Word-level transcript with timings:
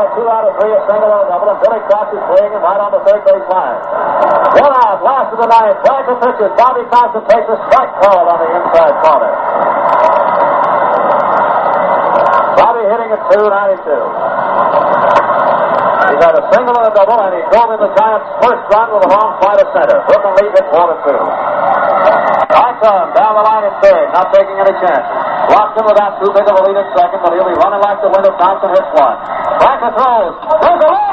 got 0.00 0.16
two 0.16 0.24
out 0.32 0.48
of 0.48 0.56
three, 0.56 0.72
a 0.72 0.80
single 0.88 1.12
and 1.12 1.20
a 1.20 1.26
double, 1.28 1.52
and 1.52 1.60
Billy 1.60 1.80
Cox 1.92 2.08
is 2.16 2.22
swinging 2.32 2.56
right 2.64 2.80
on 2.80 2.88
the 2.96 3.04
third 3.04 3.20
base 3.20 3.46
line. 3.52 3.80
One 4.56 4.72
out, 4.80 5.04
last 5.04 5.28
of 5.28 5.38
the 5.44 5.44
ninth. 5.44 5.76
Branca 5.84 6.16
pitches. 6.16 6.50
Bobby 6.56 6.88
Thompson 6.88 7.20
takes 7.28 7.44
a 7.44 7.56
strike 7.68 7.92
call 8.00 8.24
on 8.24 8.38
the 8.40 8.48
inside 8.48 8.96
corner. 9.04 9.28
Bobby 12.56 12.82
hitting 12.88 13.12
at 13.12 13.20
292. 13.28 13.92
He 16.08 16.16
got 16.16 16.32
a 16.32 16.42
single 16.48 16.74
and 16.80 16.88
a 16.88 16.92
double, 16.96 17.20
and 17.20 17.36
he 17.36 17.42
drove 17.52 17.68
in 17.76 17.80
the 17.84 17.92
Giants' 17.92 18.24
first 18.40 18.64
run 18.72 18.88
with 18.96 19.04
a 19.04 19.10
long 19.12 19.36
fly 19.44 19.52
to 19.60 19.66
center. 19.76 20.00
Brooklyn 20.08 20.32
leads 20.40 20.56
it 20.56 20.66
4 20.72 20.80
to 20.80 20.96
2. 21.12 21.60
Hartung 22.50 23.12
down 23.12 23.36
the 23.36 23.44
line 23.44 23.68
at 23.68 23.76
third, 23.84 24.08
not 24.16 24.32
taking 24.32 24.56
any 24.56 24.74
chances. 24.80 25.16
Lockman 25.54 25.86
without 25.86 26.18
too 26.18 26.30
big 26.34 26.46
of 26.46 26.54
a 26.56 26.62
lead 26.66 26.78
at 26.78 26.88
second, 26.96 27.20
but 27.22 27.34
he'll 27.34 27.46
be 27.46 27.58
running 27.62 27.82
like 27.84 28.00
the 28.02 28.10
wind 28.10 28.26
if 28.26 28.34
Thompson 28.38 28.70
hits 28.70 28.90
one. 28.96 29.39
Branca 29.80 29.96
throws. 29.96 30.36
There's 30.60 30.84
a 30.84 31.09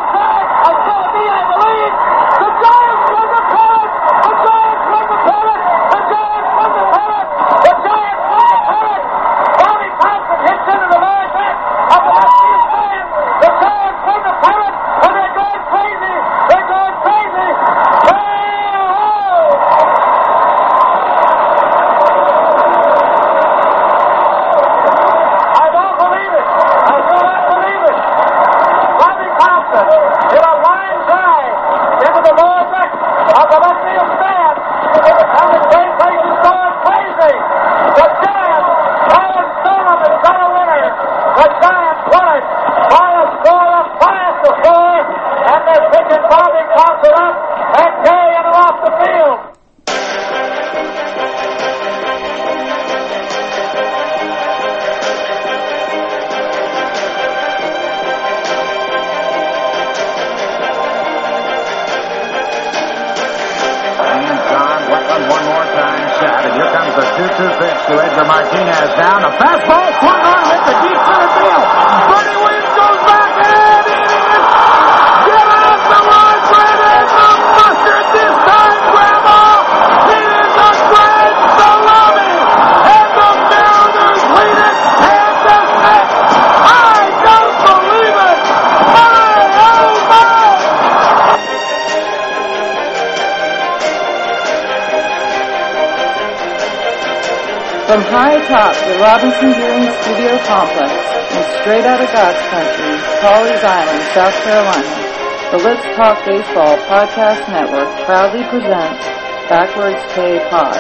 straight 101.67 101.83
out 101.83 102.00
of 102.00 102.07
God's 102.16 102.39
Country, 102.47 102.95
Pawleys 103.19 103.59
Island, 103.59 104.03
South 104.16 104.38
Carolina, 104.47 105.51
the 105.51 105.59
Let's 105.67 105.83
Talk 106.00 106.16
Baseball 106.23 106.78
Podcast 106.88 107.44
Network 107.51 107.91
proudly 108.07 108.39
presents 108.47 109.03
Backwards 109.51 110.00
K 110.16 110.39
Pod. 110.47 110.79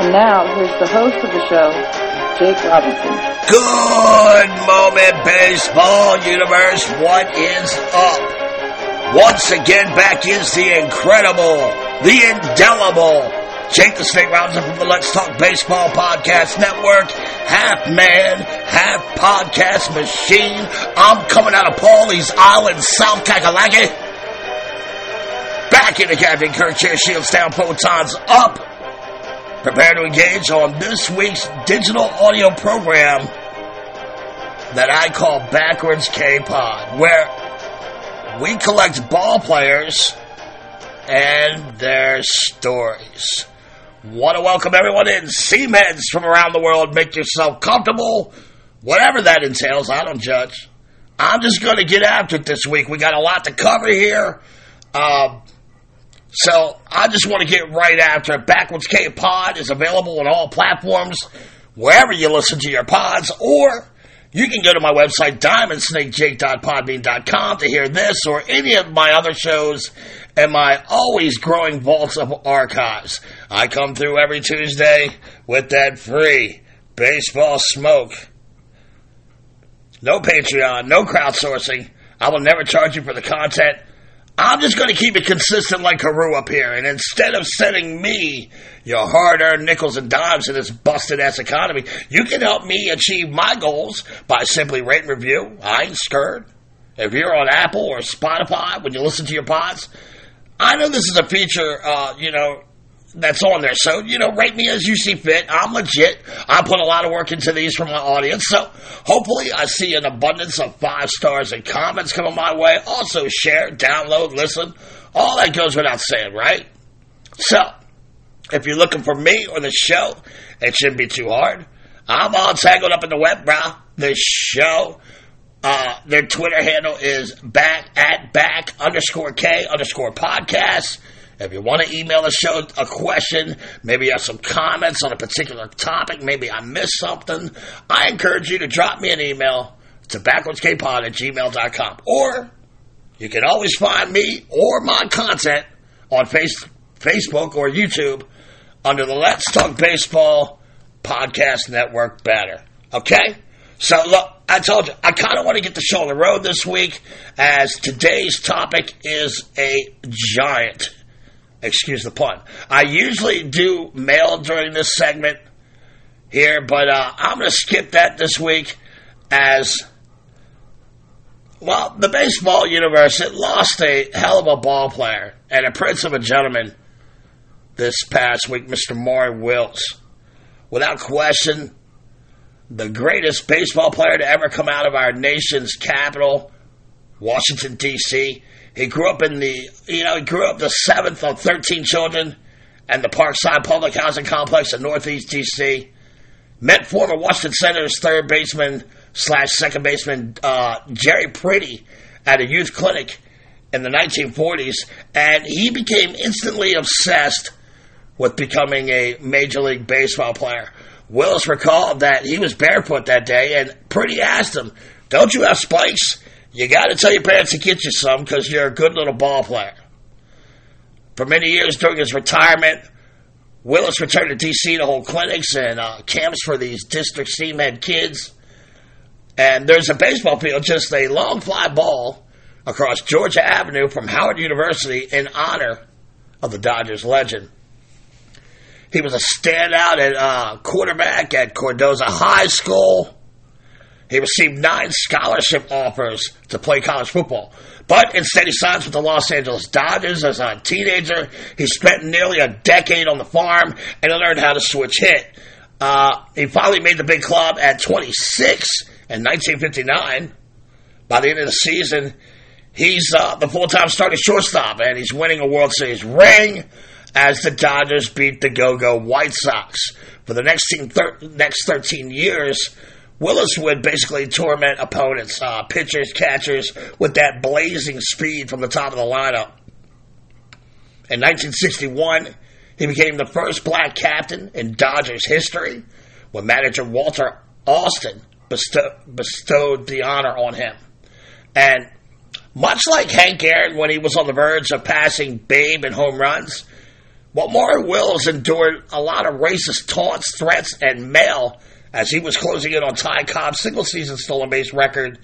And 0.00 0.10
now, 0.10 0.48
here's 0.56 0.72
the 0.80 0.88
host 0.88 1.20
of 1.20 1.28
the 1.28 1.44
show, 1.52 1.68
Jake 2.40 2.56
Robinson. 2.64 3.20
Good 3.52 4.48
moment, 4.64 5.14
baseball 5.28 6.16
universe. 6.24 6.88
What 7.04 7.28
is 7.36 7.68
up? 7.92 9.14
Once 9.14 9.50
again, 9.50 9.94
back 9.94 10.26
is 10.26 10.50
the 10.54 10.72
incredible, 10.72 11.68
the 12.00 12.16
indelible 12.32 13.28
Jake 13.70 13.96
the 13.96 14.04
Snake 14.04 14.30
Robinson 14.30 14.64
from 14.64 14.78
the 14.78 14.86
Let's 14.86 15.12
Talk 15.12 15.36
Baseball 15.36 15.90
Podcast 15.90 16.58
Network. 16.58 17.12
Half 17.48 17.90
man, 17.90 18.40
half 18.40 19.02
podcast 19.16 19.94
machine. 19.94 20.68
I'm 20.96 21.26
coming 21.30 21.54
out 21.54 21.72
of 21.72 21.80
Pawleys 21.80 22.30
Island, 22.36 22.82
South 22.82 23.24
Kakalaki. 23.24 23.88
Back 25.70 25.98
in 25.98 26.08
the 26.08 26.16
Captain 26.16 26.52
Kirk 26.52 26.76
chair, 26.76 26.94
shields 26.98 27.30
down, 27.30 27.52
photons 27.52 28.14
up. 28.28 28.56
Prepare 29.62 29.94
to 29.94 30.02
engage 30.02 30.50
on 30.50 30.78
this 30.78 31.08
week's 31.08 31.48
digital 31.64 32.02
audio 32.02 32.50
program 32.50 33.24
that 34.74 34.90
I 34.90 35.08
call 35.08 35.40
Backwards 35.50 36.08
K-Pod, 36.08 37.00
where 37.00 37.28
we 38.42 38.56
collect 38.56 39.08
ball 39.08 39.40
players 39.40 40.14
and 41.08 41.78
their 41.78 42.22
stories. 42.22 43.46
Want 44.12 44.38
to 44.38 44.42
welcome 44.42 44.74
everyone 44.74 45.06
in, 45.06 45.24
Seamheads 45.24 46.04
from 46.10 46.24
around 46.24 46.54
the 46.54 46.60
world. 46.60 46.94
Make 46.94 47.14
yourself 47.14 47.60
comfortable, 47.60 48.32
whatever 48.80 49.20
that 49.22 49.42
entails. 49.42 49.90
I 49.90 50.02
don't 50.02 50.20
judge. 50.20 50.70
I'm 51.18 51.42
just 51.42 51.62
going 51.62 51.76
to 51.76 51.84
get 51.84 52.02
after 52.02 52.36
it 52.36 52.46
this 52.46 52.64
week. 52.64 52.88
We 52.88 52.96
got 52.96 53.12
a 53.12 53.20
lot 53.20 53.44
to 53.44 53.52
cover 53.52 53.88
here. 53.88 54.40
Um, 54.94 55.42
so 56.30 56.80
I 56.86 57.08
just 57.08 57.26
want 57.26 57.42
to 57.42 57.48
get 57.48 57.70
right 57.70 57.98
after 57.98 58.32
it. 58.34 58.46
Backwards 58.46 58.86
K 58.86 59.10
Pod 59.10 59.58
is 59.58 59.68
available 59.68 60.20
on 60.20 60.26
all 60.26 60.48
platforms, 60.48 61.18
wherever 61.74 62.12
you 62.12 62.32
listen 62.32 62.60
to 62.60 62.70
your 62.70 62.84
pods, 62.84 63.30
or 63.38 63.86
you 64.32 64.48
can 64.48 64.62
go 64.62 64.72
to 64.72 64.80
my 64.80 64.92
website, 64.92 65.38
diamondsnakejake.podbean.com, 65.38 67.58
to 67.58 67.66
hear 67.66 67.88
this 67.88 68.26
or 68.26 68.42
any 68.48 68.74
of 68.76 68.90
my 68.92 69.12
other 69.12 69.32
shows 69.32 69.92
and 70.36 70.50
my 70.52 70.82
always 70.88 71.38
growing 71.38 71.80
vaults 71.80 72.18
of 72.18 72.46
archives. 72.46 73.20
I 73.50 73.68
come 73.68 73.94
through 73.94 74.22
every 74.22 74.40
Tuesday 74.40 75.08
with 75.46 75.70
that 75.70 75.98
free 75.98 76.60
baseball 76.94 77.58
smoke. 77.58 78.12
No 80.02 80.20
Patreon, 80.20 80.88
no 80.88 81.04
crowdsourcing. 81.04 81.88
I 82.20 82.28
will 82.30 82.40
never 82.40 82.64
charge 82.64 82.96
you 82.96 83.02
for 83.02 83.14
the 83.14 83.22
content. 83.22 83.78
I'm 84.40 84.60
just 84.60 84.76
going 84.76 84.88
to 84.88 84.94
keep 84.94 85.16
it 85.16 85.26
consistent 85.26 85.82
like 85.82 86.00
Haru 86.00 86.36
up 86.36 86.48
here. 86.48 86.72
And 86.72 86.86
instead 86.86 87.34
of 87.34 87.44
sending 87.44 88.00
me 88.00 88.50
your 88.84 89.08
hard 89.08 89.42
earned 89.42 89.64
nickels 89.64 89.96
and 89.96 90.08
dimes 90.08 90.48
in 90.48 90.54
this 90.54 90.70
busted 90.70 91.18
ass 91.18 91.40
economy, 91.40 91.84
you 92.08 92.22
can 92.22 92.40
help 92.40 92.64
me 92.64 92.90
achieve 92.90 93.30
my 93.30 93.56
goals 93.56 94.04
by 94.28 94.44
simply 94.44 94.80
rate 94.80 95.00
and 95.00 95.10
review. 95.10 95.58
I 95.60 95.82
ain't 95.86 95.96
scared. 95.96 96.46
If 96.96 97.14
you're 97.14 97.34
on 97.34 97.48
Apple 97.48 97.86
or 97.86 97.98
Spotify 97.98 98.82
when 98.82 98.94
you 98.94 99.00
listen 99.00 99.26
to 99.26 99.34
your 99.34 99.44
pods, 99.44 99.88
I 100.60 100.76
know 100.76 100.88
this 100.88 101.08
is 101.08 101.16
a 101.16 101.26
feature, 101.26 101.84
uh, 101.84 102.14
you 102.18 102.30
know, 102.30 102.62
that's 103.20 103.42
on 103.42 103.60
there. 103.60 103.74
So, 103.74 104.00
you 104.00 104.18
know, 104.18 104.30
rate 104.30 104.54
me 104.54 104.68
as 104.68 104.84
you 104.84 104.96
see 104.96 105.16
fit. 105.16 105.46
I'm 105.48 105.72
legit. 105.72 106.22
I 106.48 106.62
put 106.62 106.78
a 106.78 106.84
lot 106.84 107.04
of 107.04 107.10
work 107.10 107.32
into 107.32 107.52
these 107.52 107.74
for 107.74 107.84
my 107.84 107.98
audience. 107.98 108.44
So 108.46 108.70
hopefully 109.04 109.52
I 109.52 109.66
see 109.66 109.94
an 109.94 110.06
abundance 110.06 110.58
of 110.60 110.76
five 110.76 111.10
stars 111.10 111.52
and 111.52 111.64
comments 111.64 112.12
coming 112.12 112.34
my 112.34 112.54
way. 112.56 112.78
Also 112.86 113.26
share, 113.28 113.70
download, 113.70 114.34
listen. 114.34 114.74
All 115.14 115.36
that 115.36 115.54
goes 115.54 115.74
without 115.74 116.00
saying, 116.00 116.32
right? 116.32 116.66
So, 117.36 117.58
if 118.52 118.66
you're 118.66 118.76
looking 118.76 119.02
for 119.02 119.14
me 119.14 119.46
or 119.46 119.60
the 119.60 119.70
show, 119.70 120.16
it 120.60 120.74
shouldn't 120.76 120.98
be 120.98 121.06
too 121.06 121.28
hard. 121.28 121.66
I'm 122.06 122.34
all 122.34 122.54
tangled 122.54 122.92
up 122.92 123.04
in 123.04 123.10
the 123.10 123.18
web, 123.18 123.44
bro. 123.44 123.58
The 123.96 124.14
show, 124.16 125.00
uh, 125.62 126.00
their 126.06 126.22
Twitter 126.22 126.62
handle 126.62 126.96
is 126.96 127.34
back 127.34 127.90
at 127.96 128.32
back 128.32 128.74
underscore 128.80 129.32
K 129.32 129.66
underscore 129.70 130.12
podcast. 130.12 130.98
If 131.38 131.52
you 131.52 131.60
want 131.60 131.82
to 131.82 131.96
email 131.96 132.22
the 132.22 132.30
show 132.30 132.66
a 132.76 132.84
question, 132.84 133.56
maybe 133.84 134.06
you 134.06 134.12
have 134.12 134.20
some 134.20 134.38
comments 134.38 135.02
on 135.04 135.12
a 135.12 135.16
particular 135.16 135.68
topic, 135.68 136.22
maybe 136.22 136.50
I 136.50 136.60
missed 136.60 136.98
something, 136.98 137.50
I 137.88 138.08
encourage 138.08 138.50
you 138.50 138.58
to 138.58 138.66
drop 138.66 139.00
me 139.00 139.10
an 139.10 139.20
email 139.20 139.76
to 140.08 140.18
backwardskpod 140.18 141.06
at 141.06 141.12
gmail.com. 141.12 141.98
Or 142.06 142.50
you 143.18 143.28
can 143.28 143.44
always 143.44 143.76
find 143.76 144.12
me 144.12 144.44
or 144.48 144.80
my 144.80 145.06
content 145.10 145.66
on 146.10 146.26
face, 146.26 146.64
Facebook 146.98 147.54
or 147.54 147.68
YouTube 147.68 148.24
under 148.84 149.06
the 149.06 149.14
Let's 149.14 149.50
Talk 149.52 149.76
Baseball 149.76 150.60
Podcast 151.02 151.68
Network 151.68 152.24
banner. 152.24 152.64
Okay? 152.92 153.36
So 153.78 154.02
look, 154.06 154.28
I 154.48 154.60
told 154.60 154.88
you, 154.88 154.94
I 155.04 155.12
kind 155.12 155.38
of 155.38 155.44
want 155.44 155.56
to 155.56 155.62
get 155.62 155.74
the 155.74 155.80
show 155.80 156.02
on 156.02 156.08
the 156.08 156.14
road 156.14 156.42
this 156.42 156.64
week, 156.66 157.00
as 157.36 157.74
today's 157.74 158.40
topic 158.40 158.94
is 159.04 159.48
a 159.56 159.94
giant. 160.02 160.94
Excuse 161.60 162.04
the 162.04 162.10
pun. 162.10 162.40
I 162.70 162.82
usually 162.82 163.42
do 163.42 163.90
mail 163.92 164.38
during 164.38 164.72
this 164.72 164.94
segment 164.94 165.38
here, 166.30 166.60
but 166.60 166.88
uh, 166.88 167.12
I'm 167.16 167.38
going 167.38 167.50
to 167.50 167.56
skip 167.56 167.92
that 167.92 168.16
this 168.16 168.38
week 168.38 168.76
as, 169.30 169.76
well, 171.60 171.96
the 171.98 172.08
baseball 172.08 172.66
universe, 172.66 173.20
it 173.20 173.34
lost 173.34 173.82
a 173.82 174.08
hell 174.14 174.38
of 174.38 174.46
a 174.46 174.60
ball 174.60 174.90
player 174.90 175.34
and 175.50 175.66
a 175.66 175.72
prince 175.72 176.04
of 176.04 176.12
a 176.12 176.18
gentleman 176.20 176.74
this 177.74 178.04
past 178.04 178.48
week, 178.48 178.68
Mr. 178.68 178.96
Maury 178.96 179.36
Wills. 179.40 179.82
Without 180.70 181.00
question, 181.00 181.74
the 182.70 182.88
greatest 182.88 183.48
baseball 183.48 183.90
player 183.90 184.18
to 184.18 184.28
ever 184.28 184.48
come 184.48 184.68
out 184.68 184.86
of 184.86 184.94
our 184.94 185.12
nation's 185.12 185.74
capital, 185.74 186.52
Washington, 187.18 187.76
D.C. 187.76 188.42
He 188.78 188.86
grew 188.86 189.10
up 189.10 189.22
in 189.22 189.40
the, 189.40 189.70
you 189.88 190.04
know, 190.04 190.14
he 190.14 190.22
grew 190.22 190.48
up 190.48 190.58
the 190.58 190.68
seventh 190.68 191.24
of 191.24 191.40
13 191.40 191.82
children 191.82 192.36
and 192.88 193.02
the 193.02 193.08
Parkside 193.08 193.64
Public 193.64 193.92
Housing 193.92 194.24
Complex 194.24 194.72
in 194.72 194.82
Northeast 194.82 195.30
D.C. 195.30 195.90
Met 196.60 196.86
former 196.86 197.16
Washington 197.16 197.54
Senators 197.54 197.98
third 197.98 198.28
baseman 198.28 198.84
slash 199.14 199.50
second 199.50 199.82
baseman 199.82 200.36
uh, 200.44 200.76
Jerry 200.92 201.26
Priddy 201.26 201.82
at 202.24 202.40
a 202.40 202.48
youth 202.48 202.72
clinic 202.72 203.18
in 203.72 203.82
the 203.82 203.90
1940s, 203.90 204.74
and 205.12 205.44
he 205.44 205.70
became 205.70 206.10
instantly 206.10 206.74
obsessed 206.74 207.50
with 208.16 208.36
becoming 208.36 208.90
a 208.90 209.16
Major 209.20 209.60
League 209.60 209.88
Baseball 209.88 210.34
player. 210.34 210.70
Willis 211.08 211.48
recalled 211.48 212.00
that 212.00 212.24
he 212.24 212.38
was 212.38 212.54
barefoot 212.54 213.06
that 213.06 213.26
day, 213.26 213.60
and 213.60 213.74
Pretty 213.88 214.20
asked 214.20 214.54
him, 214.54 214.70
Don't 215.08 215.34
you 215.34 215.42
have 215.42 215.58
spikes? 215.58 216.22
You 216.52 216.68
got 216.68 216.86
to 216.86 216.96
tell 216.96 217.12
your 217.12 217.22
parents 217.22 217.52
to 217.52 217.58
get 217.58 217.84
you 217.84 217.90
some 217.90 218.24
because 218.24 218.50
you're 218.50 218.66
a 218.66 218.74
good 218.74 218.94
little 218.94 219.14
ball 219.14 219.44
player. 219.44 219.74
For 221.16 221.26
many 221.26 221.50
years 221.50 221.76
during 221.76 221.98
his 221.98 222.14
retirement, 222.14 222.80
Willis 223.64 224.00
returned 224.00 224.30
to 224.30 224.36
D.C. 224.36 224.78
to 224.78 224.86
hold 224.86 225.06
clinics 225.06 225.54
and 225.56 225.78
uh, 225.78 226.00
camps 226.06 226.38
for 226.44 226.56
these 226.56 226.84
district 226.84 227.30
seamhead 227.38 227.80
kids. 227.80 228.32
And 229.36 229.68
there's 229.68 229.90
a 229.90 229.94
baseball 229.94 230.38
field, 230.38 230.62
just 230.62 230.92
a 230.92 231.08
long 231.08 231.40
fly 231.40 231.68
ball 231.68 232.26
across 232.66 233.02
Georgia 233.02 233.44
Avenue 233.44 233.88
from 233.88 234.08
Howard 234.08 234.38
University 234.38 235.00
in 235.00 235.28
honor 235.34 235.86
of 236.42 236.50
the 236.50 236.58
Dodgers 236.58 237.04
legend. 237.04 237.50
He 238.92 239.00
was 239.00 239.14
a 239.14 239.18
standout 239.18 239.98
at 239.98 240.16
uh, 240.16 240.56
quarterback 240.62 241.34
at 241.34 241.54
Cardozo 241.54 242.06
High 242.06 242.46
School. 242.46 243.14
He 244.10 244.18
received 244.18 244.58
nine 244.58 244.90
scholarship 244.90 245.70
offers 245.70 246.32
to 246.48 246.58
play 246.58 246.80
college 246.80 247.10
football. 247.10 247.52
But 247.86 248.14
instead, 248.14 248.46
he 248.46 248.52
signs 248.52 248.84
with 248.84 248.92
the 248.92 249.02
Los 249.02 249.30
Angeles 249.30 249.66
Dodgers 249.68 250.24
as 250.24 250.40
a 250.40 250.60
teenager. 250.62 251.28
He 251.56 251.66
spent 251.66 252.04
nearly 252.04 252.38
a 252.38 252.48
decade 252.48 253.06
on 253.06 253.18
the 253.18 253.24
farm 253.24 253.74
and 254.02 254.12
learned 254.12 254.40
how 254.40 254.52
to 254.52 254.60
switch 254.60 254.96
hit. 254.98 255.26
Uh, 255.80 256.24
he 256.34 256.46
finally 256.46 256.80
made 256.80 256.96
the 256.96 257.04
big 257.04 257.22
club 257.22 257.58
at 257.58 257.80
26 257.80 258.68
in 259.08 259.22
1959. 259.22 260.32
By 261.08 261.20
the 261.20 261.30
end 261.30 261.38
of 261.38 261.46
the 261.46 261.52
season, 261.52 262.14
he's 262.72 263.14
uh, 263.16 263.36
the 263.36 263.48
full 263.48 263.68
time 263.68 263.88
starting 263.88 264.18
shortstop 264.20 264.80
and 264.80 264.98
he's 264.98 265.12
winning 265.12 265.40
a 265.40 265.46
World 265.46 265.72
Series 265.74 266.04
ring 266.04 266.64
as 267.14 267.40
the 267.40 267.50
Dodgers 267.50 268.10
beat 268.10 268.40
the 268.40 268.50
Go-Go 268.50 268.98
White 268.98 269.32
Sox. 269.32 269.92
For 270.26 270.34
the 270.34 270.42
next, 270.42 270.66
next 271.22 271.66
13 271.66 272.10
years, 272.10 272.76
Willis 273.20 273.58
would 273.58 273.82
basically 273.82 274.26
torment 274.28 274.78
opponents, 274.78 275.42
uh, 275.42 275.64
pitchers, 275.64 276.12
catchers, 276.12 276.72
with 276.98 277.14
that 277.14 277.42
blazing 277.42 278.00
speed 278.00 278.48
from 278.48 278.60
the 278.60 278.68
top 278.68 278.92
of 278.92 278.98
the 278.98 279.04
lineup. 279.04 279.50
In 281.10 281.20
1961, 281.20 282.28
he 282.78 282.86
became 282.86 283.16
the 283.16 283.26
first 283.26 283.64
black 283.64 283.96
captain 283.96 284.50
in 284.54 284.74
Dodgers 284.74 285.26
history 285.26 285.82
when 286.30 286.46
manager 286.46 286.84
Walter 286.84 287.38
Alston 287.66 288.22
bestow- 288.48 288.96
bestowed 289.12 289.86
the 289.86 290.02
honor 290.02 290.36
on 290.36 290.54
him. 290.54 290.76
And 291.56 291.90
much 292.54 292.82
like 292.88 293.10
Hank 293.10 293.42
Aaron 293.42 293.76
when 293.76 293.90
he 293.90 293.98
was 293.98 294.16
on 294.16 294.26
the 294.26 294.32
verge 294.32 294.70
of 294.70 294.84
passing 294.84 295.38
Babe 295.38 295.84
in 295.84 295.92
home 295.92 296.18
runs, 296.18 296.64
well, 297.34 297.48
Maury 297.48 297.84
Wills 297.84 298.26
endured 298.26 298.84
a 298.90 299.00
lot 299.00 299.26
of 299.26 299.40
racist 299.40 299.86
taunts, 299.86 300.36
threats, 300.38 300.76
and 300.80 301.12
mail 301.12 301.60
as 301.92 302.10
he 302.10 302.20
was 302.20 302.36
closing 302.36 302.72
in 302.72 302.82
on 302.82 302.94
Ty 302.94 303.24
Cobb's 303.24 303.60
single 303.60 303.84
season 303.84 304.16
stolen 304.16 304.50
base 304.50 304.72
record 304.72 305.18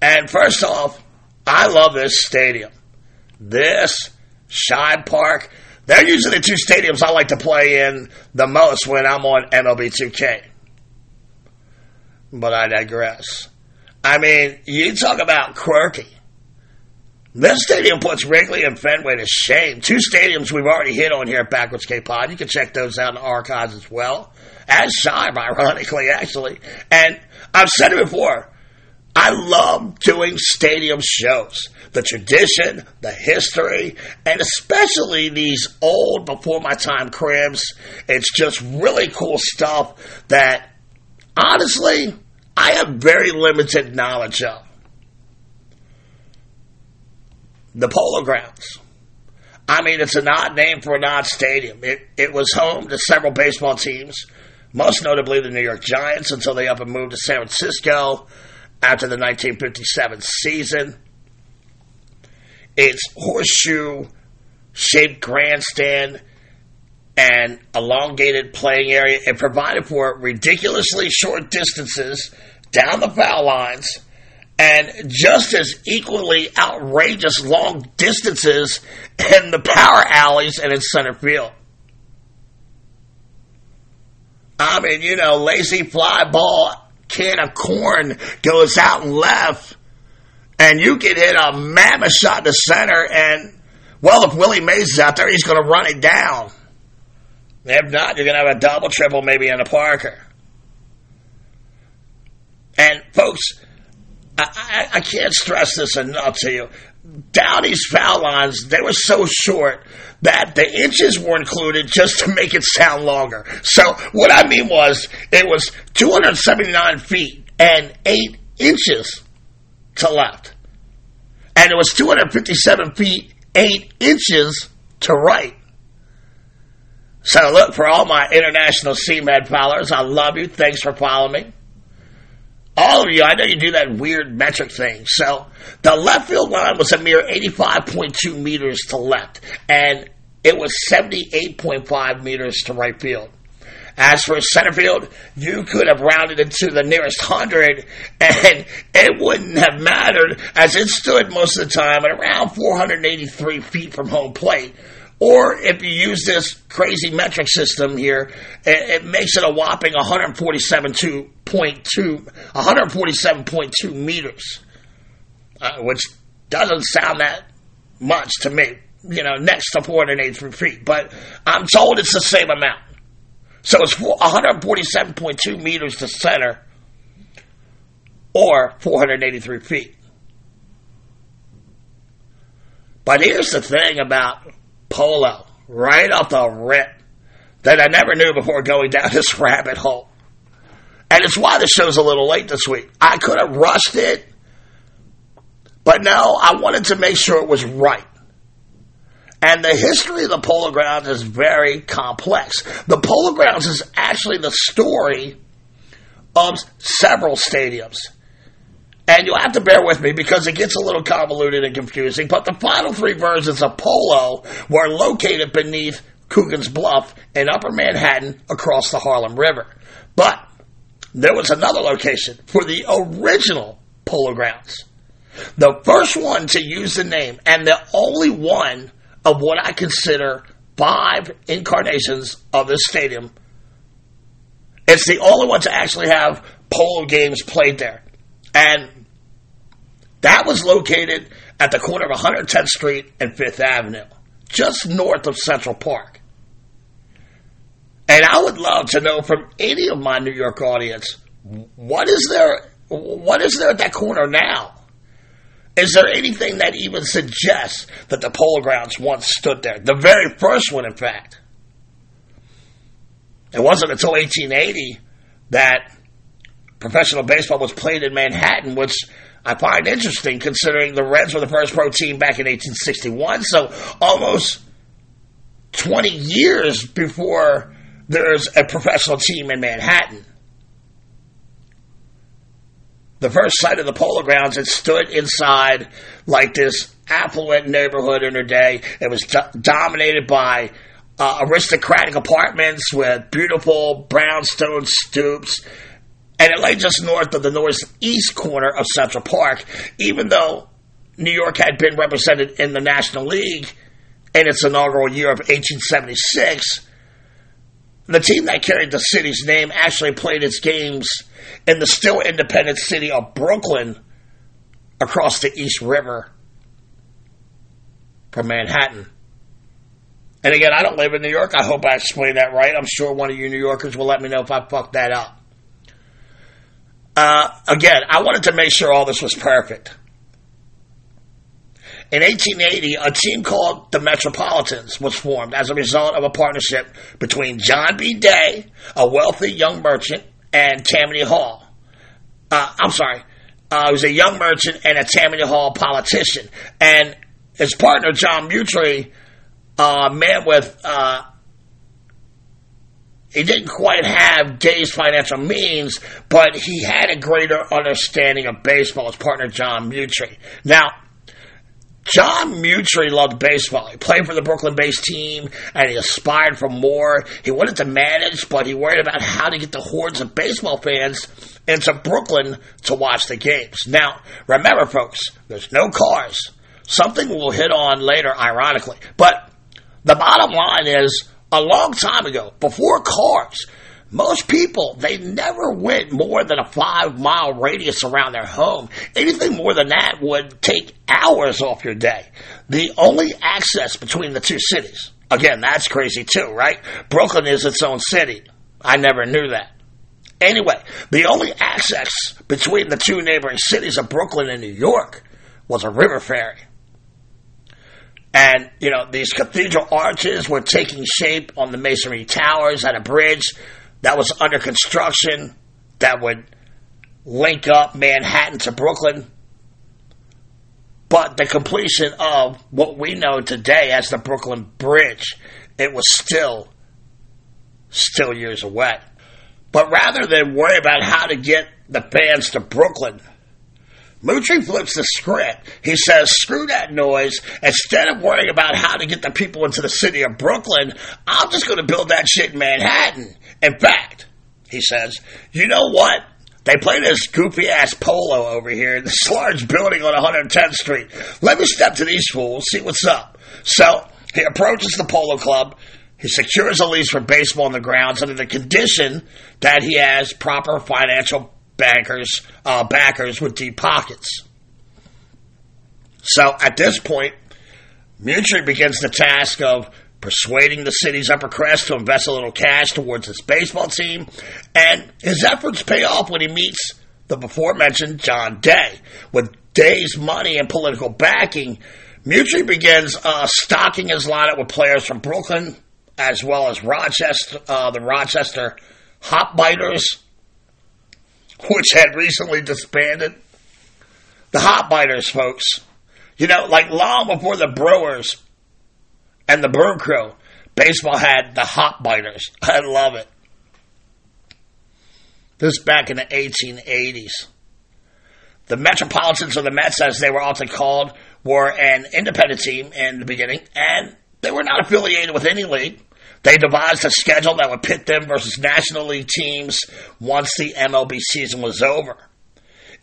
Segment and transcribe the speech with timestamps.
[0.00, 1.02] And first off,
[1.46, 2.72] I love this stadium.
[3.38, 4.10] This,
[4.48, 5.50] Shibe Park,
[5.86, 9.50] they're usually the two stadiums I like to play in the most when I'm on
[9.50, 10.42] MLB 2K.
[12.32, 13.48] But I digress.
[14.02, 16.06] I mean, you talk about quirky.
[17.34, 19.80] This stadium puts Wrigley and Fenway to shame.
[19.80, 22.30] Two stadiums we've already hit on here at Backwards K Pod.
[22.30, 24.32] You can check those out in the archives as well.
[24.66, 26.58] As Shibe, ironically, actually.
[26.90, 27.20] And
[27.52, 28.50] I've said it before.
[29.16, 31.68] I love doing stadium shows.
[31.92, 33.96] The tradition, the history,
[34.26, 37.74] and especially these old before my time cribs.
[38.08, 40.68] It's just really cool stuff that
[41.34, 42.14] honestly
[42.56, 44.66] I have very limited knowledge of.
[47.76, 48.78] the Polo Grounds.
[49.68, 51.80] I mean, it's an odd name for an odd stadium.
[51.82, 54.24] It, it was home to several baseball teams,
[54.72, 58.26] most notably the New York Giants, until they up and moved to San Francisco
[58.82, 60.96] after the 1957 season.
[62.76, 64.04] Its horseshoe
[64.72, 66.22] shaped grandstand
[67.16, 69.18] and elongated playing area.
[69.24, 72.34] It provided for ridiculously short distances
[72.72, 73.88] down the foul lines
[74.58, 78.80] and just as equally outrageous long distances
[79.18, 81.52] in the power alleys and in center field.
[84.58, 89.76] I mean, you know, lazy fly ball can of corn goes out and left,
[90.58, 93.56] and you can hit a mammoth shot to center, and
[94.00, 96.50] well, if Willie Mays is out there, he's going to run it down.
[97.64, 100.18] If not, you're going to have a double, triple, maybe in a Parker.
[102.78, 103.60] And folks,
[104.38, 106.68] I, I, can't stress this enough to you.
[107.32, 109.86] Downey's foul lines, they were so short
[110.22, 113.44] that the inches were included just to make it sound longer.
[113.62, 119.22] So what I mean was it was 279 feet and 8 inches
[119.96, 120.54] to left.
[121.54, 124.68] And it was 257 feet, 8 inches
[125.00, 125.56] to right.
[127.22, 130.46] So look, for all my international seamhead followers, I love you.
[130.46, 131.52] Thanks for following me.
[132.76, 135.04] All of you, I know you do that weird metric thing.
[135.06, 135.46] So
[135.82, 140.10] the left field line was a mere 85.2 meters to left, and
[140.44, 143.30] it was 78.5 meters to right field.
[143.98, 147.86] As for center field, you could have rounded it to the nearest hundred,
[148.20, 153.60] and it wouldn't have mattered as it stood most of the time at around 483
[153.60, 154.74] feet from home plate.
[155.18, 158.30] Or if you use this crazy metric system here,
[158.66, 164.60] it, it makes it a whopping 147.2, 147.2 meters,
[165.60, 166.02] uh, which
[166.50, 167.44] doesn't sound that
[167.98, 170.84] much to me, you know, next to 483 feet.
[170.84, 171.14] But
[171.46, 172.82] I'm told it's the same amount.
[173.62, 176.62] So it's 147.2 meters to center
[178.34, 179.96] or 483 feet.
[183.06, 184.52] But here's the thing about
[184.96, 186.88] polo right off the rip
[187.62, 190.08] that I never knew before going down this rabbit hole.
[191.10, 192.88] And it's why the show's a little late this week.
[193.00, 194.24] I could have rushed it,
[195.84, 198.04] but no, I wanted to make sure it was right.
[199.42, 202.62] And the history of the Polo Grounds is very complex.
[202.84, 205.36] The Polo Grounds is actually the story
[206.34, 207.98] of several stadiums.
[209.08, 212.26] And you'll have to bear with me because it gets a little convoluted and confusing,
[212.26, 218.42] but the final three versions of Polo were located beneath Coogan's Bluff in Upper Manhattan
[218.50, 219.66] across the Harlem River.
[220.16, 220.44] But
[221.14, 224.84] there was another location for the original Polo Grounds.
[225.56, 228.90] The first one to use the name and the only one
[229.24, 230.44] of what I consider
[230.76, 233.30] five incarnations of this stadium.
[234.88, 238.02] It's the only one to actually have polo games played there.
[238.54, 238.95] And
[240.22, 241.28] that was located
[241.60, 244.04] at the corner of 110th Street and 5th Avenue,
[244.48, 246.20] just north of Central Park.
[248.08, 251.16] And I would love to know from any of my New York audience,
[251.76, 254.74] what is there what is there at that corner now?
[255.76, 259.78] Is there anything that even suggests that the Polo Grounds once stood there?
[259.78, 261.40] The very first one, in fact.
[263.52, 265.00] It wasn't until 1880
[265.50, 265.92] that
[266.78, 268.94] professional baseball was played in Manhattan, which
[269.46, 273.42] I find interesting considering the Reds were the first pro team back in 1861.
[273.42, 274.60] So almost
[275.72, 277.74] 20 years before
[278.08, 280.24] there's a professional team in Manhattan.
[283.20, 285.88] The first site of the Polo Grounds, it stood inside
[286.26, 288.82] like this affluent neighborhood in the day.
[289.00, 290.70] It was do- dominated by
[291.18, 295.64] uh, aristocratic apartments with beautiful brownstone stoops.
[296.38, 299.64] And it lay just north of the northeast corner of Central Park,
[299.98, 300.68] even though
[301.16, 303.66] New York had been represented in the National League
[304.34, 306.86] in its inaugural year of 1876.
[308.06, 311.08] The team that carried the city's name actually played its games
[311.66, 313.98] in the still independent city of Brooklyn
[315.00, 316.30] across the East River
[318.30, 319.06] from Manhattan.
[320.44, 321.52] And again, I don't live in New York.
[321.58, 322.74] I hope I explained that right.
[322.76, 325.10] I'm sure one of you New Yorkers will let me know if I fucked that
[325.10, 325.40] up.
[327.16, 329.96] Uh, again, I wanted to make sure all this was perfect.
[332.12, 336.86] In 1880, a team called the Metropolitans was formed as a result of a partnership
[337.18, 338.14] between John B.
[338.14, 341.66] Day, a wealthy young merchant, and Tammany Hall.
[342.50, 343.22] Uh, I'm sorry,
[343.70, 346.48] uh, he was a young merchant and a Tammany Hall politician.
[346.80, 347.16] And
[347.54, 349.10] his partner, John Mutrie,
[349.76, 351.22] uh, man with, uh,
[353.36, 359.08] he didn't quite have Day's financial means, but he had a greater understanding of baseball,
[359.08, 360.38] his partner, John Mutrie.
[360.64, 360.86] Now,
[362.04, 363.88] John Mutrie loved baseball.
[363.88, 367.24] He played for the Brooklyn based team and he aspired for more.
[367.44, 370.78] He wanted to manage, but he worried about how to get the hordes of baseball
[370.78, 371.28] fans
[371.68, 373.86] into Brooklyn to watch the games.
[373.86, 376.52] Now, remember, folks, there's no cars.
[376.86, 378.96] Something we'll hit on later, ironically.
[379.18, 379.50] But
[380.04, 383.66] the bottom line is a long time ago, before cars,
[384.10, 388.88] most people, they never went more than a five mile radius around their home.
[389.16, 392.26] Anything more than that would take hours off your day.
[392.68, 396.78] The only access between the two cities, again, that's crazy too, right?
[397.08, 398.42] Brooklyn is its own city.
[398.80, 399.72] I never knew that.
[400.40, 402.10] Anyway, the only access
[402.46, 405.24] between the two neighboring cities of Brooklyn and New York
[405.66, 406.58] was a river ferry.
[408.36, 413.00] And, you know, these cathedral arches were taking shape on the masonry towers at a
[413.00, 413.54] bridge
[414.02, 415.54] that was under construction
[416.00, 416.44] that would
[417.24, 419.30] link up Manhattan to Brooklyn.
[421.08, 425.36] But the completion of what we know today as the Brooklyn Bridge,
[425.78, 426.68] it was still,
[427.88, 428.98] still years away.
[429.72, 433.18] But rather than worry about how to get the bands to Brooklyn,
[434.26, 435.68] Mutrie flips the script.
[435.82, 437.40] He says, screw that noise.
[437.62, 440.92] Instead of worrying about how to get the people into the city of Brooklyn,
[441.26, 443.36] I'm just going to build that shit in Manhattan.
[443.62, 444.26] In fact,
[444.68, 445.20] he says,
[445.52, 446.22] you know what?
[446.64, 451.08] They play this goofy ass polo over here in this large building on 110th Street.
[451.40, 453.38] Let me step to these fools, see what's up.
[453.62, 455.76] So he approaches the polo club.
[456.18, 459.28] He secures a lease for baseball on the grounds under the condition
[459.60, 464.42] that he has proper financial bankers, uh, backers with deep pockets.
[466.22, 467.34] So at this point,
[468.22, 472.88] Mutrie begins the task of persuading the city's upper crest to invest a little cash
[472.88, 474.26] towards his baseball team,
[474.74, 476.94] and his efforts pay off when he meets
[477.28, 478.98] the before mentioned John Day.
[479.32, 481.78] With Day's money and political backing,
[482.24, 485.76] Mutrie begins uh, stocking his lineup with players from Brooklyn
[486.18, 488.76] as well as Rochester, uh, the Rochester
[489.22, 490.22] Hop Bitters,
[491.68, 493.34] which had recently disbanded.
[494.50, 495.64] The Hop Bitters, folks.
[496.36, 498.36] You know, like long before the Brewers
[499.48, 500.32] and the Brew Crew.
[500.74, 502.50] Baseball had the Hop Bitters.
[502.62, 503.26] I love it.
[505.58, 507.46] This back in the 1880s.
[508.66, 511.12] The Metropolitans, or the Mets as they were often called,
[511.44, 516.00] were an independent team in the beginning, and they were not affiliated with any league.
[516.46, 519.80] They devised a schedule that would pit them versus National League teams
[520.20, 522.16] once the MLB season was over.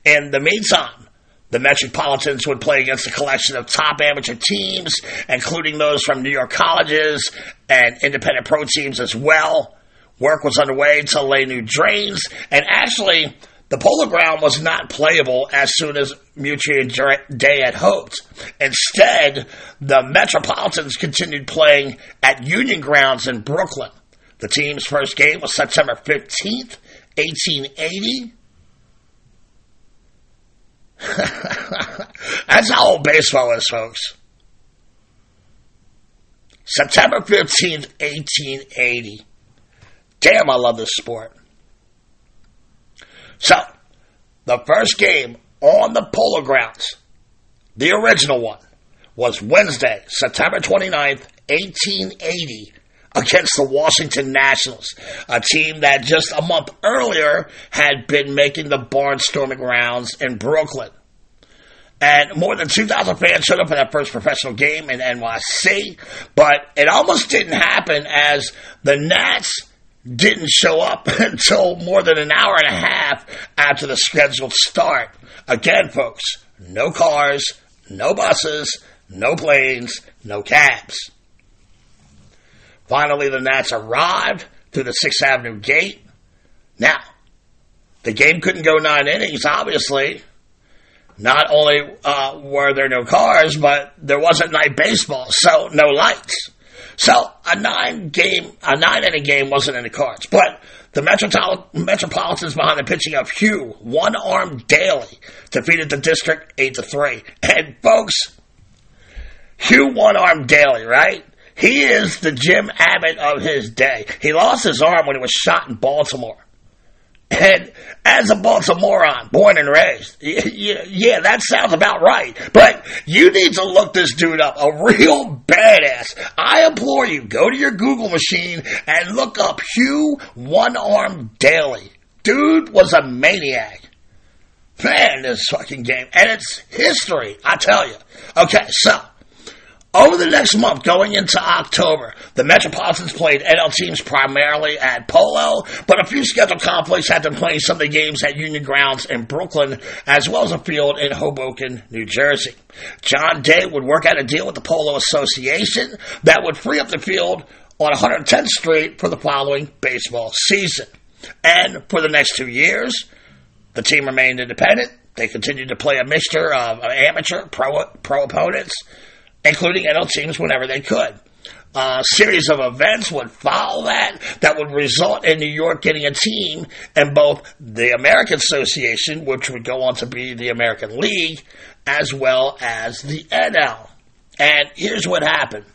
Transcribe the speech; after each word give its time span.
In 0.06 0.32
the 0.32 0.40
meantime, 0.40 1.10
the 1.50 1.60
Metropolitans 1.60 2.48
would 2.48 2.62
play 2.62 2.80
against 2.80 3.06
a 3.06 3.12
collection 3.12 3.58
of 3.58 3.66
top 3.66 4.00
amateur 4.02 4.36
teams, 4.40 4.96
including 5.28 5.78
those 5.78 6.04
from 6.04 6.24
New 6.24 6.30
York 6.30 6.52
colleges 6.52 7.32
and 7.68 7.98
independent 8.02 8.48
pro 8.48 8.64
teams 8.64 9.02
as 9.02 9.14
well. 9.14 9.76
Work 10.20 10.46
was 10.46 10.58
underway 10.58 11.02
to 11.02 11.22
lay 11.22 11.44
new 11.44 11.64
drains, 11.64 12.24
and 12.50 12.64
actually, 12.66 13.36
the 13.74 13.80
polo 13.80 14.06
ground 14.06 14.40
was 14.40 14.62
not 14.62 14.92
playable 14.92 15.50
as 15.52 15.72
soon 15.74 15.98
as 15.98 16.14
Mutual 16.36 16.84
Day 17.36 17.62
had 17.66 17.74
hoped. 17.74 18.22
Instead, 18.62 19.48
the 19.82 20.04
Metropolitans 20.04 20.96
continued 20.96 21.48
playing 21.48 21.98
at 22.22 22.46
Union 22.46 22.82
Grounds 22.82 23.28
in 23.28 23.42
Brooklyn. 23.42 23.90
The 24.38 24.48
team's 24.48 24.86
first 24.86 25.16
game 25.16 25.40
was 25.42 25.56
September 25.56 25.96
15th, 25.96 26.78
1880. 27.18 28.34
That's 32.48 32.70
how 32.70 32.90
old 32.90 33.04
baseball 33.04 33.54
is, 33.54 33.66
folks. 33.68 34.02
September 36.64 37.22
15th, 37.22 37.90
1880. 38.00 39.26
Damn, 40.20 40.52
I 40.52 40.58
love 40.58 40.78
this 40.78 40.92
sport. 40.96 41.36
So, 43.44 43.56
the 44.46 44.64
first 44.66 44.98
game 44.98 45.36
on 45.60 45.92
the 45.92 46.08
Polo 46.14 46.46
Grounds, 46.46 46.96
the 47.76 47.92
original 47.92 48.40
one, 48.40 48.60
was 49.18 49.42
Wednesday, 49.42 50.02
September 50.08 50.60
29th, 50.60 51.28
1880, 51.50 52.74
against 53.14 53.52
the 53.58 53.68
Washington 53.70 54.32
Nationals, 54.32 54.96
a 55.28 55.42
team 55.42 55.82
that 55.82 56.04
just 56.04 56.32
a 56.32 56.42
month 56.42 56.70
earlier 56.86 57.50
had 57.70 58.08
been 58.08 58.34
making 58.34 58.70
the 58.70 58.80
barnstorming 58.80 59.60
rounds 59.60 60.16
in 60.22 60.38
Brooklyn. 60.38 60.92
And 62.00 62.38
more 62.38 62.56
than 62.56 62.70
2,000 62.70 63.18
fans 63.18 63.44
showed 63.44 63.60
up 63.60 63.68
for 63.68 63.76
that 63.76 63.92
first 63.92 64.14
professional 64.14 64.54
game 64.54 64.90
in 64.90 65.02
NYC, 65.02 66.00
but 66.34 66.62
it 66.78 66.88
almost 66.88 67.30
didn't 67.30 67.60
happen 67.60 68.06
as 68.08 68.54
the 68.84 68.96
Nats 68.96 69.70
didn't 70.06 70.50
show 70.50 70.82
up 70.82 71.08
until 71.20 71.78
more 71.78 72.04
than 72.04 72.18
an 72.18 72.32
hour 72.32 72.56
and 72.58 72.68
a 72.68 72.80
half 72.80 73.26
after 73.58 73.88
the 73.88 73.98
scheduled 73.98 74.54
start. 74.54 75.10
Again, 75.48 75.90
folks, 75.90 76.24
no 76.60 76.92
cars, 76.92 77.54
no 77.90 78.14
buses, 78.14 78.84
no 79.10 79.36
planes, 79.36 80.02
no 80.24 80.42
cabs. 80.42 81.12
Finally, 82.88 83.30
the 83.30 83.40
Nats 83.40 83.72
arrived 83.72 84.46
through 84.72 84.84
the 84.84 84.96
6th 85.04 85.22
Avenue 85.22 85.60
gate. 85.60 86.02
Now, 86.78 87.00
the 88.04 88.14
game 88.14 88.42
couldn't 88.42 88.64
go 88.64 88.76
nine 88.76 89.08
innings, 89.08 89.46
obviously. 89.46 90.22
Not 91.18 91.50
only 91.50 91.80
uh, 92.04 92.40
were 92.44 92.74
there 92.74 92.90
no 92.90 93.06
cars, 93.06 93.56
but 93.56 93.94
there 93.98 94.20
wasn't 94.20 94.52
night 94.52 94.76
baseball, 94.76 95.28
so 95.30 95.70
no 95.72 95.88
lights. 95.90 96.50
So 96.96 97.32
a 97.46 97.60
nine 97.60 98.10
game, 98.10 98.52
a 98.62 98.78
nine 98.78 99.04
inning 99.04 99.24
game 99.24 99.50
wasn't 99.50 99.78
in 99.78 99.84
the 99.84 99.90
cards, 99.90 100.26
but 100.28 100.62
the 100.94 101.02
Metropolitans 101.02 102.54
behind 102.54 102.80
the 102.80 102.84
pitching 102.84 103.16
of 103.16 103.30
Hugh, 103.30 103.76
one 103.80 104.16
arm 104.16 104.58
daily, 104.68 105.20
defeated 105.50 105.90
the 105.90 105.98
district 105.98 106.54
eight 106.60 106.76
to 106.76 106.84
three. 106.84 107.24
And 107.42 107.76
folks, 107.82 108.40
Hugh 109.58 109.94
one 109.94 110.16
arm 110.16 110.46
daily, 110.46 110.86
right? 110.86 111.26
He 111.56 111.84
is 111.84 112.20
the 112.20 112.32
Jim 112.32 112.70
Abbott 112.78 113.18
of 113.18 113.42
his 113.42 113.70
day. 113.70 114.06
He 114.22 114.34
lost 114.34 114.64
his 114.66 114.82
arm 114.82 115.06
when 115.06 115.16
he 115.16 115.22
was 115.22 115.32
shot 115.32 115.70
in 115.70 115.76
Baltimore. 115.76 116.43
And 117.34 117.72
as 118.06 118.30
a 118.30 118.36
Baltimorean, 118.36 119.32
born 119.32 119.58
and 119.58 119.68
raised, 119.68 120.18
yeah, 120.22 121.20
that 121.22 121.42
sounds 121.42 121.74
about 121.74 122.02
right. 122.02 122.38
But 122.54 122.86
you 123.06 123.32
need 123.32 123.54
to 123.54 123.64
look 123.64 123.94
this 123.94 124.14
dude 124.14 124.42
up. 124.42 124.58
A 124.60 124.84
real 124.84 125.42
badass. 125.48 126.16
I 126.38 126.68
implore 126.68 127.06
you, 127.06 127.24
go 127.24 127.50
to 127.50 127.58
your 127.58 127.72
Google 127.72 128.10
machine 128.10 128.62
and 128.86 129.16
look 129.16 129.40
up 129.40 129.62
Hugh 129.76 130.18
One 130.36 130.78
Arm 130.78 131.32
Daily. 131.40 131.92
Dude 132.24 132.70
was 132.70 132.94
a 132.94 133.02
maniac. 133.02 133.82
Man, 134.84 135.22
this 135.22 135.46
fucking 135.50 135.84
game. 135.84 136.08
And 136.14 136.30
it's 136.32 136.58
history, 136.70 137.38
I 137.44 137.56
tell 137.58 137.88
you. 137.88 137.96
Okay, 138.36 138.66
so 138.70 139.00
over 139.94 140.18
the 140.18 140.26
next 140.26 140.58
month, 140.58 140.84
going 140.84 141.14
into 141.14 141.40
October, 141.40 142.16
the 142.34 142.44
Metropolitans 142.44 143.14
played 143.14 143.42
NL 143.42 143.72
teams 143.72 144.02
primarily 144.02 144.80
at 144.80 145.08
Polo, 145.08 145.66
but 145.86 146.02
a 146.02 146.06
few 146.06 146.26
scheduled 146.26 146.62
conflicts 146.62 147.08
had 147.08 147.22
them 147.22 147.36
playing 147.36 147.60
some 147.60 147.76
of 147.76 147.80
the 147.80 147.88
games 147.88 148.24
at 148.24 148.36
Union 148.36 148.64
Grounds 148.64 149.06
in 149.06 149.26
Brooklyn, 149.26 149.80
as 150.08 150.28
well 150.28 150.44
as 150.44 150.52
a 150.52 150.58
field 150.58 150.98
in 150.98 151.12
Hoboken, 151.12 151.84
New 151.92 152.06
Jersey. 152.06 152.56
John 153.02 153.44
Day 153.44 153.66
would 153.66 153.84
work 153.84 154.06
out 154.06 154.20
a 154.20 154.24
deal 154.24 154.48
with 154.48 154.56
the 154.56 154.62
Polo 154.62 154.96
Association 154.96 155.96
that 156.24 156.42
would 156.44 156.58
free 156.58 156.80
up 156.80 156.88
the 156.88 156.98
field 156.98 157.44
on 157.78 157.94
110th 157.94 158.48
Street 158.48 159.00
for 159.00 159.10
the 159.10 159.18
following 159.18 159.70
baseball 159.80 160.32
season. 160.34 160.88
And 161.44 161.84
for 161.88 162.02
the 162.02 162.10
next 162.10 162.36
two 162.36 162.48
years, 162.48 163.06
the 163.74 163.84
team 163.84 164.06
remained 164.06 164.40
independent. 164.40 164.92
They 165.16 165.28
continued 165.28 165.70
to 165.70 165.76
play 165.76 166.00
a 166.00 166.08
mixture 166.08 166.52
of 166.52 166.80
amateur, 166.80 167.46
pro, 167.48 167.86
pro 168.02 168.24
opponents, 168.24 168.74
including 169.44 169.86
NL 169.86 170.10
teams 170.10 170.40
whenever 170.40 170.68
they 170.68 170.82
could. 170.82 171.20
A 171.76 172.04
series 172.06 172.50
of 172.50 172.60
events 172.60 173.12
would 173.12 173.32
follow 173.32 173.86
that 173.86 174.20
that 174.42 174.58
would 174.58 174.72
result 174.72 175.26
in 175.26 175.40
New 175.40 175.48
York 175.48 175.82
getting 175.82 176.06
a 176.06 176.12
team 176.12 176.68
in 176.96 177.16
both 177.16 177.52
the 177.60 177.94
American 177.94 178.36
Association, 178.36 179.26
which 179.26 179.50
would 179.50 179.64
go 179.64 179.82
on 179.82 179.96
to 179.96 180.06
be 180.06 180.36
the 180.36 180.50
American 180.50 181.00
League, 181.00 181.44
as 181.88 182.14
well 182.14 182.58
as 182.62 183.02
the 183.02 183.24
NL. 183.24 183.90
And 184.40 184.70
here's 184.76 185.08
what 185.08 185.24
happened. 185.24 185.66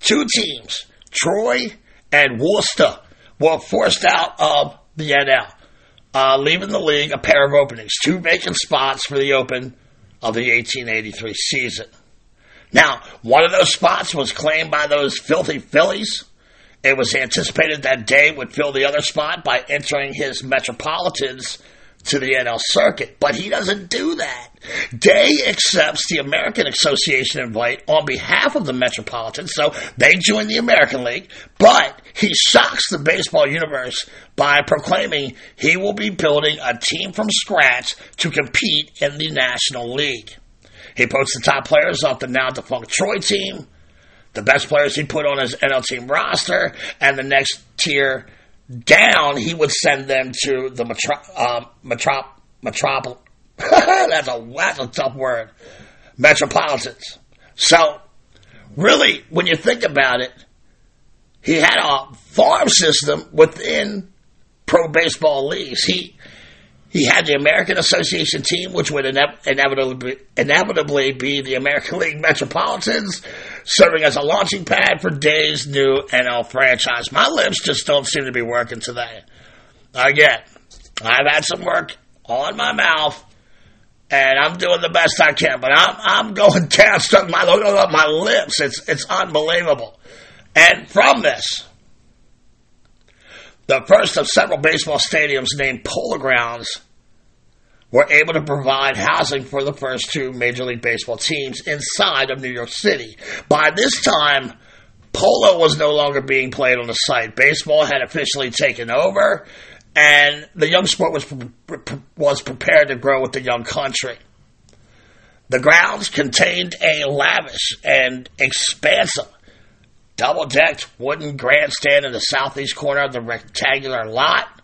Two 0.00 0.26
teams, 0.34 0.86
Troy 1.10 1.74
and 2.10 2.40
Worcester, 2.40 2.98
were 3.38 3.58
forced 3.58 4.04
out 4.06 4.40
of 4.40 4.78
the 4.96 5.10
NL, 5.10 5.52
uh, 6.14 6.38
leaving 6.38 6.70
the 6.70 6.78
league 6.78 7.12
a 7.12 7.18
pair 7.18 7.46
of 7.46 7.52
openings, 7.52 7.92
two 8.02 8.18
vacant 8.18 8.56
spots 8.56 9.06
for 9.06 9.18
the 9.18 9.34
open 9.34 9.74
of 10.22 10.34
the 10.34 10.52
1883 10.52 11.34
season. 11.34 11.86
Now, 12.74 13.02
one 13.22 13.44
of 13.44 13.52
those 13.52 13.72
spots 13.72 14.14
was 14.14 14.32
claimed 14.32 14.70
by 14.70 14.88
those 14.88 15.18
filthy 15.18 15.60
Phillies. 15.60 16.24
It 16.82 16.98
was 16.98 17.14
anticipated 17.14 17.84
that 17.84 18.06
Day 18.06 18.32
would 18.32 18.52
fill 18.52 18.72
the 18.72 18.84
other 18.84 19.00
spot 19.00 19.44
by 19.44 19.64
entering 19.68 20.12
his 20.12 20.42
Metropolitans 20.42 21.58
to 22.06 22.18
the 22.18 22.34
NL 22.34 22.58
circuit, 22.60 23.16
but 23.18 23.34
he 23.34 23.48
doesn't 23.48 23.88
do 23.88 24.16
that. 24.16 24.48
Day 24.98 25.38
accepts 25.46 26.10
the 26.10 26.18
American 26.18 26.66
Association 26.66 27.40
invite 27.40 27.82
on 27.88 28.04
behalf 28.04 28.56
of 28.56 28.66
the 28.66 28.72
Metropolitans, 28.72 29.52
so 29.54 29.72
they 29.96 30.12
join 30.18 30.48
the 30.48 30.58
American 30.58 31.04
League, 31.04 31.30
but 31.58 32.02
he 32.12 32.32
shocks 32.34 32.90
the 32.90 32.98
baseball 32.98 33.46
universe 33.46 34.08
by 34.36 34.60
proclaiming 34.66 35.34
he 35.56 35.76
will 35.76 35.94
be 35.94 36.10
building 36.10 36.58
a 36.62 36.78
team 36.78 37.12
from 37.12 37.30
scratch 37.30 37.96
to 38.16 38.30
compete 38.30 38.90
in 39.00 39.16
the 39.16 39.30
National 39.30 39.94
League. 39.94 40.36
He 40.96 41.06
puts 41.06 41.34
the 41.34 41.42
top 41.42 41.66
players 41.66 42.04
off 42.04 42.20
the 42.20 42.26
now 42.26 42.50
defunct 42.50 42.90
Troy 42.90 43.18
team, 43.18 43.66
the 44.32 44.42
best 44.42 44.68
players 44.68 44.94
he 44.94 45.04
put 45.04 45.26
on 45.26 45.38
his 45.38 45.54
NL 45.56 45.84
team 45.84 46.06
roster, 46.06 46.74
and 47.00 47.18
the 47.18 47.22
next 47.22 47.60
tier 47.76 48.26
down, 48.84 49.36
he 49.36 49.54
would 49.54 49.70
send 49.70 50.06
them 50.06 50.32
to 50.44 50.70
the 50.70 50.84
metro, 50.84 51.16
um, 51.36 51.66
metrop, 51.84 52.26
metropol. 52.64 53.18
that's 53.56 54.28
a 54.28 54.52
that's 54.56 54.78
a 54.78 54.86
tough 54.86 55.14
word. 55.14 55.50
Metropolitans. 56.16 57.18
So, 57.56 58.00
really, 58.76 59.24
when 59.30 59.46
you 59.46 59.56
think 59.56 59.84
about 59.84 60.20
it, 60.20 60.32
he 61.42 61.54
had 61.54 61.76
a 61.78 62.14
farm 62.14 62.68
system 62.68 63.28
within 63.32 64.12
pro 64.66 64.88
baseball 64.88 65.48
leagues. 65.48 65.84
He 65.84 66.16
he 66.94 67.06
had 67.06 67.26
the 67.26 67.34
American 67.34 67.76
Association 67.76 68.42
team, 68.42 68.72
which 68.72 68.88
would 68.92 69.04
ine- 69.04 69.36
inevitably, 69.44 70.16
inevitably 70.36 71.10
be 71.10 71.42
the 71.42 71.56
American 71.56 71.98
League 71.98 72.20
Metropolitans, 72.20 73.20
serving 73.64 74.04
as 74.04 74.14
a 74.14 74.22
launching 74.22 74.64
pad 74.64 75.00
for 75.00 75.10
Day's 75.10 75.66
new 75.66 76.02
NL 76.10 76.46
franchise. 76.46 77.10
My 77.10 77.26
lips 77.26 77.60
just 77.64 77.84
don't 77.84 78.06
seem 78.06 78.26
to 78.26 78.32
be 78.32 78.42
working 78.42 78.78
today. 78.78 79.24
Again, 79.92 80.40
I've 81.02 81.26
had 81.26 81.44
some 81.44 81.64
work 81.64 81.96
on 82.26 82.56
my 82.56 82.72
mouth, 82.72 83.20
and 84.08 84.38
I'm 84.38 84.56
doing 84.56 84.80
the 84.80 84.88
best 84.88 85.20
I 85.20 85.32
can, 85.32 85.60
but 85.60 85.72
I'm 85.76 85.96
I'm 85.98 86.34
going 86.34 86.66
down, 86.68 87.00
stuck 87.00 87.28
my 87.28 87.44
my 87.90 88.06
lips. 88.06 88.60
It's 88.60 88.88
it's 88.88 89.04
unbelievable. 89.06 89.98
And 90.54 90.88
from 90.88 91.22
this, 91.22 91.64
the 93.66 93.82
first 93.86 94.16
of 94.16 94.26
several 94.26 94.58
baseball 94.58 94.98
stadiums 94.98 95.48
named 95.56 95.84
Polo 95.84 96.18
Grounds 96.18 96.80
were 97.90 98.06
able 98.10 98.32
to 98.34 98.42
provide 98.42 98.96
housing 98.96 99.44
for 99.44 99.62
the 99.62 99.72
first 99.72 100.10
two 100.12 100.32
Major 100.32 100.64
League 100.64 100.82
Baseball 100.82 101.16
teams 101.16 101.60
inside 101.66 102.30
of 102.30 102.40
New 102.40 102.50
York 102.50 102.68
City. 102.68 103.16
By 103.48 103.70
this 103.74 104.02
time, 104.02 104.52
polo 105.12 105.58
was 105.58 105.78
no 105.78 105.92
longer 105.92 106.20
being 106.20 106.50
played 106.50 106.78
on 106.78 106.88
the 106.88 106.94
site. 106.94 107.36
Baseball 107.36 107.84
had 107.84 108.02
officially 108.02 108.50
taken 108.50 108.90
over, 108.90 109.46
and 109.94 110.48
the 110.56 110.68
young 110.68 110.86
sport 110.86 111.12
was 111.12 111.24
was 112.16 112.42
prepared 112.42 112.88
to 112.88 112.96
grow 112.96 113.22
with 113.22 113.32
the 113.32 113.40
young 113.40 113.62
country. 113.62 114.18
The 115.48 115.60
grounds 115.60 116.08
contained 116.08 116.74
a 116.82 117.04
lavish 117.08 117.76
and 117.84 118.28
expansive 118.40 119.28
double 120.16 120.46
decked 120.46 120.88
wooden 120.98 121.36
grandstand 121.36 122.04
in 122.04 122.12
the 122.12 122.20
southeast 122.20 122.76
corner 122.76 123.02
of 123.02 123.12
the 123.12 123.20
rectangular 123.20 124.06
lot, 124.06 124.62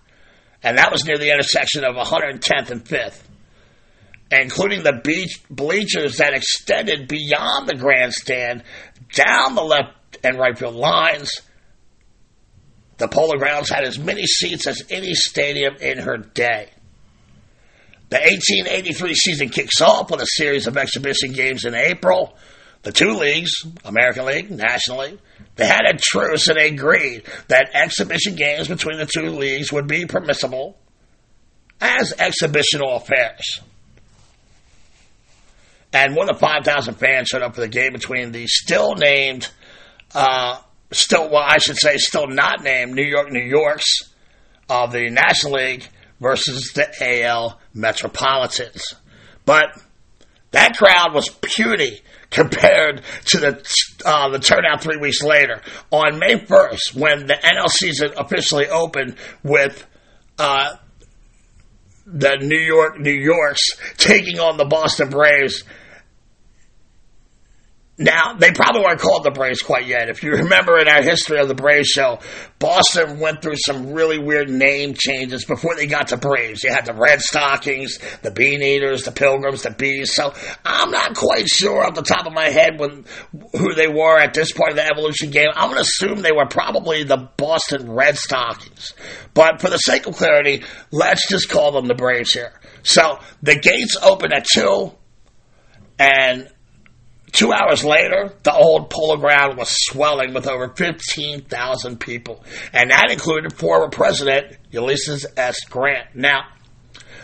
and 0.63 0.79
that 0.79 0.93
was 0.93 1.05
near 1.05 1.19
the 1.19 1.33
intersection 1.33 1.85
of 1.85 1.97
110th 1.97 2.71
and 2.71 2.85
5th, 2.85 3.21
including 4.31 4.83
the 4.83 5.01
beach 5.03 5.43
bleachers 5.51 6.19
that 6.19 6.35
extended 6.35 7.09
beyond 7.09 7.69
the 7.69 7.77
grandstand 7.77 8.63
down 9.15 9.55
the 9.55 9.63
left 9.63 10.19
and 10.23 10.39
right 10.39 10.57
field 10.59 10.75
lines. 10.75 11.31
The 12.99 13.09
Polo 13.09 13.39
Grounds 13.39 13.71
had 13.71 13.85
as 13.85 13.99
many 13.99 14.27
seats 14.27 14.67
as 14.67 14.83
any 14.91 15.15
stadium 15.15 15.77
in 15.77 15.99
her 15.99 16.19
day. 16.19 16.69
The 18.11 18.19
1883 18.19 19.15
season 19.15 19.49
kicks 19.49 19.81
off 19.81 20.11
with 20.11 20.21
a 20.21 20.27
series 20.27 20.67
of 20.67 20.77
exhibition 20.77 21.33
games 21.33 21.65
in 21.65 21.75
April. 21.75 22.37
The 22.83 22.93
two 22.93 23.15
leagues, 23.15 23.53
American 23.85 24.27
League, 24.27 24.51
National 24.51 24.99
League, 24.99 25.19
they 25.61 25.67
had 25.67 25.85
a 25.85 25.99
truce 25.99 26.49
and 26.49 26.57
agreed 26.57 27.25
that 27.49 27.69
exhibition 27.75 28.35
games 28.35 28.67
between 28.67 28.97
the 28.97 29.05
two 29.05 29.29
leagues 29.29 29.71
would 29.71 29.87
be 29.87 30.07
permissible 30.07 30.79
as 31.83 32.15
exhibitional 32.19 32.97
affairs. 32.97 33.61
And 35.93 36.15
more 36.15 36.25
than 36.25 36.37
5,000 36.37 36.95
fans 36.95 37.29
showed 37.29 37.43
up 37.43 37.55
for 37.55 37.61
the 37.61 37.69
game 37.69 37.93
between 37.93 38.33
the 38.33 38.47
still 38.47 38.95
named, 38.95 39.51
uh, 40.15 40.61
still, 40.93 41.29
well, 41.29 41.45
I 41.47 41.59
should 41.59 41.77
say, 41.77 41.99
still 41.99 42.27
not 42.27 42.63
named 42.63 42.95
New 42.95 43.05
York, 43.05 43.31
New 43.31 43.45
Yorks 43.45 43.85
of 44.71 44.93
the 44.93 45.11
National 45.11 45.55
League 45.55 45.87
versus 46.21 46.73
the 46.75 46.89
AL 47.03 47.61
Metropolitans. 47.75 48.95
But 49.45 49.79
that 50.53 50.79
crowd 50.79 51.13
was 51.13 51.29
puny 51.29 52.01
compared 52.31 53.03
to 53.27 53.39
the 53.39 53.75
uh, 54.05 54.29
the 54.31 54.39
turnout 54.39 54.83
three 54.83 54.97
weeks 54.97 55.23
later. 55.23 55.61
On 55.91 56.19
May 56.19 56.37
1st, 56.37 56.95
when 56.95 57.27
the 57.27 57.35
NL 57.35 57.69
season 57.69 58.13
officially 58.17 58.69
opened 58.69 59.17
with 59.43 59.87
uh, 60.39 60.77
the 62.07 62.37
New 62.41 62.59
York 62.59 62.99
New 62.99 63.13
Yorks 63.13 63.79
taking 63.97 64.39
on 64.39 64.57
the 64.57 64.65
Boston 64.65 65.11
Braves 65.11 65.65
now, 68.01 68.33
they 68.33 68.51
probably 68.51 68.81
weren't 68.81 68.99
called 68.99 69.25
the 69.25 69.31
Braves 69.31 69.61
quite 69.61 69.87
yet. 69.87 70.09
If 70.09 70.23
you 70.23 70.31
remember 70.31 70.79
in 70.79 70.89
our 70.89 71.03
history 71.03 71.39
of 71.39 71.49
the 71.49 71.55
Braves 71.55 71.89
show, 71.89 72.21
Boston 72.59 73.21
went 73.21 73.43
through 73.43 73.57
some 73.59 73.93
really 73.93 74.19
weird 74.19 74.49
name 74.49 74.95
changes 74.95 75.45
before 75.45 75.77
they 75.77 75.87
got 75.87 76.09
to 76.09 76.17
Braves. 76.17 76.65
You 76.65 76.73
had 76.73 76.87
the 76.87 76.95
Red 76.95 77.21
Stockings, 77.21 77.99
the 78.23 78.31
Bean 78.31 78.63
Eaters, 78.63 79.05
the 79.05 79.13
Pilgrims, 79.13 79.65
the 79.65 79.71
Bees. 79.71 80.15
So 80.15 80.33
I'm 80.65 80.91
not 80.91 81.15
quite 81.15 81.47
sure 81.47 81.85
off 81.85 81.95
the 81.95 82.01
top 82.01 82.27
of 82.27 82.33
my 82.33 82.47
head 82.47 82.81
when, 82.81 83.05
who 83.53 83.75
they 83.75 83.89
were 83.89 84.19
at 84.19 84.33
this 84.33 84.51
part 84.51 84.71
of 84.71 84.77
the 84.77 84.87
evolution 84.87 85.31
game. 85.31 85.49
I'm 85.55 85.69
going 85.69 85.77
to 85.77 85.83
assume 85.83 86.23
they 86.23 86.33
were 86.33 86.47
probably 86.47 87.03
the 87.03 87.29
Boston 87.37 87.91
Red 87.91 88.17
Stockings. 88.17 88.95
But 89.35 89.61
for 89.61 89.69
the 89.69 89.77
sake 89.77 90.07
of 90.07 90.17
clarity, 90.17 90.65
let's 90.91 91.29
just 91.29 91.51
call 91.51 91.73
them 91.73 91.87
the 91.87 91.95
Braves 91.95 92.33
here. 92.33 92.59
So 92.83 93.19
the 93.43 93.57
gates 93.57 93.99
open 94.03 94.33
at 94.33 94.47
2, 94.47 94.91
and 95.99 96.49
Two 97.33 97.53
hours 97.53 97.85
later, 97.85 98.33
the 98.43 98.53
old 98.53 98.91
polo 98.91 99.17
ground 99.17 99.57
was 99.57 99.69
swelling 99.71 100.35
with 100.35 100.47
over 100.47 100.69
15,000 100.69 102.01
people, 102.01 102.45
and 102.73 102.91
that 102.91 103.11
included 103.11 103.53
former 103.53 103.89
President 103.89 104.57
Ulysses 104.71 105.27
S. 105.37 105.61
Grant. 105.69 106.15
Now, 106.15 106.43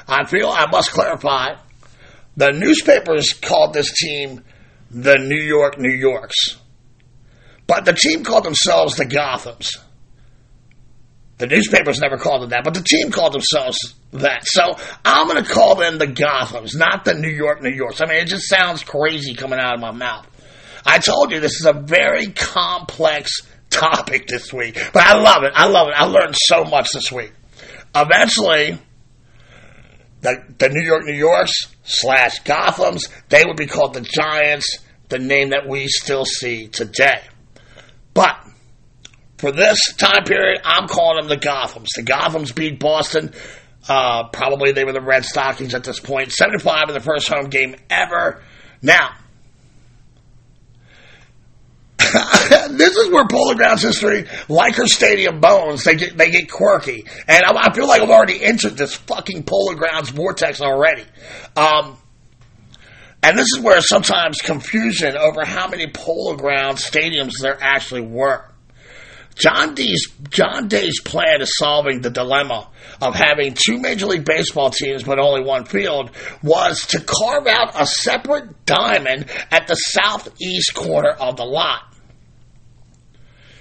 I 0.06 0.24
feel 0.26 0.48
I 0.48 0.66
must 0.70 0.92
clarify 0.92 1.56
the 2.36 2.52
newspapers 2.52 3.32
called 3.32 3.74
this 3.74 3.92
team 3.92 4.44
the 4.90 5.16
New 5.16 5.42
York 5.42 5.78
New 5.78 5.94
Yorks, 5.94 6.56
but 7.66 7.84
the 7.84 7.92
team 7.92 8.22
called 8.22 8.44
themselves 8.44 8.96
the 8.96 9.06
Gothams. 9.06 9.76
The 11.38 11.46
newspapers 11.46 12.00
never 12.00 12.16
called 12.16 12.44
it 12.44 12.50
that, 12.50 12.64
but 12.64 12.72
the 12.72 12.82
team 12.82 13.10
called 13.10 13.34
themselves 13.34 13.94
that. 14.12 14.46
So 14.46 14.74
I'm 15.04 15.28
going 15.28 15.44
to 15.44 15.50
call 15.50 15.74
them 15.74 15.98
the 15.98 16.06
Gothams, 16.06 16.74
not 16.74 17.04
the 17.04 17.14
New 17.14 17.28
York 17.28 17.62
New 17.62 17.70
Yorks. 17.70 18.00
I 18.00 18.06
mean, 18.06 18.16
it 18.18 18.28
just 18.28 18.48
sounds 18.48 18.82
crazy 18.82 19.34
coming 19.34 19.58
out 19.58 19.74
of 19.74 19.80
my 19.80 19.90
mouth. 19.90 20.26
I 20.86 20.98
told 20.98 21.32
you 21.32 21.40
this 21.40 21.60
is 21.60 21.66
a 21.66 21.74
very 21.74 22.28
complex 22.28 23.42
topic 23.68 24.28
this 24.28 24.52
week, 24.52 24.78
but 24.94 25.02
I 25.02 25.14
love 25.14 25.42
it. 25.42 25.52
I 25.54 25.66
love 25.66 25.88
it. 25.88 25.94
I 25.96 26.04
learned 26.04 26.36
so 26.36 26.64
much 26.64 26.88
this 26.94 27.12
week. 27.12 27.32
Eventually, 27.94 28.78
the, 30.22 30.42
the 30.58 30.68
New 30.70 30.82
York 30.82 31.04
New 31.04 31.14
Yorks 31.14 31.66
slash 31.84 32.42
Gothams, 32.42 33.10
they 33.28 33.44
would 33.44 33.56
be 33.56 33.66
called 33.66 33.94
the 33.94 34.00
Giants, 34.00 34.78
the 35.08 35.18
name 35.18 35.50
that 35.50 35.68
we 35.68 35.88
still 35.88 36.24
see 36.24 36.68
today. 36.68 37.20
But 38.14 38.36
for 39.38 39.52
this 39.52 39.78
time 39.96 40.24
period, 40.24 40.60
I'm 40.64 40.88
calling 40.88 41.26
them 41.26 41.28
the 41.28 41.36
Gothams. 41.36 41.88
The 41.94 42.02
Gothams 42.02 42.54
beat 42.54 42.80
Boston. 42.80 43.32
Uh, 43.88 44.28
probably 44.28 44.72
they 44.72 44.84
were 44.84 44.92
the 44.92 45.00
Red 45.00 45.24
Stockings 45.24 45.74
at 45.74 45.84
this 45.84 46.00
point. 46.00 46.32
75 46.32 46.88
in 46.88 46.94
the 46.94 47.00
first 47.00 47.28
home 47.28 47.50
game 47.50 47.76
ever. 47.90 48.42
Now, 48.82 49.14
this 52.70 52.96
is 52.96 53.10
where 53.10 53.26
Polo 53.26 53.54
Grounds 53.54 53.82
history, 53.82 54.26
like 54.48 54.76
her 54.76 54.86
stadium 54.86 55.40
bones, 55.40 55.84
they 55.84 55.96
get 55.96 56.16
they 56.16 56.30
get 56.30 56.50
quirky, 56.50 57.04
and 57.26 57.44
I, 57.44 57.68
I 57.68 57.74
feel 57.74 57.88
like 57.88 58.00
I've 58.00 58.10
already 58.10 58.42
entered 58.42 58.76
this 58.76 58.94
fucking 58.94 59.44
Polo 59.44 59.74
Grounds 59.74 60.10
vortex 60.10 60.60
already. 60.60 61.04
Um, 61.56 61.96
and 63.22 63.36
this 63.36 63.48
is 63.56 63.60
where 63.60 63.80
sometimes 63.80 64.38
confusion 64.38 65.16
over 65.16 65.44
how 65.44 65.68
many 65.68 65.88
Polo 65.88 66.36
Grounds 66.36 66.88
stadiums 66.88 67.32
there 67.40 67.58
actually 67.60 68.02
were. 68.02 68.44
John 69.36 69.74
Day's, 69.74 70.06
John 70.30 70.68
Day's 70.68 71.00
plan 71.00 71.42
is 71.42 71.56
solving 71.58 72.00
the 72.00 72.10
dilemma 72.10 72.68
of 73.02 73.14
having 73.14 73.54
two 73.54 73.78
Major 73.78 74.06
League 74.06 74.24
Baseball 74.24 74.70
teams 74.70 75.02
but 75.02 75.18
only 75.18 75.42
one 75.42 75.66
field 75.66 76.10
was 76.42 76.86
to 76.86 77.00
carve 77.00 77.46
out 77.46 77.80
a 77.80 77.86
separate 77.86 78.64
diamond 78.64 79.26
at 79.50 79.66
the 79.66 79.74
southeast 79.74 80.74
corner 80.74 81.10
of 81.10 81.36
the 81.36 81.44
lot. 81.44 81.82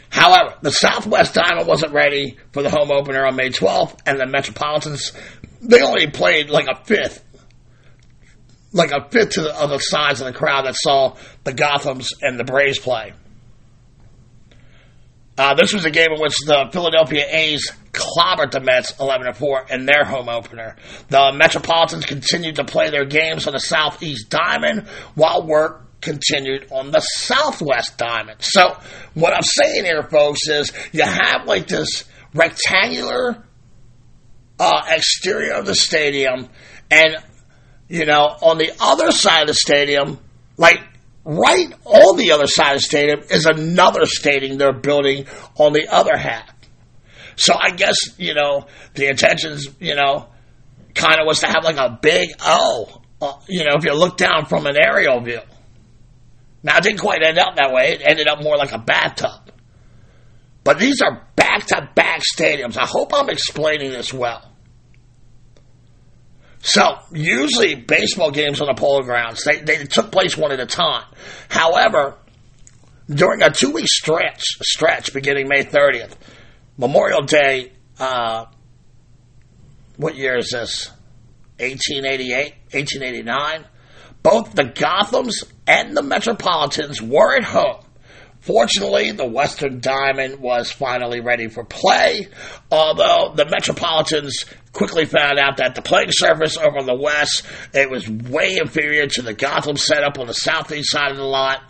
However, 0.10 0.56
the 0.62 0.72
Southwest 0.72 1.34
Diamond 1.34 1.68
wasn't 1.68 1.92
ready 1.92 2.38
for 2.54 2.64
the 2.64 2.70
home 2.70 2.90
opener 2.90 3.26
on 3.26 3.36
May 3.36 3.50
12th, 3.50 4.00
and 4.06 4.18
the 4.18 4.26
Metropolitans, 4.26 5.12
they 5.62 5.82
only 5.82 6.08
played 6.08 6.50
like 6.50 6.68
a 6.68 6.86
fifth, 6.86 7.22
like 8.72 8.92
a 8.92 9.10
fifth 9.10 9.36
the, 9.36 9.54
of 9.54 9.72
the 9.72 9.80
size 9.80 10.22
of 10.22 10.28
the 10.28 10.32
crowd 10.32 10.68
that 10.68 10.76
saw 10.78 11.18
the 11.44 11.52
Gothams 11.52 12.12
and 12.22 12.40
the 12.40 12.46
Braves 12.46 12.80
play. 12.80 13.12
Uh, 15.38 15.54
this 15.54 15.74
was 15.74 15.84
a 15.86 15.92
game 15.92 16.14
in 16.14 16.20
which 16.20 16.38
the 16.46 16.70
Philadelphia 16.72 17.26
A's 17.30 17.70
clobbered 17.92 18.52
the 18.52 18.62
Mets 18.62 18.98
11 19.00 19.34
4 19.34 19.66
in 19.70 19.86
their 19.86 20.06
home 20.06 20.30
opener. 20.30 20.78
The 21.10 21.34
Metropolitans 21.34 22.06
continued 22.06 22.56
to 22.56 22.64
play 22.64 22.90
their 22.90 23.06
games 23.06 23.46
on 23.46 23.54
the 23.54 23.60
Southeast 23.60 24.30
Diamond 24.30 24.88
while 25.16 25.46
work 25.46 26.02
continued 26.02 26.68
on 26.72 26.92
the 26.92 27.02
Southwest 27.02 27.98
Diamond. 27.98 28.42
So, 28.42 28.78
what 29.14 29.34
I'm 29.34 29.44
saying 29.44 29.86
here, 29.86 30.04
folks, 30.04 30.48
is 30.48 30.72
you 30.94 31.04
have 31.04 31.46
like 31.46 31.68
this 31.68 32.06
rectangular 32.34 33.44
uh, 34.60 34.82
exterior 34.88 35.54
of 35.54 35.66
the 35.66 35.76
stadium, 35.76 36.48
and 36.90 37.18
you 37.90 38.06
know, 38.06 38.24
on 38.42 38.58
the 38.58 38.72
other 38.80 39.12
side 39.12 39.42
of 39.42 39.48
the 39.48 39.54
stadium, 39.54 40.20
like 40.58 40.80
Right 41.26 41.74
on 41.86 42.18
the 42.18 42.32
other 42.32 42.46
side 42.46 42.76
of 42.76 42.82
the 42.82 42.86
stadium 42.86 43.20
is 43.32 43.46
another 43.48 44.06
stadium 44.06 44.58
they're 44.60 44.72
building 44.72 45.26
on 45.58 45.74
the 45.74 45.88
other 45.92 46.16
half. 46.16 46.54
So 47.36 47.56
I 47.60 47.72
guess, 47.72 48.18
you 48.20 48.36
know, 48.36 48.68
the 48.94 49.10
intentions, 49.10 49.68
you 49.80 49.96
know, 49.96 50.28
kind 50.94 51.20
of 51.20 51.26
was 51.26 51.40
to 51.40 51.48
have 51.48 51.64
like 51.64 51.78
a 51.78 51.98
big 52.00 52.30
O, 52.42 53.02
uh, 53.22 53.34
you 53.50 53.64
know, 53.64 53.74
if 53.76 53.84
you 53.84 53.94
look 53.94 54.18
down 54.18 54.46
from 54.46 54.68
an 54.68 54.78
aerial 54.78 55.20
view. 55.22 55.42
Now, 56.64 56.78
it 56.78 56.84
didn't 56.84 57.00
quite 57.00 57.22
end 57.24 57.38
up 57.38 57.56
that 57.58 57.74
way. 57.74 57.94
It 57.94 58.02
ended 58.06 58.28
up 58.28 58.42
more 58.42 58.58
like 58.58 58.72
a 58.72 58.80
bathtub. 58.80 59.52
But 60.64 60.80
these 60.80 61.02
are 61.02 61.28
back 61.36 61.66
to 61.68 61.90
back 61.96 62.22
stadiums. 62.22 62.78
I 62.78 62.86
hope 62.86 63.14
I'm 63.14 63.30
explaining 63.30 63.92
this 63.92 64.14
well. 64.14 64.52
So 66.66 66.98
usually 67.12 67.76
baseball 67.76 68.32
games 68.32 68.60
on 68.60 68.66
the 68.66 68.74
polo 68.74 69.04
grounds 69.04 69.44
they, 69.44 69.62
they 69.62 69.84
took 69.84 70.12
place 70.12 70.36
one 70.36 70.52
at 70.52 70.60
a 70.60 70.66
time. 70.66 71.06
However, 71.48 72.18
during 73.08 73.44
a 73.44 73.52
two 73.52 73.70
week 73.70 73.88
stretch 73.88 74.42
stretch 74.64 75.14
beginning 75.14 75.48
May 75.48 75.64
30th, 75.64 76.14
Memorial 76.76 77.22
Day. 77.22 77.72
Uh, 78.00 78.46
what 79.98 80.16
year 80.16 80.38
is 80.38 80.50
this? 80.50 80.90
1888, 81.60 82.56
1889. 82.72 83.66
Both 84.24 84.56
the 84.56 84.64
Gothams 84.64 85.44
and 85.68 85.96
the 85.96 86.02
Metropolitans 86.02 87.00
were 87.00 87.38
at 87.38 87.44
home. 87.44 87.85
Fortunately, 88.46 89.12
the 89.12 89.26
Western 89.26 89.80
Diamond 89.80 90.40
was 90.40 90.72
finally 90.72 91.20
ready 91.20 91.48
for 91.48 91.64
play, 91.64 92.28
although 92.72 93.34
the 93.36 93.46
Metropolitans 93.46 94.46
quickly 94.72 95.06
found 95.06 95.40
out 95.40 95.58
that 95.58 95.74
the 95.74 95.82
playing 95.82 96.12
surface 96.12 96.56
over 96.56 96.78
on 96.78 96.86
the 96.86 96.94
west, 96.94 97.42
it 97.74 97.90
was 97.90 98.08
way 98.08 98.58
inferior 98.58 99.08
to 99.08 99.24
the 99.24 99.34
Gotham 99.34 99.78
setup 99.78 100.20
on 100.20 100.28
the 100.28 100.34
southeast 100.34 100.92
side 100.92 101.10
of 101.10 101.18
the 101.18 101.24
lot. 101.24 101.64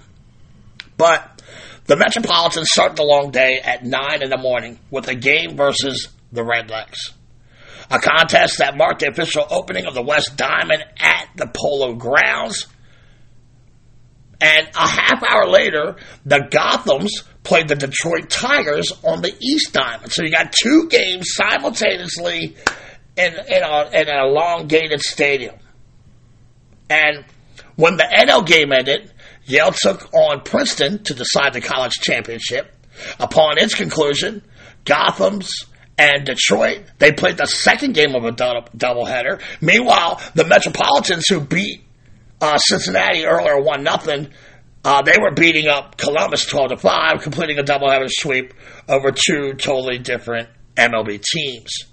But 0.97 1.41
the 1.85 1.95
Metropolitans 1.95 2.67
started 2.69 2.97
the 2.97 3.03
long 3.03 3.31
day 3.31 3.61
at 3.63 3.85
9 3.85 4.21
in 4.21 4.29
the 4.29 4.37
morning 4.37 4.77
with 4.91 5.07
a 5.07 5.15
game 5.15 5.55
versus 5.55 6.09
the 6.33 6.41
Redlegs. 6.41 7.13
A 7.89 7.99
contest 7.99 8.57
that 8.57 8.75
marked 8.75 8.99
the 8.99 9.11
official 9.11 9.47
opening 9.49 9.85
of 9.85 9.93
the 9.93 10.01
West 10.01 10.35
Diamond 10.35 10.83
at 10.99 11.29
the 11.37 11.47
Polo 11.47 11.93
Grounds. 11.93 12.67
And 14.41 14.67
a 14.75 14.87
half 14.87 15.23
hour 15.23 15.47
later, 15.47 15.95
the 16.25 16.39
Gothams 16.39 17.11
played 17.43 17.67
the 17.67 17.75
Detroit 17.75 18.29
Tigers 18.29 18.91
on 19.03 19.21
the 19.21 19.33
East 19.39 19.73
Diamond. 19.73 20.11
So 20.11 20.23
you 20.23 20.31
got 20.31 20.51
two 20.51 20.87
games 20.89 21.29
simultaneously 21.33 22.55
in, 23.15 23.33
in, 23.33 23.63
a, 23.63 23.89
in 23.93 24.09
an 24.09 24.25
elongated 24.25 25.01
stadium. 25.01 25.55
And 26.89 27.25
when 27.75 27.97
the 27.97 28.03
NL 28.03 28.45
game 28.45 28.71
ended, 28.71 29.11
Yale 29.45 29.71
took 29.71 30.13
on 30.13 30.41
Princeton 30.41 31.03
to 31.03 31.13
decide 31.13 31.53
the 31.53 31.61
college 31.61 31.93
championship. 31.93 32.71
Upon 33.19 33.57
its 33.57 33.75
conclusion, 33.75 34.41
Gotham's 34.85 35.65
and 35.97 36.25
Detroit, 36.25 36.83
they 36.99 37.11
played 37.11 37.37
the 37.37 37.45
second 37.45 37.93
game 37.93 38.15
of 38.15 38.25
a 38.25 38.31
double, 38.31 38.63
doubleheader. 38.75 39.41
Meanwhile, 39.61 40.21
the 40.33 40.45
Metropolitans, 40.45 41.25
who 41.29 41.39
beat 41.39 41.84
uh, 42.41 42.57
Cincinnati 42.57 43.25
earlier, 43.25 43.59
one 43.59 43.83
nothing. 43.83 44.31
Uh, 44.83 45.01
they 45.01 45.17
were 45.19 45.31
beating 45.31 45.67
up 45.67 45.97
Columbus 45.97 46.45
twelve 46.45 46.69
to 46.69 46.77
five, 46.77 47.21
completing 47.21 47.57
a 47.57 47.63
doubleheader 47.63 48.09
sweep 48.09 48.53
over 48.87 49.11
two 49.11 49.53
totally 49.53 49.97
different 49.97 50.49
MLB 50.75 51.21
teams. 51.21 51.85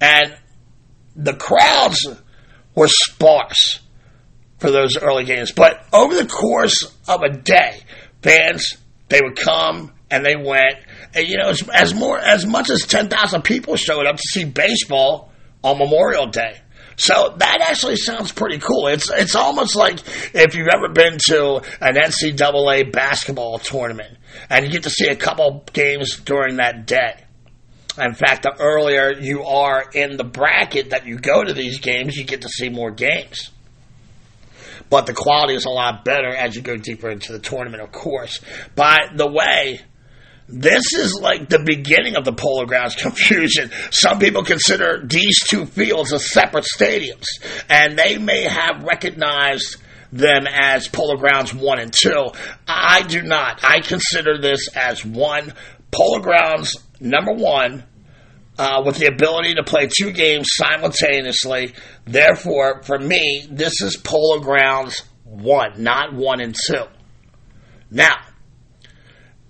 And 0.00 0.36
the 1.14 1.34
crowds 1.34 2.06
were 2.74 2.88
sparse 2.88 3.80
for 4.58 4.70
those 4.70 4.96
early 4.96 5.24
games, 5.24 5.52
but 5.52 5.84
over 5.92 6.14
the 6.14 6.26
course 6.26 6.94
of 7.08 7.22
a 7.22 7.30
day, 7.30 7.80
fans 8.22 8.76
they 9.08 9.20
would 9.22 9.36
come 9.36 9.92
and 10.10 10.24
they 10.24 10.36
went, 10.36 10.76
and 11.14 11.26
you 11.26 11.36
know, 11.36 11.48
as, 11.50 11.68
as 11.68 11.94
more 11.94 12.18
as 12.18 12.46
much 12.46 12.70
as 12.70 12.82
ten 12.82 13.08
thousand 13.08 13.42
people 13.42 13.76
showed 13.76 14.06
up 14.06 14.16
to 14.16 14.22
see 14.22 14.44
baseball 14.44 15.32
on 15.62 15.78
Memorial 15.78 16.26
Day. 16.26 16.60
So 16.96 17.34
that 17.38 17.60
actually 17.60 17.96
sounds 17.96 18.32
pretty 18.32 18.58
cool. 18.58 18.86
It's 18.88 19.10
it's 19.10 19.34
almost 19.34 19.76
like 19.76 19.98
if 20.34 20.54
you've 20.54 20.68
ever 20.68 20.88
been 20.88 21.18
to 21.28 21.56
an 21.80 21.94
NCAA 21.96 22.90
basketball 22.90 23.58
tournament 23.58 24.16
and 24.48 24.64
you 24.64 24.72
get 24.72 24.84
to 24.84 24.90
see 24.90 25.08
a 25.08 25.16
couple 25.16 25.64
games 25.72 26.18
during 26.20 26.56
that 26.56 26.86
day. 26.86 27.22
In 27.98 28.14
fact, 28.14 28.42
the 28.42 28.54
earlier 28.58 29.12
you 29.12 29.44
are 29.44 29.84
in 29.94 30.16
the 30.16 30.24
bracket 30.24 30.90
that 30.90 31.06
you 31.06 31.18
go 31.18 31.42
to 31.44 31.52
these 31.52 31.80
games, 31.80 32.16
you 32.16 32.24
get 32.24 32.42
to 32.42 32.48
see 32.48 32.68
more 32.68 32.90
games. 32.90 33.50
But 34.88 35.06
the 35.06 35.14
quality 35.14 35.54
is 35.54 35.64
a 35.64 35.70
lot 35.70 36.04
better 36.04 36.28
as 36.28 36.54
you 36.54 36.62
go 36.62 36.76
deeper 36.76 37.10
into 37.10 37.32
the 37.32 37.38
tournament, 37.38 37.82
of 37.82 37.92
course. 37.92 38.40
By 38.74 38.98
the 39.14 39.26
way, 39.26 39.80
this 40.48 40.92
is 40.94 41.18
like 41.20 41.48
the 41.48 41.62
beginning 41.64 42.16
of 42.16 42.24
the 42.24 42.32
Polo 42.32 42.66
Grounds 42.66 42.94
confusion. 43.00 43.70
Some 43.90 44.18
people 44.18 44.44
consider 44.44 45.04
these 45.04 45.38
two 45.40 45.66
fields 45.66 46.12
as 46.12 46.30
separate 46.30 46.64
stadiums, 46.64 47.26
and 47.68 47.98
they 47.98 48.18
may 48.18 48.42
have 48.42 48.84
recognized 48.84 49.76
them 50.12 50.46
as 50.46 50.88
Polo 50.88 51.16
Grounds 51.16 51.52
1 51.52 51.80
and 51.80 51.92
2. 51.92 52.26
I 52.68 53.02
do 53.02 53.22
not. 53.22 53.60
I 53.64 53.80
consider 53.80 54.38
this 54.38 54.68
as 54.74 55.04
one 55.04 55.52
Polo 55.90 56.20
Grounds 56.20 56.76
number 57.00 57.32
1 57.32 57.84
uh, 58.58 58.82
with 58.86 58.98
the 58.98 59.06
ability 59.06 59.54
to 59.54 59.64
play 59.64 59.88
two 59.88 60.12
games 60.12 60.48
simultaneously. 60.52 61.74
Therefore, 62.04 62.82
for 62.82 62.98
me, 62.98 63.46
this 63.50 63.80
is 63.82 63.96
Polo 63.96 64.40
Grounds 64.40 65.02
1, 65.24 65.82
not 65.82 66.14
1 66.14 66.40
and 66.40 66.54
2. 66.68 66.74
Now, 67.90 68.16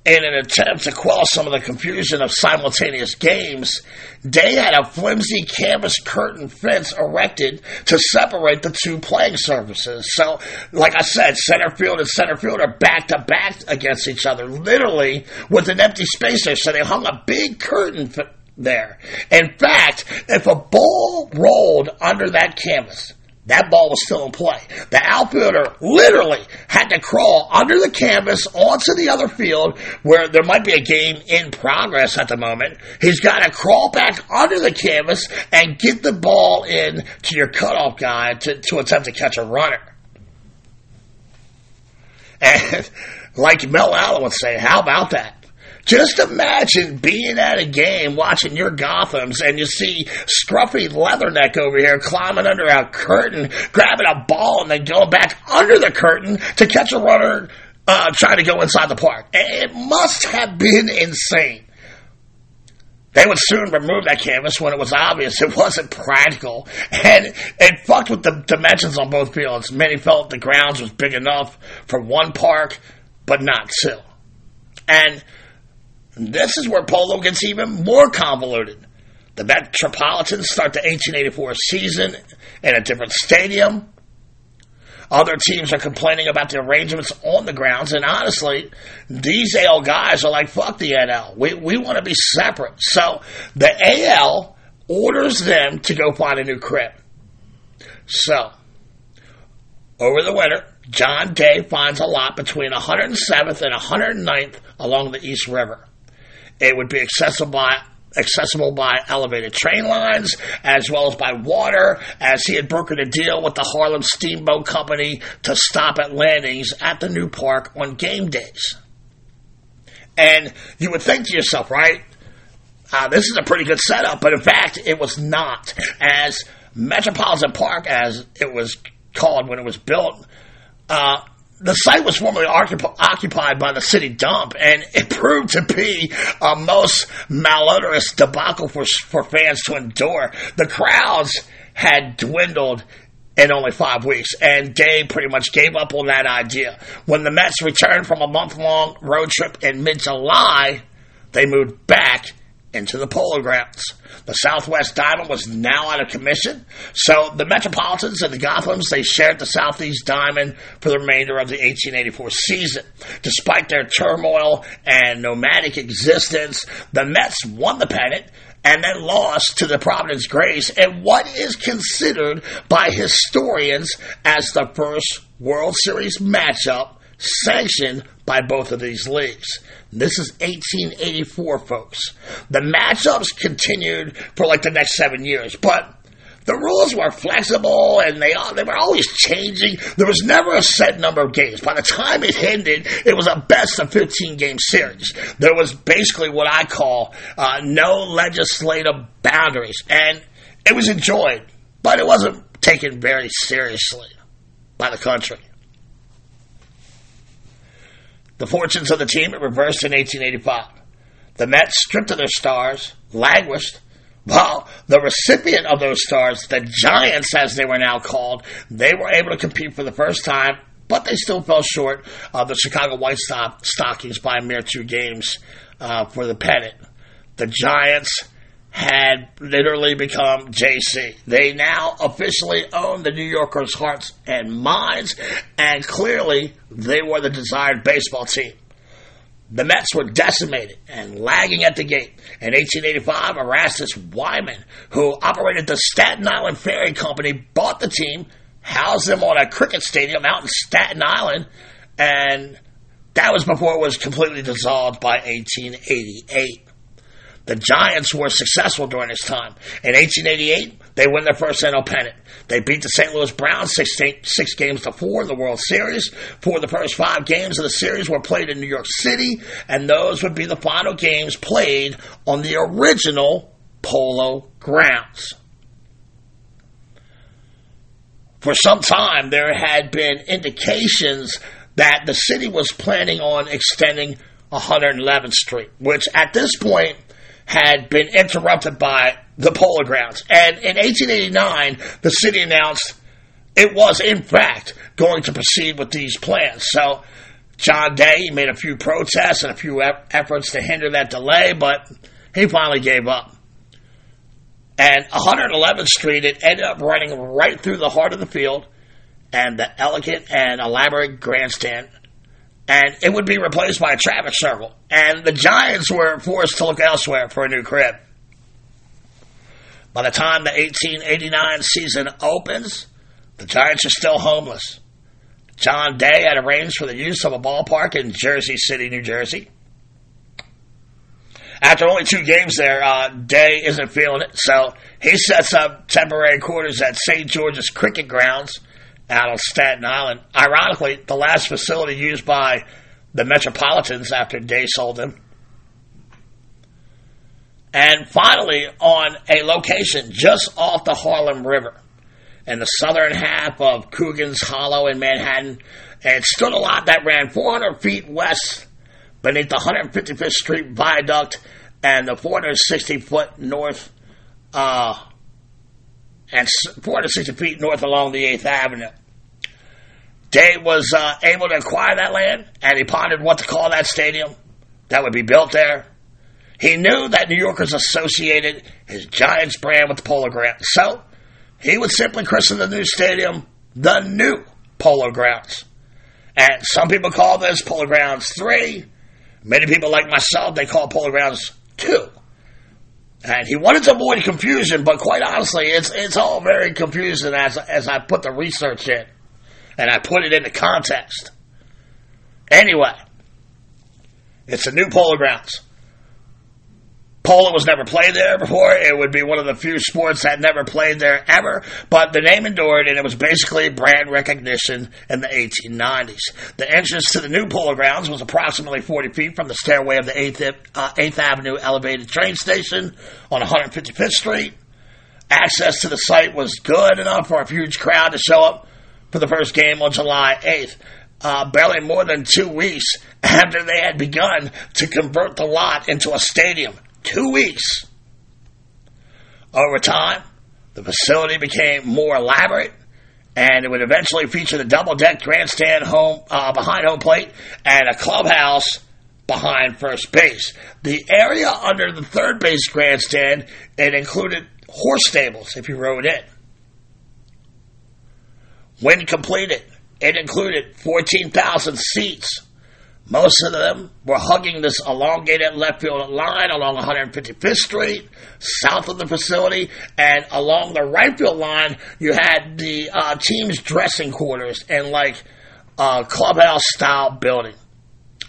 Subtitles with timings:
[0.06, 3.82] in an attempt to quell some of the confusion of simultaneous games,
[4.22, 10.08] they had a flimsy canvas curtain fence erected to separate the two playing surfaces.
[10.14, 10.38] So,
[10.70, 14.46] like I said, center field and center field are back to back against each other,
[14.46, 16.54] literally with an empty space there.
[16.54, 18.12] So they hung a big curtain
[18.56, 18.98] there.
[19.32, 23.12] In fact, if a ball rolled under that canvas,
[23.46, 24.58] that ball was still in play.
[24.90, 30.42] The outfielder literally had to crawl under the canvas onto the other field where there
[30.42, 32.78] might be a game in progress at the moment.
[33.00, 37.48] He's got to crawl back under the canvas and get the ball in to your
[37.48, 39.94] cutoff guy to, to attempt to catch a runner.
[42.40, 42.90] And
[43.36, 45.35] like Mel Allen would say, how about that?
[45.86, 51.78] Just imagine being at a game watching your Gothams and you see scruffy Leatherneck over
[51.78, 56.38] here climbing under a curtain, grabbing a ball and then going back under the curtain
[56.56, 57.48] to catch a runner
[57.86, 59.26] uh, trying to go inside the park.
[59.32, 61.62] It must have been insane.
[63.12, 66.66] They would soon remove that canvas when it was obvious it wasn't practical.
[66.90, 69.70] And it fucked with the dimensions on both fields.
[69.70, 72.76] Many felt the grounds was big enough for one park,
[73.24, 73.98] but not two.
[74.88, 75.24] And
[76.16, 78.86] this is where polo gets even more convoluted.
[79.34, 82.16] The Metropolitans start the 1884 season
[82.62, 83.90] in a different stadium.
[85.10, 88.72] Other teams are complaining about the arrangements on the grounds, and honestly,
[89.08, 91.36] these AL guys are like, fuck the NL.
[91.36, 92.74] We, we want to be separate.
[92.78, 93.20] So
[93.54, 93.70] the
[94.10, 94.56] AL
[94.88, 96.92] orders them to go find a new crib.
[98.06, 98.52] So,
[100.00, 105.46] over the winter, John Day finds a lot between 107th and 109th along the East
[105.46, 105.86] River.
[106.60, 107.82] It would be accessible by
[108.16, 113.04] accessible by elevated train lines as well as by water, as he had brokered a
[113.04, 117.94] deal with the Harlem Steamboat Company to stop at landings at the new park on
[117.94, 118.76] game days.
[120.16, 122.02] And you would think to yourself, right?
[122.92, 125.74] Uh, this is a pretty good setup, but in fact, it was not.
[126.00, 126.38] As
[126.74, 128.76] Metropolitan Park, as it was
[129.12, 130.26] called when it was built,
[130.88, 131.20] uh,
[131.58, 136.12] the site was formerly occup- occupied by the city dump, and it proved to be
[136.40, 140.32] a most malodorous debacle for, for fans to endure.
[140.56, 142.84] The crowds had dwindled
[143.36, 146.78] in only five weeks, and Day pretty much gave up on that idea.
[147.04, 150.82] When the Mets returned from a month long road trip in mid July,
[151.32, 152.32] they moved back
[152.76, 153.82] into the polo grounds.
[154.26, 156.64] The Southwest Diamond was now out of commission,
[156.94, 161.48] so the Metropolitans and the Gothams they shared the Southeast Diamond for the remainder of
[161.48, 162.84] the 1884 season.
[163.22, 168.26] Despite their turmoil and nomadic existence, the Mets won the pennant
[168.64, 173.92] and then lost to the Providence Grays in what is considered by historians
[174.24, 179.46] as the first World Series matchup sanctioned by both of these leagues.
[179.92, 181.98] This is 1884, folks.
[182.50, 185.96] The matchups continued for like the next seven years, but
[186.46, 189.78] the rules were flexible and they they were always changing.
[189.96, 191.60] There was never a set number of games.
[191.60, 195.12] By the time it ended, it was a best of 15 game series.
[195.38, 200.22] There was basically what I call uh, no legislative boundaries, and
[200.64, 201.44] it was enjoyed,
[201.82, 204.08] but it wasn't taken very seriously
[204.78, 205.38] by the country.
[208.38, 210.82] The fortunes of the team reversed in 1885.
[211.36, 213.80] The Mets, stripped of their stars, languished,
[214.24, 219.12] while the recipient of those stars, the Giants as they were now called, they were
[219.12, 220.58] able to compete for the first time,
[220.88, 225.38] but they still fell short of the Chicago White Stockings by a mere two games
[225.80, 226.74] uh, for the pennant.
[227.36, 228.10] The Giants
[228.76, 231.16] had literally become JC.
[231.26, 235.16] They now officially own the New Yorkers' hearts and minds,
[235.56, 238.52] and clearly they were the desired baseball team.
[239.50, 242.20] The Mets were decimated and lagging at the gate.
[242.42, 248.26] In 1885, Erastus Wiman, who operated the Staten Island Ferry Company, bought the team,
[248.60, 251.46] housed them on a cricket stadium out in Staten Island,
[251.96, 252.60] and
[253.14, 256.65] that was before it was completely dissolved by 1888.
[257.46, 259.54] The Giants were successful during this time.
[259.84, 262.16] In 1888, they win their first NL pennant.
[262.48, 263.14] They beat the St.
[263.14, 266.10] Louis Browns six, six games to four in the World Series.
[266.40, 269.40] Four of the first five games of the series were played in New York City,
[269.68, 275.32] and those would be the final games played on the original Polo grounds.
[278.40, 281.38] For some time, there had been indications
[281.76, 284.16] that the city was planning on extending
[284.50, 286.96] 111th Street, which at this point
[287.46, 290.22] had been interrupted by the polo grounds.
[290.28, 292.94] And in 1889, the city announced
[293.54, 296.66] it was, in fact, going to proceed with these plans.
[296.68, 297.02] So
[297.56, 301.90] John Day made a few protests and a few efforts to hinder that delay, but
[302.34, 303.34] he finally gave up.
[304.78, 308.66] And 111th Street, it ended up running right through the heart of the field
[309.32, 311.88] and the elegant and elaborate grandstand
[312.68, 314.74] and it would be replaced by a traffic circle.
[314.90, 317.96] And the Giants were forced to look elsewhere for a new crib.
[319.92, 322.86] By the time the 1889 season opens,
[323.36, 324.80] the Giants are still homeless.
[325.56, 329.48] John Day had arranged for the use of a ballpark in Jersey City, New Jersey.
[331.62, 336.38] After only two games there, uh, Day isn't feeling it, so he sets up temporary
[336.38, 337.30] quarters at St.
[337.30, 338.60] George's Cricket Grounds
[339.08, 340.20] out on Staten Island.
[340.34, 342.64] Ironically, the last facility used by
[343.14, 345.20] the Metropolitans after Day sold them.
[347.72, 351.74] And finally, on a location just off the Harlem River,
[352.46, 355.58] in the southern half of Coogan's Hollow in Manhattan,
[356.02, 358.66] it stood a lot that ran 400 feet west
[359.22, 361.40] beneath the 155th Street Viaduct
[361.82, 363.92] and the 460 foot north
[364.54, 364.94] uh,
[366.32, 366.48] and
[366.82, 368.88] 460 feet north along the 8th Avenue.
[370.30, 373.86] Day was uh, able to acquire that land, and he pondered what to call that
[373.86, 374.34] stadium
[374.88, 375.86] that would be built there.
[376.60, 381.02] He knew that New Yorkers associated his Giants brand with the Polo Grounds, so
[381.60, 383.46] he would simply christen the new stadium
[383.76, 384.42] the New
[384.78, 385.64] Polo Grounds.
[386.36, 388.84] And some people call this Polo Grounds 3.
[389.44, 392.08] Many people, like myself, they call Polo Grounds 2.
[393.26, 397.56] And he wanted to avoid confusion, but quite honestly, it's it's all very confusing as
[397.58, 399.04] as I put the research in
[399.76, 401.32] and I put it into context.
[402.50, 402.94] Anyway,
[404.46, 405.60] it's a new polo grounds.
[407.26, 408.72] Polo was never played there before.
[408.72, 412.20] It would be one of the few sports that never played there ever, but the
[412.20, 416.20] name endured and it was basically brand recognition in the 1890s.
[416.56, 420.06] The entrance to the new polo grounds was approximately 40 feet from the stairway of
[420.06, 422.94] the 8th, uh, 8th Avenue elevated train station
[423.28, 424.54] on 155th Street.
[425.28, 428.68] Access to the site was good enough for a huge crowd to show up
[429.10, 430.76] for the first game on July 8th.
[431.22, 432.84] uh, barely more than two weeks
[433.24, 436.74] after they had begun to convert the lot into a stadium.
[437.06, 437.86] Two weeks.
[439.54, 440.22] Over time,
[440.74, 442.72] the facility became more elaborate,
[443.36, 447.30] and it would eventually feature the double-deck grandstand home uh, behind home plate
[447.64, 448.80] and a clubhouse
[449.26, 450.52] behind first base.
[450.82, 453.46] The area under the third base grandstand
[453.78, 456.22] it included horse stables if you rode in.
[458.80, 459.62] When completed,
[460.00, 462.45] it included 14,000 seats.
[463.08, 468.08] Most of them were hugging this elongated left field line along 155th Street,
[468.40, 473.62] south of the facility, and along the right field line, you had the uh, team's
[473.62, 475.22] dressing quarters and like
[475.78, 477.54] a clubhouse style building,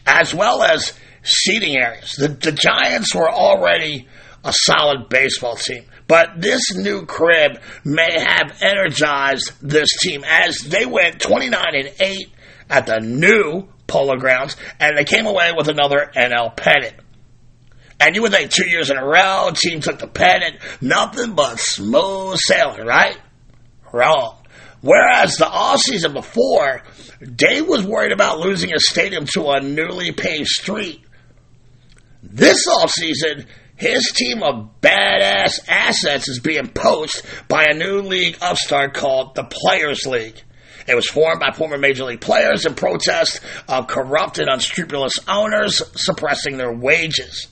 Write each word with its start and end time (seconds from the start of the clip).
as 0.06 0.34
well 0.34 0.62
as 0.62 0.94
seating 1.24 1.76
areas. 1.76 2.14
The, 2.14 2.28
the 2.28 2.52
Giants 2.52 3.16
were 3.16 3.30
already 3.30 4.08
a 4.44 4.54
solid 4.54 5.10
baseball 5.10 5.56
team. 5.56 5.86
But 6.08 6.40
this 6.40 6.62
new 6.76 7.06
crib 7.06 7.60
may 7.84 8.18
have 8.18 8.62
energized 8.62 9.52
this 9.62 9.90
team 10.00 10.24
as 10.24 10.60
they 10.60 10.86
went 10.86 11.20
29 11.20 11.62
and 11.74 11.92
8 12.00 12.32
at 12.70 12.86
the 12.86 13.00
new 13.00 13.68
Polo 13.88 14.18
Grounds, 14.18 14.56
and 14.80 14.98
they 14.98 15.06
came 15.06 15.26
away 15.26 15.54
with 15.56 15.68
another 15.68 16.12
NL 16.16 16.56
pennant. 16.56 16.96
And 18.00 18.16
you 18.16 18.22
would 18.22 18.32
think 18.32 18.52
two 18.52 18.70
years 18.70 18.90
in 18.90 18.98
a 18.98 19.06
row, 19.06 19.50
team 19.56 19.82
took 19.82 19.98
the 19.98 20.08
pennant, 20.08 20.58
nothing 20.82 21.34
but 21.34 21.60
smooth 21.60 22.38
sailing, 22.38 22.86
right? 22.86 23.18
Wrong. 23.92 24.38
Whereas 24.82 25.38
the 25.38 25.48
off 25.48 25.80
season 25.80 26.14
before, 26.14 26.84
Day 27.20 27.62
was 27.62 27.84
worried 27.84 28.12
about 28.12 28.40
losing 28.40 28.70
his 28.70 28.88
stadium 28.88 29.26
to 29.34 29.50
a 29.50 29.60
newly 29.60 30.12
paved 30.12 30.48
street. 30.48 31.02
This 32.22 32.68
off 32.68 32.92
season, 32.92 33.48
his 33.76 34.12
team 34.12 34.44
of 34.44 34.70
badass 34.82 35.68
assets 35.68 36.28
is 36.28 36.40
being 36.40 36.68
poached 36.68 37.24
by 37.48 37.66
a 37.66 37.74
new 37.74 38.02
league 38.02 38.38
upstart 38.42 38.94
called 38.94 39.34
the 39.34 39.46
Players 39.46 40.06
League. 40.06 40.42
It 40.88 40.96
was 40.96 41.08
formed 41.10 41.42
by 41.42 41.52
former 41.52 41.78
Major 41.78 42.06
League 42.06 42.22
players 42.22 42.66
in 42.66 42.74
protest 42.74 43.42
of 43.68 43.88
corrupt 43.88 44.40
and 44.40 44.50
unscrupulous 44.50 45.20
owners 45.28 45.82
suppressing 45.96 46.58
their 46.58 46.74
wages. 46.74 47.48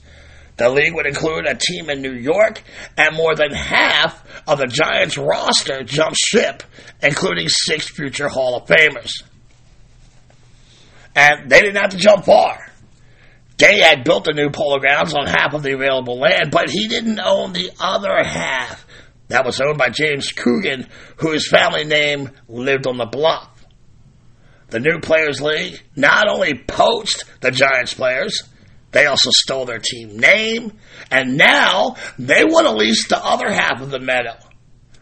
The 0.56 0.70
league 0.70 0.94
would 0.94 1.06
include 1.06 1.46
a 1.46 1.54
team 1.54 1.90
in 1.90 2.00
New 2.00 2.14
York, 2.14 2.62
and 2.96 3.14
more 3.14 3.34
than 3.34 3.52
half 3.52 4.24
of 4.48 4.58
the 4.58 4.66
Giants 4.66 5.18
roster 5.18 5.82
jumped 5.84 6.16
ship, 6.16 6.62
including 7.02 7.48
six 7.48 7.86
future 7.88 8.28
Hall 8.28 8.56
of 8.56 8.66
Famers. 8.66 9.10
And 11.14 11.50
they 11.50 11.60
didn't 11.60 11.76
have 11.76 11.90
to 11.90 11.98
jump 11.98 12.24
far. 12.24 12.72
Day 13.58 13.80
had 13.80 14.04
built 14.04 14.24
the 14.24 14.32
new 14.32 14.50
polo 14.50 14.78
grounds 14.78 15.14
on 15.14 15.26
half 15.26 15.54
of 15.54 15.62
the 15.62 15.72
available 15.72 16.18
land, 16.18 16.50
but 16.50 16.70
he 16.70 16.88
didn't 16.88 17.20
own 17.20 17.52
the 17.52 17.70
other 17.80 18.22
half. 18.22 18.85
That 19.28 19.44
was 19.44 19.60
owned 19.60 19.78
by 19.78 19.90
James 19.90 20.30
Coogan, 20.32 20.86
whose 21.16 21.48
family 21.48 21.84
name 21.84 22.30
lived 22.48 22.86
on 22.86 22.96
the 22.96 23.06
bluff. 23.06 23.50
The 24.68 24.80
new 24.80 25.00
Players 25.00 25.40
League 25.40 25.80
not 25.94 26.28
only 26.28 26.54
poached 26.54 27.24
the 27.40 27.50
Giants 27.50 27.94
players, 27.94 28.42
they 28.92 29.06
also 29.06 29.30
stole 29.30 29.64
their 29.64 29.78
team 29.78 30.16
name, 30.16 30.72
and 31.10 31.36
now 31.36 31.96
they 32.18 32.44
want 32.44 32.66
to 32.66 32.72
lease 32.72 33.08
the 33.08 33.22
other 33.22 33.50
half 33.50 33.80
of 33.80 33.90
the 33.90 34.00
meadow. 34.00 34.36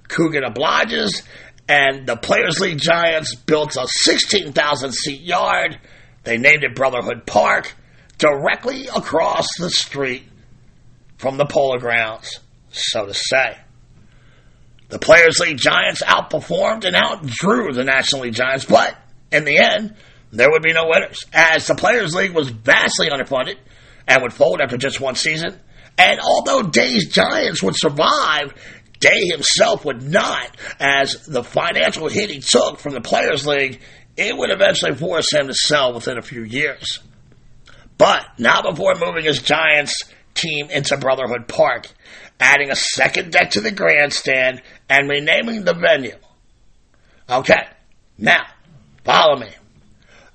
Coogan 0.09 0.45
obliges, 0.45 1.23
and 1.69 2.07
the 2.07 2.17
Players 2.17 2.61
League 2.61 2.79
Giants 2.79 3.35
built 3.35 3.77
a 3.77 3.87
16,000 3.87 4.93
seat 4.93 5.21
yard. 5.21 5.79
They 6.25 6.39
named 6.39 6.65
it 6.65 6.75
Brotherhood 6.75 7.27
Park, 7.27 7.75
directly 8.19 8.87
across 8.89 9.47
the 9.59 9.71
street 9.71 10.25
from 11.17 11.37
the 11.37 11.47
Polo 11.47 11.79
Grounds, 11.79 12.41
so 12.71 13.07
to 13.07 13.15
say. 13.15 13.59
The 14.89 14.99
Players 14.99 15.39
League 15.41 15.59
Giants 15.59 16.03
outperformed 16.03 16.85
and 16.85 16.95
outdrew 16.95 17.73
the 17.73 17.85
National 17.85 18.23
League 18.23 18.35
Giants, 18.35 18.65
but 18.65 18.97
in 19.33 19.45
the 19.45 19.59
end, 19.59 19.95
there 20.31 20.51
would 20.51 20.63
be 20.63 20.73
no 20.73 20.87
winners, 20.87 21.25
as 21.33 21.67
the 21.67 21.75
Players 21.75 22.15
League 22.15 22.35
was 22.35 22.51
vastly 22.51 23.09
underfunded 23.09 23.57
and 24.07 24.23
would 24.23 24.33
fold 24.33 24.61
after 24.61 24.77
just 24.77 25.01
one 25.01 25.15
season. 25.15 25.59
And 25.97 26.21
although 26.21 26.63
Day's 26.63 27.09
Giants 27.09 27.63
would 27.63 27.77
survive, 27.77 28.53
Day 29.01 29.27
himself 29.27 29.85
would 29.85 30.03
not, 30.03 30.57
as 30.81 31.27
the 31.27 31.45
financial 31.45 32.09
hit 32.09 32.31
he 32.31 32.41
took 32.41 32.79
from 32.79 32.95
the 32.95 33.01
Players 33.01 33.47
League, 33.47 33.81
it 34.17 34.37
would 34.37 34.51
eventually 34.51 34.95
force 34.95 35.33
him 35.33 35.49
to 35.49 35.55
sell 35.55 35.93
within 35.93 36.19
a 36.19 36.23
few 36.23 36.43
years. 36.43 37.01
But 37.99 38.25
not 38.39 38.65
before 38.65 38.95
moving 38.95 39.25
his 39.25 39.43
Giants 39.43 40.05
team 40.35 40.69
into 40.71 40.97
Brotherhood 40.97 41.49
Park, 41.49 41.89
adding 42.41 42.71
a 42.71 42.77
second 42.77 43.33
deck 43.33 43.51
to 43.51 43.61
the 43.61 43.71
grandstand, 43.71 44.63
and 44.89 45.09
renaming 45.09 45.65
the 45.65 45.75
venue. 45.75 46.17
Okay, 47.29 47.67
now, 48.19 48.45
follow 49.05 49.37
me. 49.37 49.49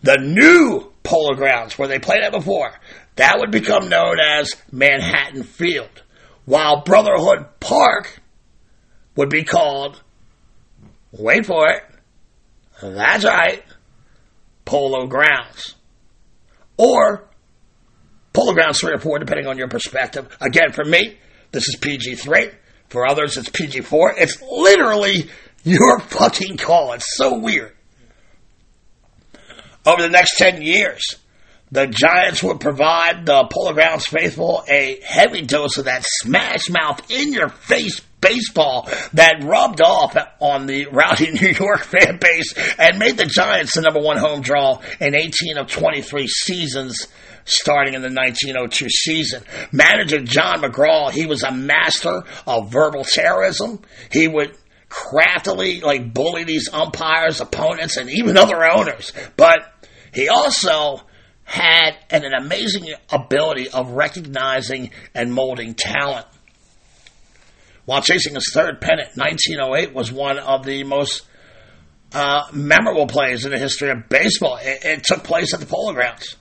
The 0.01 0.17
new 0.17 0.91
Polo 1.03 1.35
Grounds, 1.35 1.77
where 1.77 1.87
they 1.87 1.99
played 1.99 2.23
at 2.23 2.31
before, 2.31 2.71
that 3.15 3.37
would 3.39 3.51
become 3.51 3.89
known 3.89 4.17
as 4.19 4.55
Manhattan 4.71 5.43
Field, 5.43 6.03
while 6.45 6.81
Brotherhood 6.81 7.59
Park 7.59 8.21
would 9.15 9.29
be 9.29 9.43
called, 9.43 10.01
wait 11.11 11.45
for 11.45 11.69
it, 11.69 11.83
that's 12.81 13.25
right, 13.25 13.63
Polo 14.65 15.07
Grounds. 15.07 15.75
Or 16.77 17.27
Polo 18.31 18.53
Grounds 18.53 18.79
3 18.79 18.93
or 18.93 18.99
4, 18.99 19.19
depending 19.19 19.47
on 19.47 19.57
your 19.57 19.67
perspective. 19.67 20.35
Again, 20.39 20.71
for 20.71 20.85
me, 20.85 21.17
this 21.51 21.67
is 21.67 21.75
PG 21.75 22.15
3. 22.15 22.49
For 22.89 23.07
others, 23.07 23.37
it's 23.37 23.49
PG 23.49 23.81
4. 23.81 24.15
It's 24.17 24.41
literally 24.41 25.29
your 25.63 25.99
fucking 25.99 26.57
call. 26.57 26.93
It's 26.93 27.15
so 27.15 27.37
weird. 27.37 27.75
Over 29.85 30.01
the 30.01 30.09
next 30.09 30.37
10 30.37 30.61
years, 30.61 31.01
the 31.71 31.87
Giants 31.87 32.41
would 32.43 32.59
provide 32.59 33.25
the 33.25 33.47
Polo 33.51 33.73
Grounds 33.73 34.05
faithful 34.07 34.63
a 34.67 34.99
heavy 35.05 35.43
dose 35.43 35.77
of 35.77 35.85
that 35.85 36.03
smash 36.21 36.69
mouth 36.69 37.09
in 37.11 37.31
your 37.31 37.49
face 37.49 38.01
baseball 38.21 38.89
that 39.13 39.43
rubbed 39.43 39.81
off 39.81 40.17
on 40.39 40.65
the 40.65 40.87
rowdy 40.87 41.31
New 41.41 41.49
York 41.49 41.83
fan 41.83 42.17
base 42.17 42.53
and 42.77 42.99
made 42.99 43.17
the 43.17 43.25
Giants 43.25 43.75
the 43.75 43.81
number 43.81 44.01
one 44.01 44.17
home 44.17 44.41
draw 44.41 44.81
in 44.99 45.15
18 45.15 45.57
of 45.57 45.67
23 45.67 46.27
seasons 46.27 47.07
starting 47.49 47.93
in 47.93 48.01
the 48.01 48.09
1902 48.09 48.89
season. 48.89 49.43
Manager 49.71 50.19
John 50.19 50.61
McGraw, 50.61 51.11
he 51.11 51.25
was 51.25 51.43
a 51.43 51.51
master 51.51 52.23
of 52.45 52.71
verbal 52.71 53.03
terrorism. 53.03 53.81
He 54.11 54.27
would 54.27 54.57
craftily 54.87 55.81
like 55.81 56.13
bully 56.13 56.43
these 56.43 56.69
umpires, 56.71 57.41
opponents, 57.41 57.97
and 57.97 58.09
even 58.09 58.37
other 58.37 58.63
owners. 58.65 59.13
But 59.37 59.59
he 60.13 60.29
also 60.29 61.01
had 61.43 61.97
an, 62.09 62.23
an 62.25 62.33
amazing 62.33 62.93
ability 63.11 63.69
of 63.69 63.91
recognizing 63.91 64.91
and 65.15 65.33
molding 65.33 65.73
talent. 65.73 66.27
While 67.85 68.01
chasing 68.01 68.35
his 68.35 68.51
third 68.53 68.81
pennant, 68.81 69.09
1908 69.15 69.95
was 69.95 70.11
one 70.11 70.37
of 70.37 70.63
the 70.63 70.83
most 70.83 71.23
uh, 72.13 72.47
memorable 72.53 73.07
plays 73.07 73.45
in 73.45 73.51
the 73.51 73.57
history 73.57 73.89
of 73.89 74.09
baseball. 74.09 74.57
It, 74.61 74.85
it 74.85 75.03
took 75.03 75.23
place 75.23 75.53
at 75.53 75.59
the 75.59 75.65
Polo 75.65 75.93
Grounds. 75.93 76.35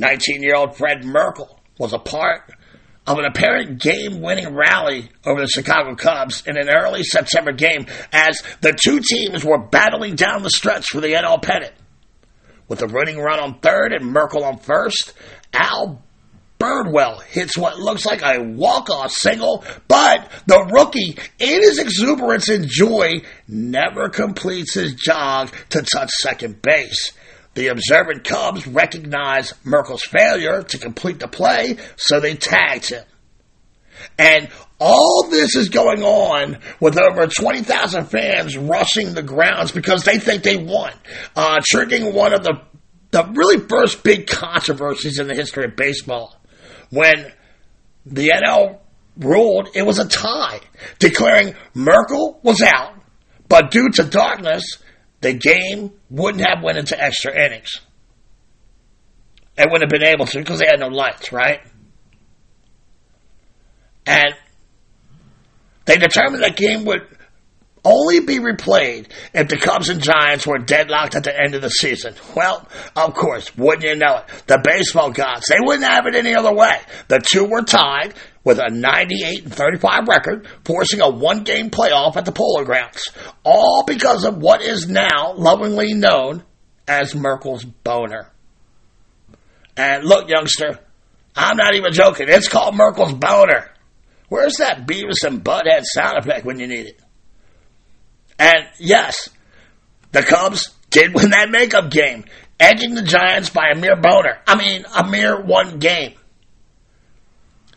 19 0.00 0.42
year 0.42 0.56
old 0.56 0.76
Fred 0.76 1.04
Merkle 1.04 1.60
was 1.78 1.92
a 1.92 1.98
part 1.98 2.50
of 3.06 3.18
an 3.18 3.26
apparent 3.26 3.80
game 3.80 4.22
winning 4.22 4.54
rally 4.54 5.10
over 5.26 5.40
the 5.40 5.46
Chicago 5.46 5.94
Cubs 5.94 6.42
in 6.46 6.56
an 6.56 6.70
early 6.70 7.02
September 7.02 7.52
game 7.52 7.86
as 8.12 8.42
the 8.62 8.72
two 8.72 9.00
teams 9.00 9.44
were 9.44 9.58
battling 9.58 10.14
down 10.14 10.42
the 10.42 10.50
stretch 10.50 10.86
for 10.86 11.00
the 11.00 11.12
NL 11.12 11.42
pennant. 11.42 11.72
With 12.66 12.82
a 12.82 12.86
running 12.86 13.18
run 13.18 13.40
on 13.40 13.58
third 13.60 13.92
and 13.92 14.06
Merkle 14.06 14.44
on 14.44 14.58
first, 14.58 15.12
Al 15.52 16.02
Bridwell 16.58 17.20
hits 17.20 17.58
what 17.58 17.78
looks 17.78 18.06
like 18.06 18.22
a 18.22 18.42
walk-off 18.42 19.10
single, 19.10 19.64
but 19.88 20.30
the 20.46 20.62
rookie, 20.72 21.18
in 21.38 21.62
his 21.62 21.78
exuberance 21.78 22.48
and 22.48 22.68
joy, 22.68 23.22
never 23.48 24.08
completes 24.08 24.74
his 24.74 24.94
jog 24.94 25.50
to 25.70 25.82
touch 25.82 26.10
second 26.10 26.62
base. 26.62 27.12
The 27.54 27.68
observant 27.68 28.24
Cubs 28.24 28.66
recognized 28.66 29.54
Merkle's 29.64 30.04
failure 30.04 30.62
to 30.62 30.78
complete 30.78 31.18
the 31.18 31.28
play, 31.28 31.76
so 31.96 32.20
they 32.20 32.34
tagged 32.34 32.90
him. 32.90 33.04
And 34.18 34.48
all 34.78 35.28
this 35.30 35.56
is 35.56 35.68
going 35.68 36.02
on 36.02 36.58
with 36.80 36.98
over 36.98 37.26
20,000 37.26 38.06
fans 38.06 38.56
rushing 38.56 39.14
the 39.14 39.22
grounds 39.22 39.72
because 39.72 40.04
they 40.04 40.18
think 40.18 40.42
they 40.42 40.56
won, 40.56 40.92
uh, 41.36 41.60
triggering 41.72 42.14
one 42.14 42.32
of 42.32 42.42
the, 42.42 42.62
the 43.10 43.24
really 43.34 43.58
first 43.58 44.02
big 44.02 44.26
controversies 44.26 45.18
in 45.18 45.26
the 45.26 45.34
history 45.34 45.64
of 45.64 45.76
baseball 45.76 46.34
when 46.90 47.32
the 48.06 48.28
NL 48.30 48.78
ruled 49.18 49.68
it 49.74 49.82
was 49.82 49.98
a 49.98 50.08
tie, 50.08 50.60
declaring 50.98 51.54
Merkle 51.74 52.40
was 52.42 52.62
out, 52.62 52.94
but 53.48 53.70
due 53.70 53.90
to 53.90 54.04
darkness, 54.04 54.78
the 55.20 55.34
game 55.34 55.92
wouldn't 56.08 56.46
have 56.46 56.62
went 56.62 56.78
into 56.78 57.00
extra 57.00 57.34
innings. 57.34 57.80
It 59.56 59.70
wouldn't 59.70 59.92
have 59.92 60.00
been 60.00 60.08
able 60.08 60.26
to 60.26 60.38
because 60.38 60.60
they 60.60 60.66
had 60.66 60.80
no 60.80 60.88
lights, 60.88 61.32
right? 61.32 61.60
And 64.06 64.34
they 65.84 65.96
determined 65.96 66.42
that 66.42 66.56
game 66.56 66.84
would 66.86 67.06
only 67.84 68.20
be 68.20 68.38
replayed 68.38 69.06
if 69.32 69.48
the 69.48 69.56
Cubs 69.56 69.88
and 69.88 70.02
Giants 70.02 70.46
were 70.46 70.58
deadlocked 70.58 71.14
at 71.14 71.24
the 71.24 71.38
end 71.38 71.54
of 71.54 71.62
the 71.62 71.68
season. 71.68 72.14
Well, 72.34 72.66
of 72.96 73.14
course, 73.14 73.56
wouldn't 73.56 73.84
you 73.84 73.96
know 73.96 74.18
it? 74.18 74.42
The 74.46 74.60
baseball 74.62 75.10
gods, 75.10 75.46
they 75.48 75.60
wouldn't 75.60 75.84
have 75.84 76.06
it 76.06 76.14
any 76.14 76.34
other 76.34 76.54
way. 76.54 76.78
The 77.08 77.20
two 77.20 77.44
were 77.46 77.62
tied 77.62 78.14
with 78.44 78.58
a 78.58 78.70
98 78.70 79.44
and 79.44 79.54
35 79.54 80.08
record, 80.08 80.46
forcing 80.64 81.00
a 81.00 81.08
one 81.08 81.44
game 81.44 81.70
playoff 81.70 82.16
at 82.16 82.24
the 82.24 82.32
Polo 82.32 82.64
Grounds. 82.64 83.10
All 83.44 83.84
because 83.86 84.24
of 84.24 84.38
what 84.38 84.62
is 84.62 84.88
now 84.88 85.34
lovingly 85.34 85.94
known 85.94 86.44
as 86.88 87.14
Merkle's 87.14 87.64
boner. 87.64 88.30
And 89.76 90.04
look, 90.04 90.28
youngster, 90.28 90.80
I'm 91.36 91.56
not 91.56 91.74
even 91.74 91.92
joking. 91.92 92.26
It's 92.28 92.48
called 92.48 92.74
Merkle's 92.74 93.14
boner. 93.14 93.70
Where's 94.28 94.56
that 94.56 94.86
Beavis 94.86 95.24
and 95.26 95.42
Butthead 95.42 95.82
sound 95.84 96.18
effect 96.18 96.44
when 96.44 96.58
you 96.58 96.66
need 96.66 96.86
it? 96.86 97.00
And 98.40 98.66
yes, 98.78 99.28
the 100.12 100.22
Cubs 100.22 100.70
did 100.88 101.14
win 101.14 101.30
that 101.30 101.50
makeup 101.50 101.90
game, 101.90 102.24
edging 102.58 102.94
the 102.94 103.02
Giants 103.02 103.50
by 103.50 103.68
a 103.70 103.76
mere 103.76 103.96
boner. 103.96 104.38
I 104.46 104.56
mean, 104.56 104.86
a 104.96 105.06
mere 105.06 105.40
one 105.40 105.78
game. 105.78 106.14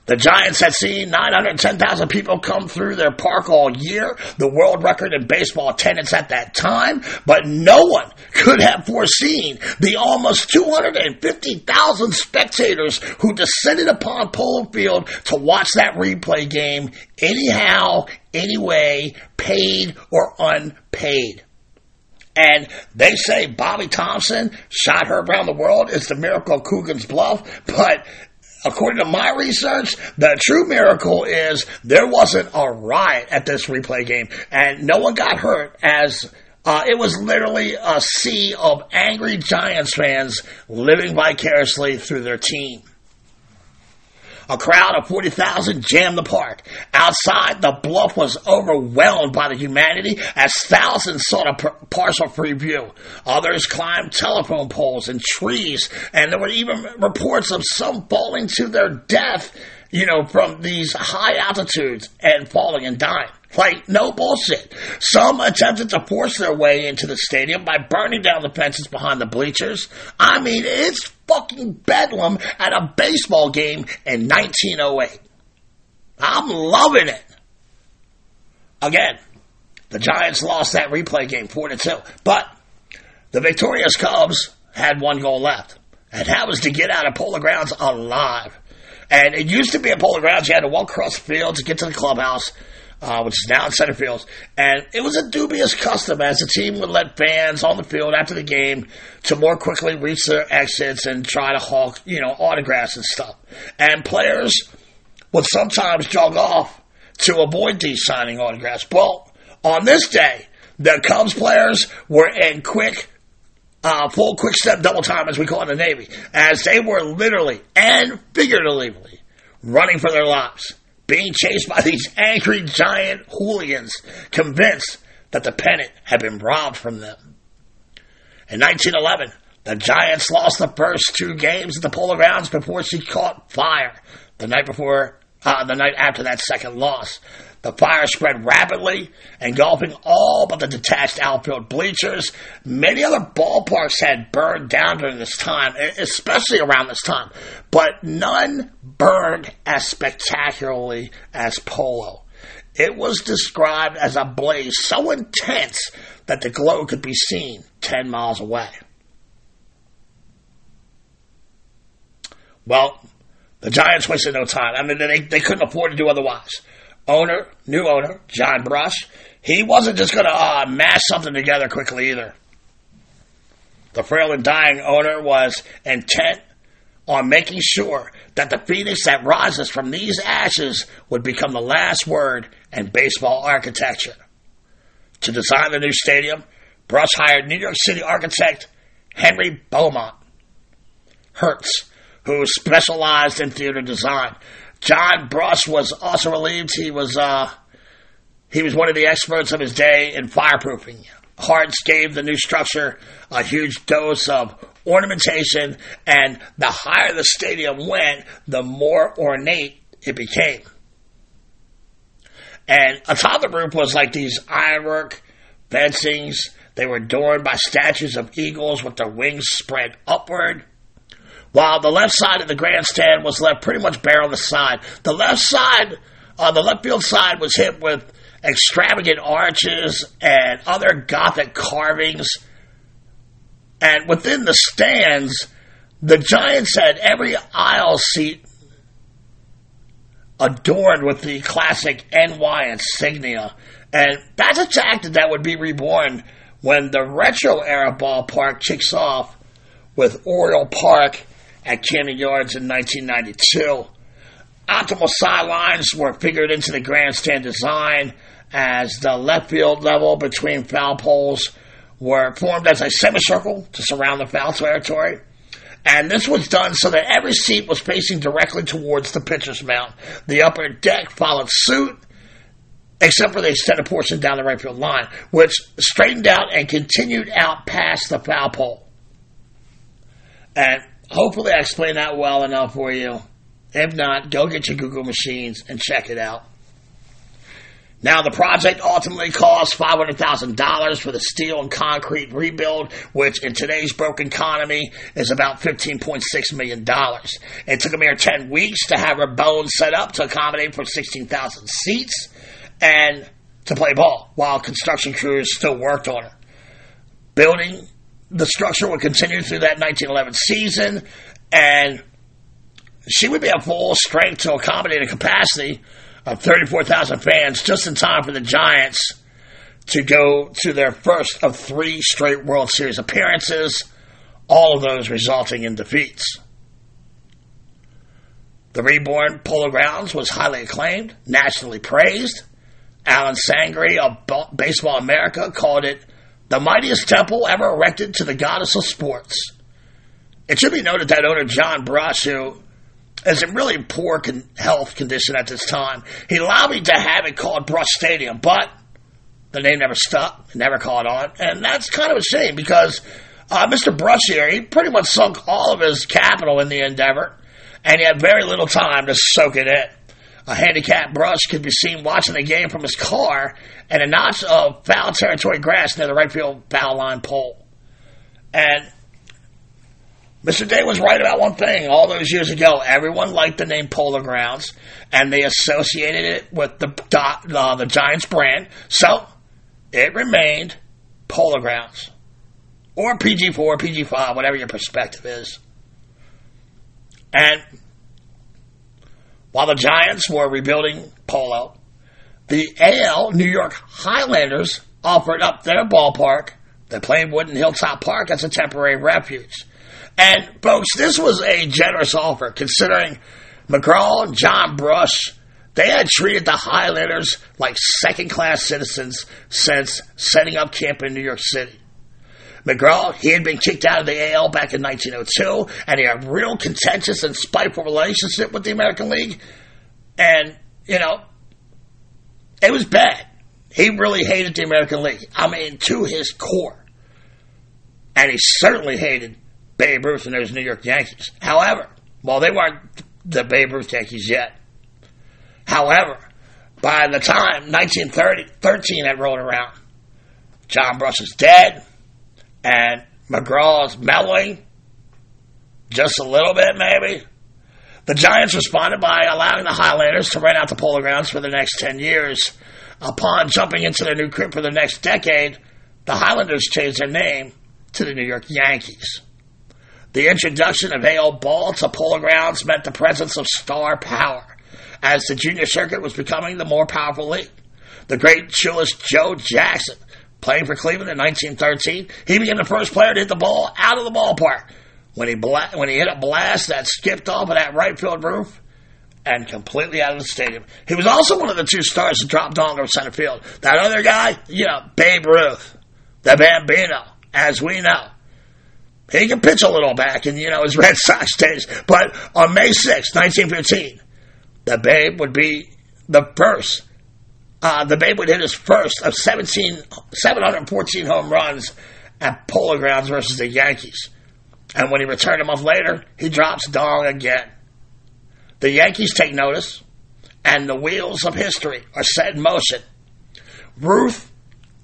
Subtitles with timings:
[0.06, 5.14] The Giants had seen 910,000 people come through their park all year, the world record
[5.14, 12.14] in baseball attendance at that time, but no one could have foreseen the almost 250,000
[12.14, 20.34] spectators who descended upon Polo Field to watch that replay game anyhow, anyway, paid or
[20.40, 21.44] unpaid.
[22.36, 25.90] And they say Bobby Thompson shot her around the world.
[25.92, 28.08] It's the miracle of Coogan's Bluff, but
[28.66, 34.06] according to my research, the true miracle is there wasn't a riot at this replay
[34.06, 36.34] game, and no one got hurt as
[36.66, 42.82] uh, it was literally a sea of angry Giants fans living vicariously through their team.
[44.50, 46.62] A crowd of 40,000 jammed the park.
[46.94, 52.92] Outside, the bluff was overwhelmed by the humanity as thousands sought a partial free view.
[53.26, 58.68] Others climbed telephone poles and trees, and there were even reports of some falling to
[58.68, 59.56] their death,
[59.92, 63.30] you know, from these high altitudes and falling and dying.
[63.56, 64.74] Like, no bullshit.
[65.00, 69.22] Some attempted to force their way into the stadium by burning down the fences behind
[69.22, 69.90] the bleachers.
[70.20, 75.20] I mean, it's fucking bedlam at a baseball game in 1908.
[76.20, 77.24] I'm loving it.
[78.82, 79.18] Again,
[79.90, 81.98] the Giants lost that replay game 4 to 2.
[82.24, 82.46] But
[83.32, 85.78] the victorious Cubs had one goal left.
[86.12, 88.58] And that was to get out of Polo Grounds alive.
[89.10, 91.56] And it used to be a Polo Grounds, you had to walk across the field
[91.58, 92.52] to get to the clubhouse
[93.04, 94.26] uh, which is now in center field.
[94.58, 98.14] And it was a dubious custom as the team would let fans on the field
[98.14, 98.88] after the game
[99.24, 103.36] to more quickly reach their exits and try to hawk, you know, autographs and stuff.
[103.78, 104.54] And players
[105.34, 106.82] would sometimes jog off
[107.20, 108.88] to avoid these signing autographs.
[108.90, 109.30] Well,
[109.64, 110.48] on this day,
[110.80, 113.10] the Cubs players were in quick
[113.84, 116.80] uh, full quick step double time, as we call it in the Navy, as they
[116.80, 119.20] were literally and figuratively
[119.62, 120.74] running for their lives
[121.14, 123.94] being chased by these angry giant hooligans,
[124.32, 124.98] convinced
[125.30, 127.36] that the pennant had been robbed from them.
[128.50, 129.32] In 1911,
[129.64, 133.94] the Giants lost the first two games at the Polo Grounds before she caught fire
[134.40, 137.20] the night before, uh, the night after that second loss.
[137.64, 139.10] The fire spread rapidly,
[139.40, 142.34] engulfing all but the detached outfield bleachers.
[142.66, 147.32] Many other ballparks had burned down during this time, especially around this time,
[147.72, 152.26] but none burned as spectacularly as Polo.
[152.76, 155.80] It was described as a blaze so intense
[156.26, 158.68] that the glow could be seen 10 miles away.
[162.66, 163.00] Well,
[163.62, 164.74] the Giants wasted no time.
[164.76, 166.50] I mean, they, they couldn't afford to do otherwise
[167.08, 169.08] owner, new owner, John Brush,
[169.42, 172.34] he wasn't just going to uh, mash something together quickly either.
[173.94, 176.42] The frail and dying owner was intent
[177.08, 182.08] on making sure that the phoenix that rises from these ashes would become the last
[182.08, 184.16] word in baseball architecture.
[185.22, 186.44] To design the new stadium,
[186.88, 188.68] Brush hired New York City architect
[189.14, 190.16] Henry Beaumont
[191.34, 191.90] Herts,
[192.26, 194.36] who specialized in theater design.
[194.84, 197.50] John Brush was also relieved he was uh,
[198.52, 201.06] he was one of the experts of his day in fireproofing.
[201.38, 203.00] Herts gave the new structure
[203.32, 204.54] a huge dose of
[204.86, 210.62] ornamentation, and the higher the stadium went, the more ornate it became.
[212.68, 215.22] And atop the roof was like these ironwork
[215.70, 216.40] fencings.
[216.76, 220.66] They were adorned by statues of eagles with their wings spread upward.
[221.54, 224.80] While the left side of the grandstand was left pretty much bare on the side.
[225.04, 225.98] The left side,
[226.38, 228.12] uh, the left field side was hit with
[228.44, 232.28] extravagant arches and other Gothic carvings.
[233.80, 235.48] And within the stands,
[236.02, 238.44] the Giants had every aisle seat
[240.40, 243.56] adorned with the classic NY insignia.
[243.94, 246.24] And that's a tactic that would be reborn
[246.62, 249.38] when the retro era ballpark kicks off
[249.96, 251.22] with Oriole Park
[251.66, 253.86] at Camden Yards in 1992.
[254.68, 258.14] Optimal sidelines were figured into the grandstand design
[258.52, 261.52] as the left field level between foul poles
[262.00, 265.20] were formed as a semicircle to surround the foul territory.
[265.86, 269.94] And this was done so that every seat was facing directly towards the pitcher's mound.
[270.28, 271.98] The upper deck followed suit,
[273.02, 277.30] except for the extended portion down the right field line, which straightened out and continued
[277.30, 278.88] out past the foul pole.
[280.56, 280.84] And
[281.14, 283.22] hopefully I explained that well enough for you.
[283.74, 286.44] If not, go get your Google machines and check it out.
[288.04, 293.94] Now, the project ultimately cost $500,000 for the steel and concrete rebuild, which in today's
[293.94, 296.86] broken economy is about $15.6 million.
[297.66, 300.84] It took a mere 10 weeks to have her bones set up to accommodate for
[300.84, 302.28] 16,000 seats
[302.82, 303.30] and
[303.66, 306.34] to play ball while construction crews still worked on it.
[307.36, 307.88] Building
[308.32, 311.04] the structure would continue through that 1911 season,
[311.52, 312.04] and
[313.08, 315.82] she would be at full strength to accommodate a capacity
[316.26, 319.14] of 34,000 fans just in time for the Giants
[319.88, 323.84] to go to their first of three straight World Series appearances,
[324.48, 326.40] all of those resulting in defeats.
[328.72, 332.42] The reborn Polo Grounds was highly acclaimed, nationally praised.
[333.06, 334.18] Alan Sangre of
[334.56, 336.04] Baseball America called it
[336.50, 339.52] the mightiest temple ever erected to the goddess of sports.
[340.48, 342.62] It should be noted that owner John Brush, who
[343.26, 346.04] is in really poor con- health condition at this time.
[346.30, 348.70] He lobbied to have it called Brush Stadium, but
[349.52, 353.02] the name never stuck, never caught on, and that's kind of a shame because
[353.50, 353.96] uh, Mr.
[353.96, 357.36] Brush here, he pretty much sunk all of his capital in the endeavor,
[357.84, 359.86] and he had very little time to soak it in.
[360.46, 363.56] A handicapped Brush could be seen watching the game from his car
[363.90, 367.66] and a notch of foul territory grass near the right field foul line pole.
[368.54, 368.92] And
[370.44, 370.68] Mr.
[370.68, 372.82] Day was right about one thing all those years ago.
[372.86, 374.74] Everyone liked the name Polo Grounds,
[375.12, 379.26] and they associated it with the uh, the Giants brand, so
[379.94, 380.76] it remained
[381.30, 382.12] Polo Grounds,
[382.96, 385.60] or PG4, PG5, whatever your perspective is.
[387.32, 387.62] And
[389.54, 391.78] while the Giants were rebuilding Polo,
[392.48, 396.50] the AL New York Highlanders offered up their ballpark,
[396.90, 399.66] the Plainwood and Hilltop Park, as a temporary refuge.
[400.18, 403.20] And folks, this was a generous offer considering
[403.70, 405.34] McGraw and John Brush.
[405.76, 411.24] They had treated the Highlanders like second class citizens since setting up camp in New
[411.24, 411.80] York City.
[412.66, 416.24] McGraw, he had been kicked out of the AL back in 1902, and he had
[416.24, 419.40] a real contentious and spiteful relationship with the American League.
[420.18, 421.24] And, you know,
[422.62, 423.28] it was bad.
[423.72, 425.26] He really hated the American League.
[425.36, 426.86] I mean, to his core.
[428.16, 429.38] And he certainly hated
[429.78, 431.32] Babe Ruth and those New York Yankees.
[431.42, 431.90] However,
[432.24, 432.80] well, they weren't
[433.26, 434.58] the Babe Ruth Yankees yet.
[435.66, 436.20] However,
[436.82, 439.78] by the time 1913 had rolled around,
[440.68, 441.84] John Brush is dead,
[442.64, 444.66] and McGraw's mellowing
[445.90, 447.24] just a little bit, maybe.
[448.06, 451.50] The Giants responded by allowing the Highlanders to rent out the polo grounds for the
[451.50, 452.52] next 10 years.
[453.02, 455.58] Upon jumping into their new crib for the next decade,
[456.06, 457.54] the Highlanders changed their name
[457.94, 459.22] to the New York Yankees.
[460.14, 464.46] The introduction of AL ball to polo grounds meant the presence of star power,
[465.02, 467.50] as the junior circuit was becoming the more powerful league.
[468.08, 469.98] The great shoeless Joe Jackson,
[470.44, 473.98] playing for Cleveland in 1913, he became the first player to hit the ball out
[473.98, 474.70] of the ballpark.
[475.16, 478.24] When he, bla- when he hit a blast that skipped off of that right field
[478.24, 478.62] roof
[479.26, 480.64] and completely out of the stadium.
[480.88, 483.44] He was also one of the two stars that dropped on to center field.
[483.62, 485.78] That other guy, you know, Babe Ruth,
[486.24, 488.10] the Bambino, as we know.
[489.12, 491.68] He can pitch a little back in, you know, his Red Sox days.
[491.88, 494.02] But on May 6, 1915,
[494.66, 495.70] the Babe would be
[496.10, 496.84] the first.
[497.64, 501.72] Uh, the Babe would hit his first of 17, 714 home runs
[502.20, 504.10] at Polo Grounds versus the Yankees.
[504.76, 507.50] And when he returned a month later, he drops dong again.
[508.60, 509.82] The Yankees take notice,
[510.44, 512.82] and the wheels of history are set in motion.
[513.80, 514.30] Ruth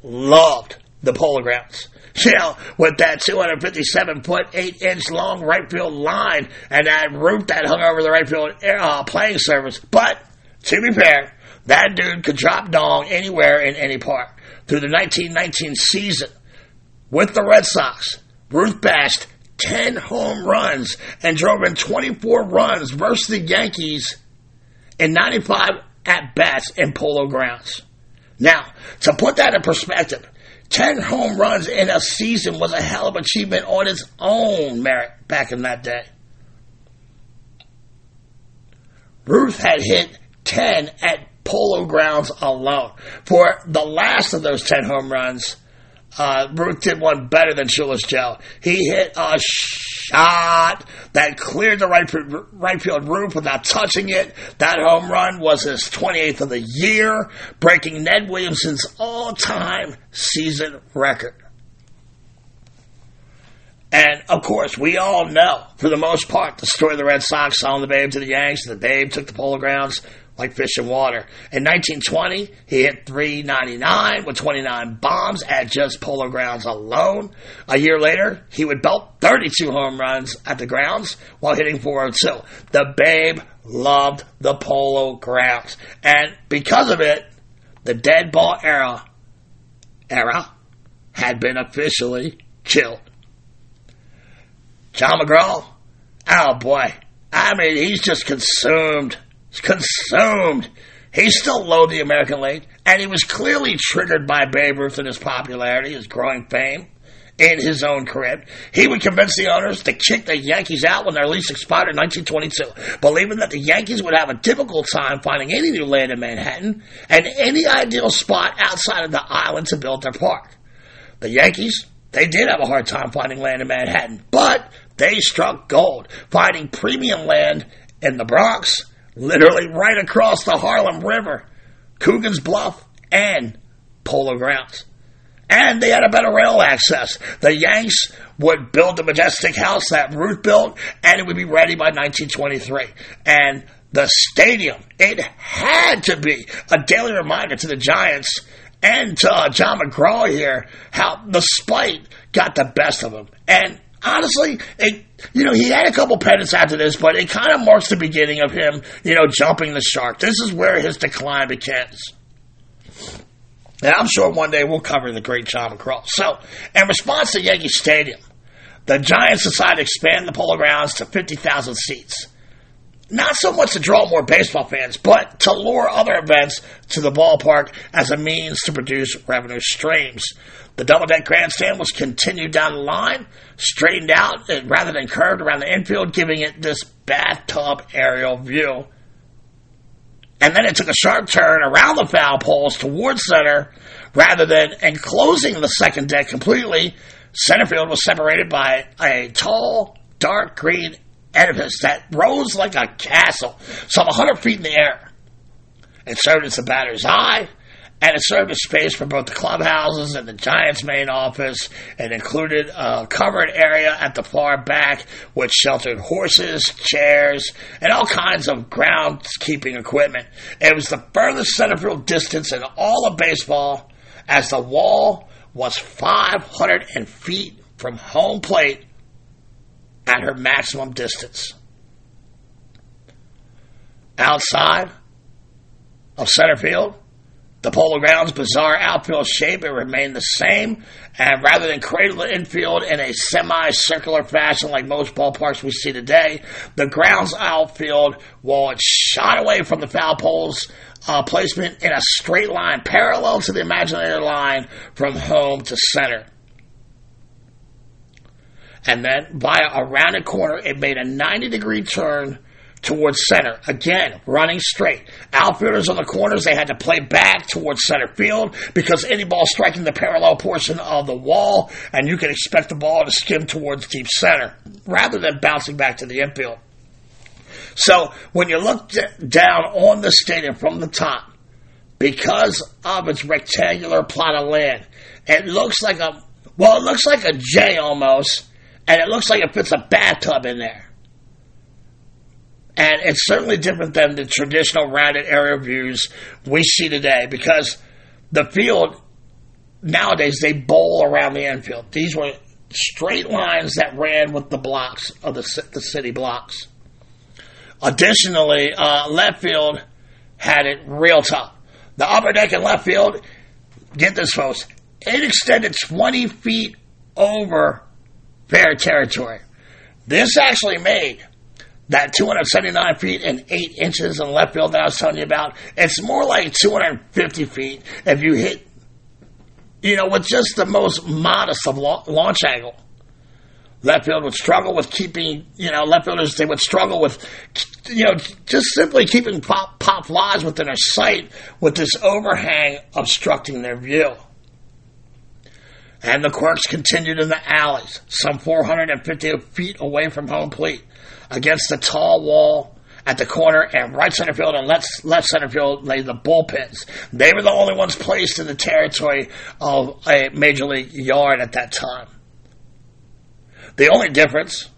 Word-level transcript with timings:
loved 0.01 0.77
the 1.03 1.13
Polo 1.13 1.41
Grounds. 1.41 1.89
You 2.25 2.34
know, 2.38 2.57
with 2.77 2.97
that 2.97 3.21
257 3.21 4.23
foot, 4.23 4.47
8 4.51 4.82
inch 4.82 5.09
long 5.09 5.41
right 5.41 5.71
field 5.71 5.93
line 5.93 6.49
and 6.69 6.88
that 6.88 7.13
roof 7.13 7.47
that 7.47 7.65
hung 7.65 7.82
over 7.82 8.01
the 8.01 8.11
right 8.11 8.27
field 8.27 8.61
uh, 8.61 9.03
playing 9.05 9.38
surface. 9.38 9.80
But, 9.80 10.19
to 10.63 10.82
be 10.82 10.91
fair, 10.91 11.34
that 11.70 11.95
dude 11.95 12.24
could 12.24 12.36
drop 12.36 12.72
dong 12.72 13.07
anywhere 13.09 13.59
in 13.61 13.76
any 13.76 13.97
park. 13.97 14.41
Through 14.67 14.82
the 14.82 14.89
1919 14.91 15.76
season 15.76 16.30
with 17.09 17.34
the 17.34 17.43
Red 17.43 17.65
Sox, 17.65 18.17
Ruth 18.51 18.82
bashed 18.82 19.28
10 19.57 19.95
home 19.95 20.45
runs 20.45 20.97
and 21.22 21.38
drove 21.38 21.63
in 21.63 21.76
24 21.76 22.45
runs 22.45 22.91
versus 22.91 23.28
the 23.28 23.39
Yankees 23.39 24.17
in 24.97 25.13
95 25.13 25.70
at 26.05 26.36
bats 26.36 26.72
in 26.72 26.93
Polo 26.93 27.28
Grounds. 27.28 27.82
Now, 28.39 28.72
to 29.01 29.13
put 29.13 29.36
that 29.36 29.53
in 29.53 29.61
perspective, 29.61 30.28
10 30.70 31.01
home 31.01 31.39
runs 31.39 31.67
in 31.67 31.89
a 31.89 31.99
season 31.99 32.59
was 32.59 32.74
a 32.74 32.82
hell 32.82 33.07
of 33.07 33.15
an 33.15 33.22
achievement 33.22 33.65
on 33.65 33.88
its 33.88 34.05
own 34.17 34.82
merit 34.82 35.11
back 35.28 35.51
in 35.51 35.63
that 35.63 35.84
day. 35.84 36.05
Ruth 39.26 39.59
had 39.59 39.82
hit 39.82 40.17
10 40.45 40.91
at 41.01 41.28
Polo 41.43 41.85
Grounds 41.85 42.31
alone. 42.41 42.91
For 43.25 43.61
the 43.65 43.83
last 43.83 44.33
of 44.33 44.41
those 44.41 44.63
10 44.63 44.83
home 44.83 45.11
runs, 45.11 45.55
uh, 46.17 46.47
Ruth 46.53 46.81
did 46.81 46.99
one 46.99 47.27
better 47.27 47.53
than 47.53 47.67
Shoeless 47.67 48.01
Joe. 48.01 48.37
He 48.61 48.89
hit 48.89 49.13
a 49.15 49.37
shot 49.39 50.85
that 51.13 51.37
cleared 51.37 51.79
the 51.79 51.87
right, 51.87 52.11
right 52.51 52.81
field 52.81 53.07
roof 53.07 53.35
without 53.35 53.63
touching 53.63 54.09
it. 54.09 54.33
That 54.57 54.79
home 54.79 55.09
run 55.09 55.39
was 55.39 55.63
his 55.63 55.83
28th 55.83 56.41
of 56.41 56.49
the 56.49 56.61
year, 56.61 57.29
breaking 57.59 58.03
Ned 58.03 58.29
Williamson's 58.29 58.85
all-time 58.97 59.95
season 60.11 60.81
record. 60.93 61.35
And 63.91 64.21
of 64.29 64.43
course, 64.43 64.77
we 64.77 64.97
all 64.97 65.25
know, 65.29 65.63
for 65.77 65.89
the 65.89 65.97
most 65.97 66.29
part, 66.29 66.59
the 66.59 66.67
story 66.67 66.93
of 66.93 66.99
the 66.99 67.05
Red 67.05 67.23
Sox 67.23 67.59
selling 67.59 67.81
the 67.81 67.87
Babe 67.87 68.11
to 68.11 68.19
the 68.19 68.27
Yanks. 68.27 68.67
And 68.67 68.75
the 68.75 68.79
Babe 68.79 69.11
took 69.11 69.25
the 69.25 69.33
Polo 69.33 69.57
Grounds 69.57 70.01
like 70.39 70.53
fish 70.53 70.77
in 70.77 70.87
water. 70.87 71.25
In 71.51 71.63
1920, 71.63 72.49
he 72.65 72.83
hit 72.83 73.05
399 73.05 74.25
with 74.25 74.37
29 74.37 74.95
bombs 74.95 75.43
at 75.43 75.69
just 75.69 75.99
Polo 75.99 76.29
Grounds 76.29 76.65
alone. 76.65 77.31
A 77.67 77.77
year 77.77 77.99
later, 77.99 78.45
he 78.49 78.65
would 78.65 78.81
belt 78.81 79.15
32 79.19 79.69
home 79.69 79.99
runs 79.99 80.37
at 80.45 80.57
the 80.57 80.65
grounds 80.65 81.17
while 81.41 81.55
hitting 81.55 81.79
402. 81.79 82.41
The 82.71 82.93
Babe 82.95 83.39
loved 83.65 84.23
the 84.39 84.55
Polo 84.55 85.17
Grounds. 85.17 85.77
And 86.01 86.35
because 86.47 86.89
of 86.89 87.01
it, 87.01 87.25
the 87.83 87.93
dead 87.93 88.31
ball 88.31 88.57
era 88.63 89.05
era 90.09 90.51
had 91.11 91.39
been 91.39 91.57
officially 91.57 92.39
killed. 92.63 93.01
John 94.93 95.19
McGraw, 95.19 95.65
oh 96.29 96.53
boy, 96.55 96.93
I 97.31 97.53
mean, 97.55 97.77
he's 97.77 98.01
just 98.01 98.25
consumed 98.25 99.17
consumed. 99.52 100.70
He 101.12 101.32
still 101.32 101.66
loathed 101.66 101.91
the 101.91 102.02
American 102.02 102.41
League, 102.41 102.68
and 102.86 103.02
he 103.02 103.08
was 103.08 103.24
clearly 103.24 103.76
triggered 103.78 104.28
by 104.28 104.45
Babe 104.45 104.78
Ruth 104.78 105.00
and 105.00 105.08
his 105.08 105.18
popularity, 105.18 105.93
his 105.93 106.08
growing 106.08 106.45
fame 106.45 106.88
in 107.39 107.60
his 107.60 107.84
own 107.84 108.06
crib. 108.06 108.43
He 108.74 108.88
would 108.88 109.02
convince 109.02 109.36
the 109.36 109.52
owners 109.52 109.84
to 109.84 109.93
kick 109.93 110.26
the 110.26 110.38
Yankees 110.38 110.84
out 110.84 111.06
when 111.06 111.16
their 111.16 111.28
lease 111.28 111.50
expired 111.50 111.89
in 111.89 111.95
1922, 111.95 113.00
believing 113.00 113.38
that 113.38 113.50
the 113.50 113.60
Yankees 113.60 114.04
would 114.04 114.14
have 114.14 114.30
a 114.30 114.34
difficult 114.34 114.88
time 114.93 115.22
finding 115.22 115.54
any 115.54 115.72
new 115.72 115.86
land 115.86 116.12
in 116.12 116.20
Manhattan 116.20 116.84
and 117.08 117.28
any 117.38 117.66
ideal 117.66 118.10
spot 118.10 118.56
outside 118.60 119.06
of 119.06 119.12
the 119.12 119.24
island 119.26 119.68
to 119.68 119.78
build 119.78 120.04
their 120.04 120.12
park. 120.12 120.52
The 121.22 121.30
Yankees, 121.30 121.86
they 122.12 122.28
did 122.28 122.50
have 122.50 122.60
a 122.62 122.68
hard 122.68 122.88
time 122.88 123.12
finding 123.12 123.39
land 123.39 123.62
in 123.62 123.68
Manhattan, 123.68 124.24
but 124.32 124.72
they 124.97 125.20
struck 125.20 125.70
gold, 125.70 126.10
finding 126.30 126.68
premium 126.68 127.26
land 127.26 127.66
in 128.02 128.18
the 128.18 128.26
Bronx, 128.26 128.84
literally 129.20 129.67
right 129.67 129.97
across 129.97 130.43
the 130.43 130.57
Harlem 130.57 131.01
River, 131.01 131.45
Coogan's 131.99 132.39
Bluff, 132.39 132.84
and 133.11 133.57
Polo 134.03 134.38
Grounds. 134.38 134.86
And 135.49 135.82
they 135.82 135.89
had 135.89 136.03
a 136.03 136.09
better 136.09 136.32
rail 136.32 136.61
access. 136.61 137.17
The 137.41 137.55
Yanks 137.55 138.11
would 138.38 138.72
build 138.72 138.97
the 138.97 139.03
majestic 139.03 139.55
house 139.55 139.89
that 139.89 140.13
Ruth 140.13 140.43
built, 140.43 140.78
and 141.03 141.20
it 141.20 141.26
would 141.26 141.36
be 141.36 141.45
ready 141.45 141.76
by 141.76 141.86
1923. 141.86 142.86
And 143.26 143.65
the 143.91 144.07
stadium, 144.07 144.82
it 144.99 145.20
had 145.20 146.03
to 146.03 146.17
be 146.17 146.47
a 146.72 146.84
daily 146.86 147.13
reminder 147.13 147.55
to 147.55 147.67
the 147.67 147.76
Giants 147.76 148.45
and 148.84 149.17
to 149.17 149.34
uh, 149.34 149.49
John 149.49 149.80
McGraw 149.80 150.30
here 150.30 150.67
how 150.91 151.26
the 151.28 151.41
spite 151.41 152.07
got 152.32 152.55
the 152.55 152.72
best 152.76 153.03
of 153.03 153.13
him. 153.13 153.28
And 153.47 153.82
honestly, 154.03 154.59
it, 154.78 155.05
you 155.34 155.43
know, 155.43 155.53
he 155.53 155.70
had 155.70 155.88
a 155.88 155.91
couple 155.91 156.17
pennants 156.17 156.53
after 156.53 156.78
this, 156.78 156.95
but 156.95 157.15
it 157.15 157.30
kind 157.30 157.51
of 157.51 157.65
marks 157.65 157.89
the 157.89 157.95
beginning 157.95 158.41
of 158.41 158.51
him, 158.51 158.82
you 159.03 159.15
know, 159.15 159.28
jumping 159.28 159.74
the 159.74 159.82
shark. 159.82 160.20
This 160.20 160.39
is 160.41 160.51
where 160.53 160.80
his 160.80 160.97
decline 160.97 161.47
begins. 161.47 161.99
And 163.82 163.93
I'm 163.93 164.07
sure 164.07 164.30
one 164.30 164.51
day 164.51 164.63
we'll 164.63 164.82
cover 164.82 165.11
the 165.11 165.22
great 165.22 165.45
John 165.45 165.78
McGraw. 165.78 166.05
So, 166.05 166.38
in 166.76 166.88
response 166.88 167.32
to 167.32 167.41
Yankee 167.41 167.70
Stadium, 167.70 168.20
the 168.86 168.99
Giants 168.99 169.43
decided 169.43 169.78
to 169.78 169.82
expand 169.84 170.28
the 170.28 170.34
Polo 170.34 170.57
Grounds 170.57 170.95
to 170.95 171.05
50,000 171.05 171.76
seats. 171.76 172.28
Not 173.12 173.36
so 173.36 173.51
much 173.51 173.74
to 173.74 173.80
draw 173.80 174.07
more 174.07 174.22
baseball 174.22 174.66
fans, 174.66 174.97
but 174.97 175.39
to 175.41 175.53
lure 175.53 175.89
other 175.89 176.14
events 176.16 176.62
to 176.89 177.01
the 177.01 177.12
ballpark 177.12 177.74
as 177.91 178.12
a 178.12 178.18
means 178.18 178.60
to 178.66 178.74
produce 178.74 179.18
revenue 179.28 179.60
streams. 179.60 180.24
The 180.76 180.84
double 180.84 181.07
deck 181.07 181.26
grandstand 181.26 181.80
was 181.80 181.89
continued 181.91 182.51
down 182.51 182.74
the 182.74 182.80
line, 182.80 183.26
straightened 183.57 184.12
out 184.12 184.47
rather 184.66 184.93
than 184.93 185.07
curved 185.07 185.41
around 185.41 185.62
the 185.62 185.74
infield, 185.74 186.14
giving 186.14 186.41
it 186.41 186.62
this 186.62 186.84
bathtub 186.84 187.84
aerial 187.93 188.38
view. 188.38 188.86
And 190.39 190.55
then 190.55 190.66
it 190.66 190.76
took 190.76 190.88
a 190.88 190.93
sharp 190.93 191.28
turn 191.28 191.64
around 191.64 191.97
the 191.97 192.05
foul 192.05 192.38
poles 192.38 192.78
towards 192.78 193.26
center 193.26 193.74
rather 194.14 194.45
than 194.45 194.74
enclosing 194.82 195.60
the 195.60 195.68
second 195.68 196.10
deck 196.10 196.30
completely. 196.30 196.95
Center 197.34 197.66
field 197.66 197.89
was 197.89 198.03
separated 198.03 198.49
by 198.49 198.88
a 199.01 199.30
tall, 199.30 199.97
dark 200.20 200.55
green 200.55 200.95
edifice 201.39 201.81
that 201.81 202.05
rose 202.11 202.55
like 202.55 202.75
a 202.75 202.87
castle, 202.97 203.57
some 203.87 204.07
100 204.07 204.39
feet 204.39 204.57
in 204.57 204.63
the 204.63 204.77
air. 204.77 205.11
It 206.05 206.17
served 206.19 206.45
as 206.45 206.55
the 206.55 206.63
batter's 206.63 207.05
eye 207.05 207.49
and 208.01 208.15
it 208.15 208.21
served 208.23 208.49
as 208.49 208.61
space 208.61 208.95
for 208.95 209.05
both 209.05 209.25
the 209.25 209.33
clubhouses 209.33 210.15
and 210.15 210.27
the 210.27 210.33
Giants' 210.33 210.83
main 210.83 211.09
office. 211.09 211.69
It 211.97 212.11
included 212.11 212.69
a 212.69 213.05
covered 213.07 213.49
area 213.49 213.95
at 213.99 214.15
the 214.15 214.23
far 214.23 214.61
back, 214.63 215.05
which 215.33 215.51
sheltered 215.51 215.99
horses, 215.99 216.63
chairs, 216.63 217.51
and 217.81 217.91
all 217.91 218.05
kinds 218.05 218.47
of 218.47 218.69
groundskeeping 218.69 219.77
equipment. 219.77 220.27
It 220.61 220.73
was 220.73 220.87
the 220.87 221.03
furthest 221.13 221.51
center 221.51 221.75
field 221.75 222.05
distance 222.05 222.53
in 222.53 222.63
all 222.77 223.05
of 223.05 223.17
baseball, 223.17 223.91
as 224.27 224.49
the 224.51 224.61
wall 224.61 225.27
was 225.53 225.77
500 225.77 226.87
feet 227.07 227.59
from 227.77 227.97
home 227.97 228.39
plate 228.39 228.85
at 230.10 230.24
her 230.24 230.34
maximum 230.34 230.91
distance. 230.91 231.53
Outside 234.18 234.91
of 236.18 236.28
center 236.28 236.57
field, 236.57 236.95
the 237.62 237.72
Polo 237.72 237.99
Grounds' 237.99 238.32
bizarre 238.32 238.78
outfield 238.78 239.28
shape, 239.28 239.64
it 239.66 239.70
remained 239.70 240.16
the 240.16 240.22
same, 240.22 240.84
and 241.18 241.43
rather 241.43 241.68
than 241.68 241.82
cradle 241.82 242.18
the 242.18 242.34
infield 242.34 242.84
in 242.84 242.99
a 242.99 243.14
semicircular 243.14 244.24
fashion 244.24 244.72
like 244.72 244.88
most 244.88 245.14
ballparks 245.14 245.62
we 245.62 245.72
see 245.72 245.91
today, 245.91 246.41
the 246.76 246.88
grounds 246.88 247.34
outfield, 247.38 248.16
it 248.43 248.82
shot 248.82 249.39
away 249.39 249.64
from 249.64 249.82
the 249.82 249.88
foul 249.88 250.16
poles, 250.16 250.72
uh, 251.07 251.24
placement 251.24 251.84
in 251.84 251.91
a 251.91 251.99
straight 251.99 252.49
line 252.49 252.82
parallel 252.84 253.41
to 253.41 253.51
the 253.51 253.62
imaginary 253.62 254.22
line 254.22 254.68
from 254.95 255.16
home 255.16 255.62
to 255.62 255.76
center. 255.76 256.26
And 258.86 259.03
then 259.03 259.39
via 259.39 259.69
a 259.73 259.86
rounded 259.86 260.25
corner, 260.25 260.57
it 260.57 260.77
made 260.80 260.97
a 260.97 261.03
90 261.03 261.49
degree 261.49 261.84
turn 261.84 262.39
towards 262.82 263.25
center. 263.27 263.59
Again, 263.67 264.21
running 264.25 264.59
straight. 264.59 265.03
Outfielders 265.34 265.89
on 265.89 265.97
the 265.97 266.05
corners, 266.05 266.45
they 266.45 266.55
had 266.55 266.67
to 266.67 266.75
play 266.75 266.99
back 266.99 267.47
towards 267.47 267.84
center 267.84 268.07
field 268.07 268.55
because 268.73 269.03
any 269.03 269.25
ball 269.25 269.45
striking 269.45 269.84
the 269.84 269.91
parallel 269.91 270.38
portion 270.38 270.80
of 270.80 271.05
the 271.05 271.15
wall, 271.15 271.71
and 271.91 272.07
you 272.07 272.17
can 272.17 272.30
expect 272.30 272.69
the 272.69 272.75
ball 272.75 273.03
to 273.05 273.11
skim 273.11 273.45
towards 273.45 273.88
deep 273.88 274.07
center 274.07 274.55
rather 274.86 275.19
than 275.19 275.39
bouncing 275.41 275.75
back 275.75 275.97
to 275.97 276.05
the 276.05 276.19
infield. 276.19 276.57
So 277.75 278.13
when 278.34 278.49
you 278.49 278.57
look 278.59 278.89
d- 278.89 279.01
down 279.27 279.65
on 279.65 280.01
the 280.01 280.11
stadium 280.11 280.55
from 280.55 280.80
the 280.80 280.88
top, 280.88 281.32
because 281.97 282.61
of 282.86 283.09
its 283.09 283.25
rectangular 283.25 284.03
plot 284.03 284.36
of 284.36 284.47
land, 284.47 284.86
it 285.27 285.45
looks 285.45 285.82
like 285.82 285.99
a 285.99 286.23
well, 286.57 286.77
it 286.77 286.84
looks 286.84 287.05
like 287.05 287.23
a 287.23 287.32
J 287.34 287.77
almost, 287.77 288.45
and 288.89 288.99
it 288.99 289.07
looks 289.07 289.29
like 289.29 289.43
it 289.43 289.53
fits 289.53 289.71
a 289.71 289.77
bathtub 289.77 290.47
in 290.47 290.57
there. 290.57 290.83
And 292.75 293.01
it's 293.03 293.23
certainly 293.27 293.57
different 293.57 293.93
than 293.93 294.15
the 294.15 294.25
traditional 294.25 294.89
rounded 294.89 295.27
area 295.27 295.59
views 295.59 296.09
we 296.47 296.63
see 296.63 296.89
today 296.89 297.27
because 297.29 297.77
the 298.31 298.45
field 298.45 298.99
nowadays 299.83 300.39
they 300.41 300.53
bowl 300.53 301.03
around 301.05 301.33
the 301.33 301.45
infield. 301.45 301.91
These 301.91 302.15
were 302.15 302.31
straight 302.73 303.29
lines 303.29 303.75
that 303.75 303.95
ran 303.95 304.33
with 304.33 304.49
the 304.49 304.57
blocks 304.57 305.11
of 305.21 305.35
the, 305.35 305.63
the 305.71 305.81
city 305.81 306.09
blocks. 306.09 306.65
Additionally, 307.83 308.73
uh, 308.75 309.07
left 309.09 309.39
field 309.39 309.83
had 310.37 310.65
it 310.65 310.79
real 310.87 311.21
tough. 311.21 311.53
The 311.97 312.09
upper 312.09 312.33
deck 312.33 312.53
in 312.53 312.63
left 312.63 312.85
field, 312.85 313.21
get 313.95 314.15
this, 314.15 314.31
folks, 314.31 314.65
it 315.01 315.23
extended 315.23 315.75
20 315.79 316.27
feet 316.27 316.75
over 317.15 317.83
fair 318.50 318.76
territory. 318.76 319.39
This 320.08 320.38
actually 320.38 320.80
made 320.80 321.26
that 321.89 322.14
279 322.14 322.95
feet 322.95 323.24
and 323.24 323.45
8 323.50 323.78
inches 323.78 324.20
in 324.20 324.32
left 324.32 324.54
field 324.54 324.74
that 324.74 324.82
I 324.82 324.86
was 324.86 324.97
telling 324.97 325.18
you 325.18 325.24
about. 325.24 325.56
It's 325.78 326.02
more 326.02 326.26
like 326.26 326.54
250 326.54 327.45
feet 327.45 327.82
if 328.06 328.22
you 328.22 328.34
hit, 328.34 328.68
you 329.82 329.95
know, 329.95 330.08
with 330.08 330.28
just 330.28 330.56
the 330.56 330.66
most 330.66 331.08
modest 331.08 331.68
of 331.68 331.78
launch 331.78 332.43
angle. 332.45 332.76
Left 333.82 334.06
field 334.06 334.24
would 334.24 334.34
struggle 334.34 334.76
with 334.76 334.91
keeping, 334.91 335.45
you 335.56 335.72
know, 335.72 335.84
left 335.84 336.06
fielders, 336.06 336.36
they 336.36 336.45
would 336.45 336.60
struggle 336.60 337.00
with, 337.00 337.26
you 337.88 338.04
know, 338.04 338.16
just 338.45 338.68
simply 338.74 339.06
keeping 339.06 339.39
pop, 339.39 339.80
pop 339.80 340.06
flies 340.06 340.43
within 340.43 340.66
their 340.66 340.76
sight 340.76 341.32
with 341.62 341.76
this 341.76 341.95
overhang 342.04 342.80
obstructing 342.93 343.62
their 343.62 343.78
view. 343.78 344.12
And 346.02 346.24
the 346.24 346.30
quirks 346.30 346.66
continued 346.68 347.20
in 347.20 347.30
the 347.30 347.41
alleys, 347.52 348.00
some 348.08 348.39
450 348.39 349.39
feet 349.52 349.78
away 349.80 350.10
from 350.10 350.28
home 350.28 350.50
plate, 350.50 350.84
against 351.30 351.70
the 351.70 351.78
tall 351.78 352.24
wall 352.24 352.80
at 353.06 353.18
the 353.18 353.26
corner 353.26 353.62
and 353.62 353.95
right 353.95 354.14
center 354.14 354.34
field 354.34 354.56
and 354.56 354.68
left, 354.68 355.04
left 355.04 355.28
center 355.28 355.50
field 355.50 355.86
lay 355.86 356.02
the 356.02 356.14
bullpens. 356.14 356.86
They 357.12 357.32
were 357.34 357.41
the 357.41 357.52
only 357.52 357.76
ones 357.76 357.95
placed 357.95 358.39
in 358.39 358.47
the 358.47 358.56
territory 358.56 359.30
of 359.60 360.02
a 360.08 360.30
major 360.30 360.66
league 360.66 360.91
yard 360.93 361.41
at 361.41 361.54
that 361.54 361.72
time. 361.72 362.08
The 363.76 363.89
only 363.89 364.10
difference, 364.10 364.70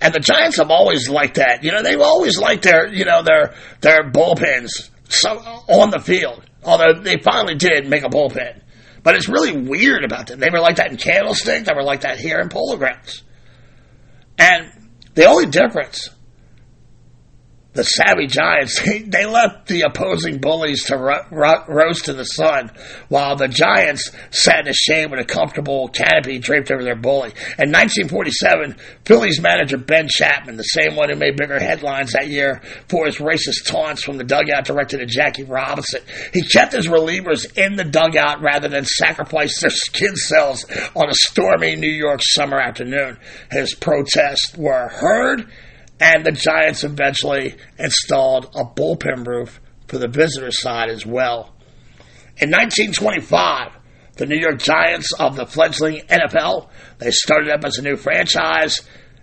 and 0.00 0.14
the 0.14 0.20
Giants 0.20 0.56
have 0.56 0.70
always 0.70 1.08
liked 1.08 1.36
that. 1.36 1.62
You 1.64 1.72
know, 1.72 1.82
they've 1.82 2.00
always 2.00 2.38
liked 2.38 2.62
their, 2.62 2.88
you 2.88 3.04
know, 3.04 3.22
their 3.22 3.54
their 3.80 4.10
bullpens 4.10 4.90
so, 5.08 5.30
on 5.30 5.90
the 5.90 6.00
field. 6.00 6.44
Although 6.64 7.00
they 7.00 7.18
finally 7.18 7.54
did 7.54 7.88
make 7.88 8.04
a 8.04 8.08
bullpen, 8.08 8.60
but 9.02 9.14
it's 9.14 9.28
really 9.28 9.56
weird 9.56 10.04
about 10.04 10.26
them. 10.26 10.40
They 10.40 10.50
were 10.50 10.60
like 10.60 10.76
that 10.76 10.90
in 10.90 10.96
Candlestick. 10.96 11.64
They 11.64 11.74
were 11.74 11.82
like 11.82 12.02
that 12.02 12.18
here 12.18 12.38
in 12.38 12.48
Polo 12.48 12.76
Grounds. 12.76 13.22
And 14.38 14.70
the 15.14 15.26
only 15.26 15.46
difference 15.46 16.10
the 17.74 17.84
savvy 17.84 18.26
Giants, 18.26 18.80
they 19.06 19.26
left 19.26 19.68
the 19.68 19.82
opposing 19.82 20.38
bullies 20.38 20.84
to 20.84 20.96
ro- 20.96 21.26
ro- 21.30 21.64
roast 21.68 22.08
in 22.08 22.16
the 22.16 22.24
sun, 22.24 22.70
while 23.08 23.36
the 23.36 23.48
Giants 23.48 24.10
sat 24.30 24.60
in 24.60 24.68
a 24.68 24.72
shade 24.72 25.10
with 25.10 25.20
a 25.20 25.24
comfortable 25.24 25.88
canopy 25.88 26.38
draped 26.38 26.70
over 26.70 26.82
their 26.82 26.96
bully. 26.96 27.30
In 27.58 27.70
1947, 27.70 28.76
Phillies 29.04 29.40
manager 29.40 29.76
Ben 29.76 30.08
Chapman, 30.08 30.56
the 30.56 30.62
same 30.62 30.96
one 30.96 31.10
who 31.10 31.16
made 31.16 31.36
bigger 31.36 31.60
headlines 31.60 32.12
that 32.12 32.28
year 32.28 32.62
for 32.88 33.06
his 33.06 33.18
racist 33.18 33.66
taunts 33.66 34.02
from 34.02 34.16
the 34.16 34.24
dugout 34.24 34.64
directed 34.64 35.00
at 35.00 35.08
Jackie 35.08 35.44
Robinson, 35.44 36.00
he 36.32 36.42
kept 36.42 36.72
his 36.72 36.88
relievers 36.88 37.46
in 37.56 37.76
the 37.76 37.84
dugout 37.84 38.42
rather 38.42 38.68
than 38.68 38.84
sacrifice 38.84 39.60
their 39.60 39.70
skin 39.70 40.16
cells 40.16 40.64
on 40.96 41.08
a 41.08 41.14
stormy 41.14 41.76
New 41.76 41.92
York 41.92 42.20
summer 42.22 42.58
afternoon. 42.58 43.18
His 43.50 43.74
protests 43.74 44.56
were 44.56 44.88
heard 44.88 45.48
and 46.00 46.24
the 46.24 46.32
Giants 46.32 46.84
eventually 46.84 47.56
installed 47.78 48.46
a 48.54 48.64
bullpen 48.64 49.26
roof 49.26 49.60
for 49.86 49.98
the 49.98 50.08
visitor 50.08 50.50
side 50.50 50.90
as 50.90 51.04
well. 51.04 51.54
In 52.36 52.50
1925, 52.50 53.72
the 54.16 54.26
New 54.26 54.38
York 54.38 54.58
Giants 54.58 55.12
of 55.18 55.36
the 55.36 55.46
fledgling 55.46 56.02
NFL, 56.08 56.68
they 56.98 57.10
started 57.10 57.50
up 57.50 57.64
as 57.64 57.78
a 57.78 57.82
new 57.82 57.96
franchise 57.96 58.82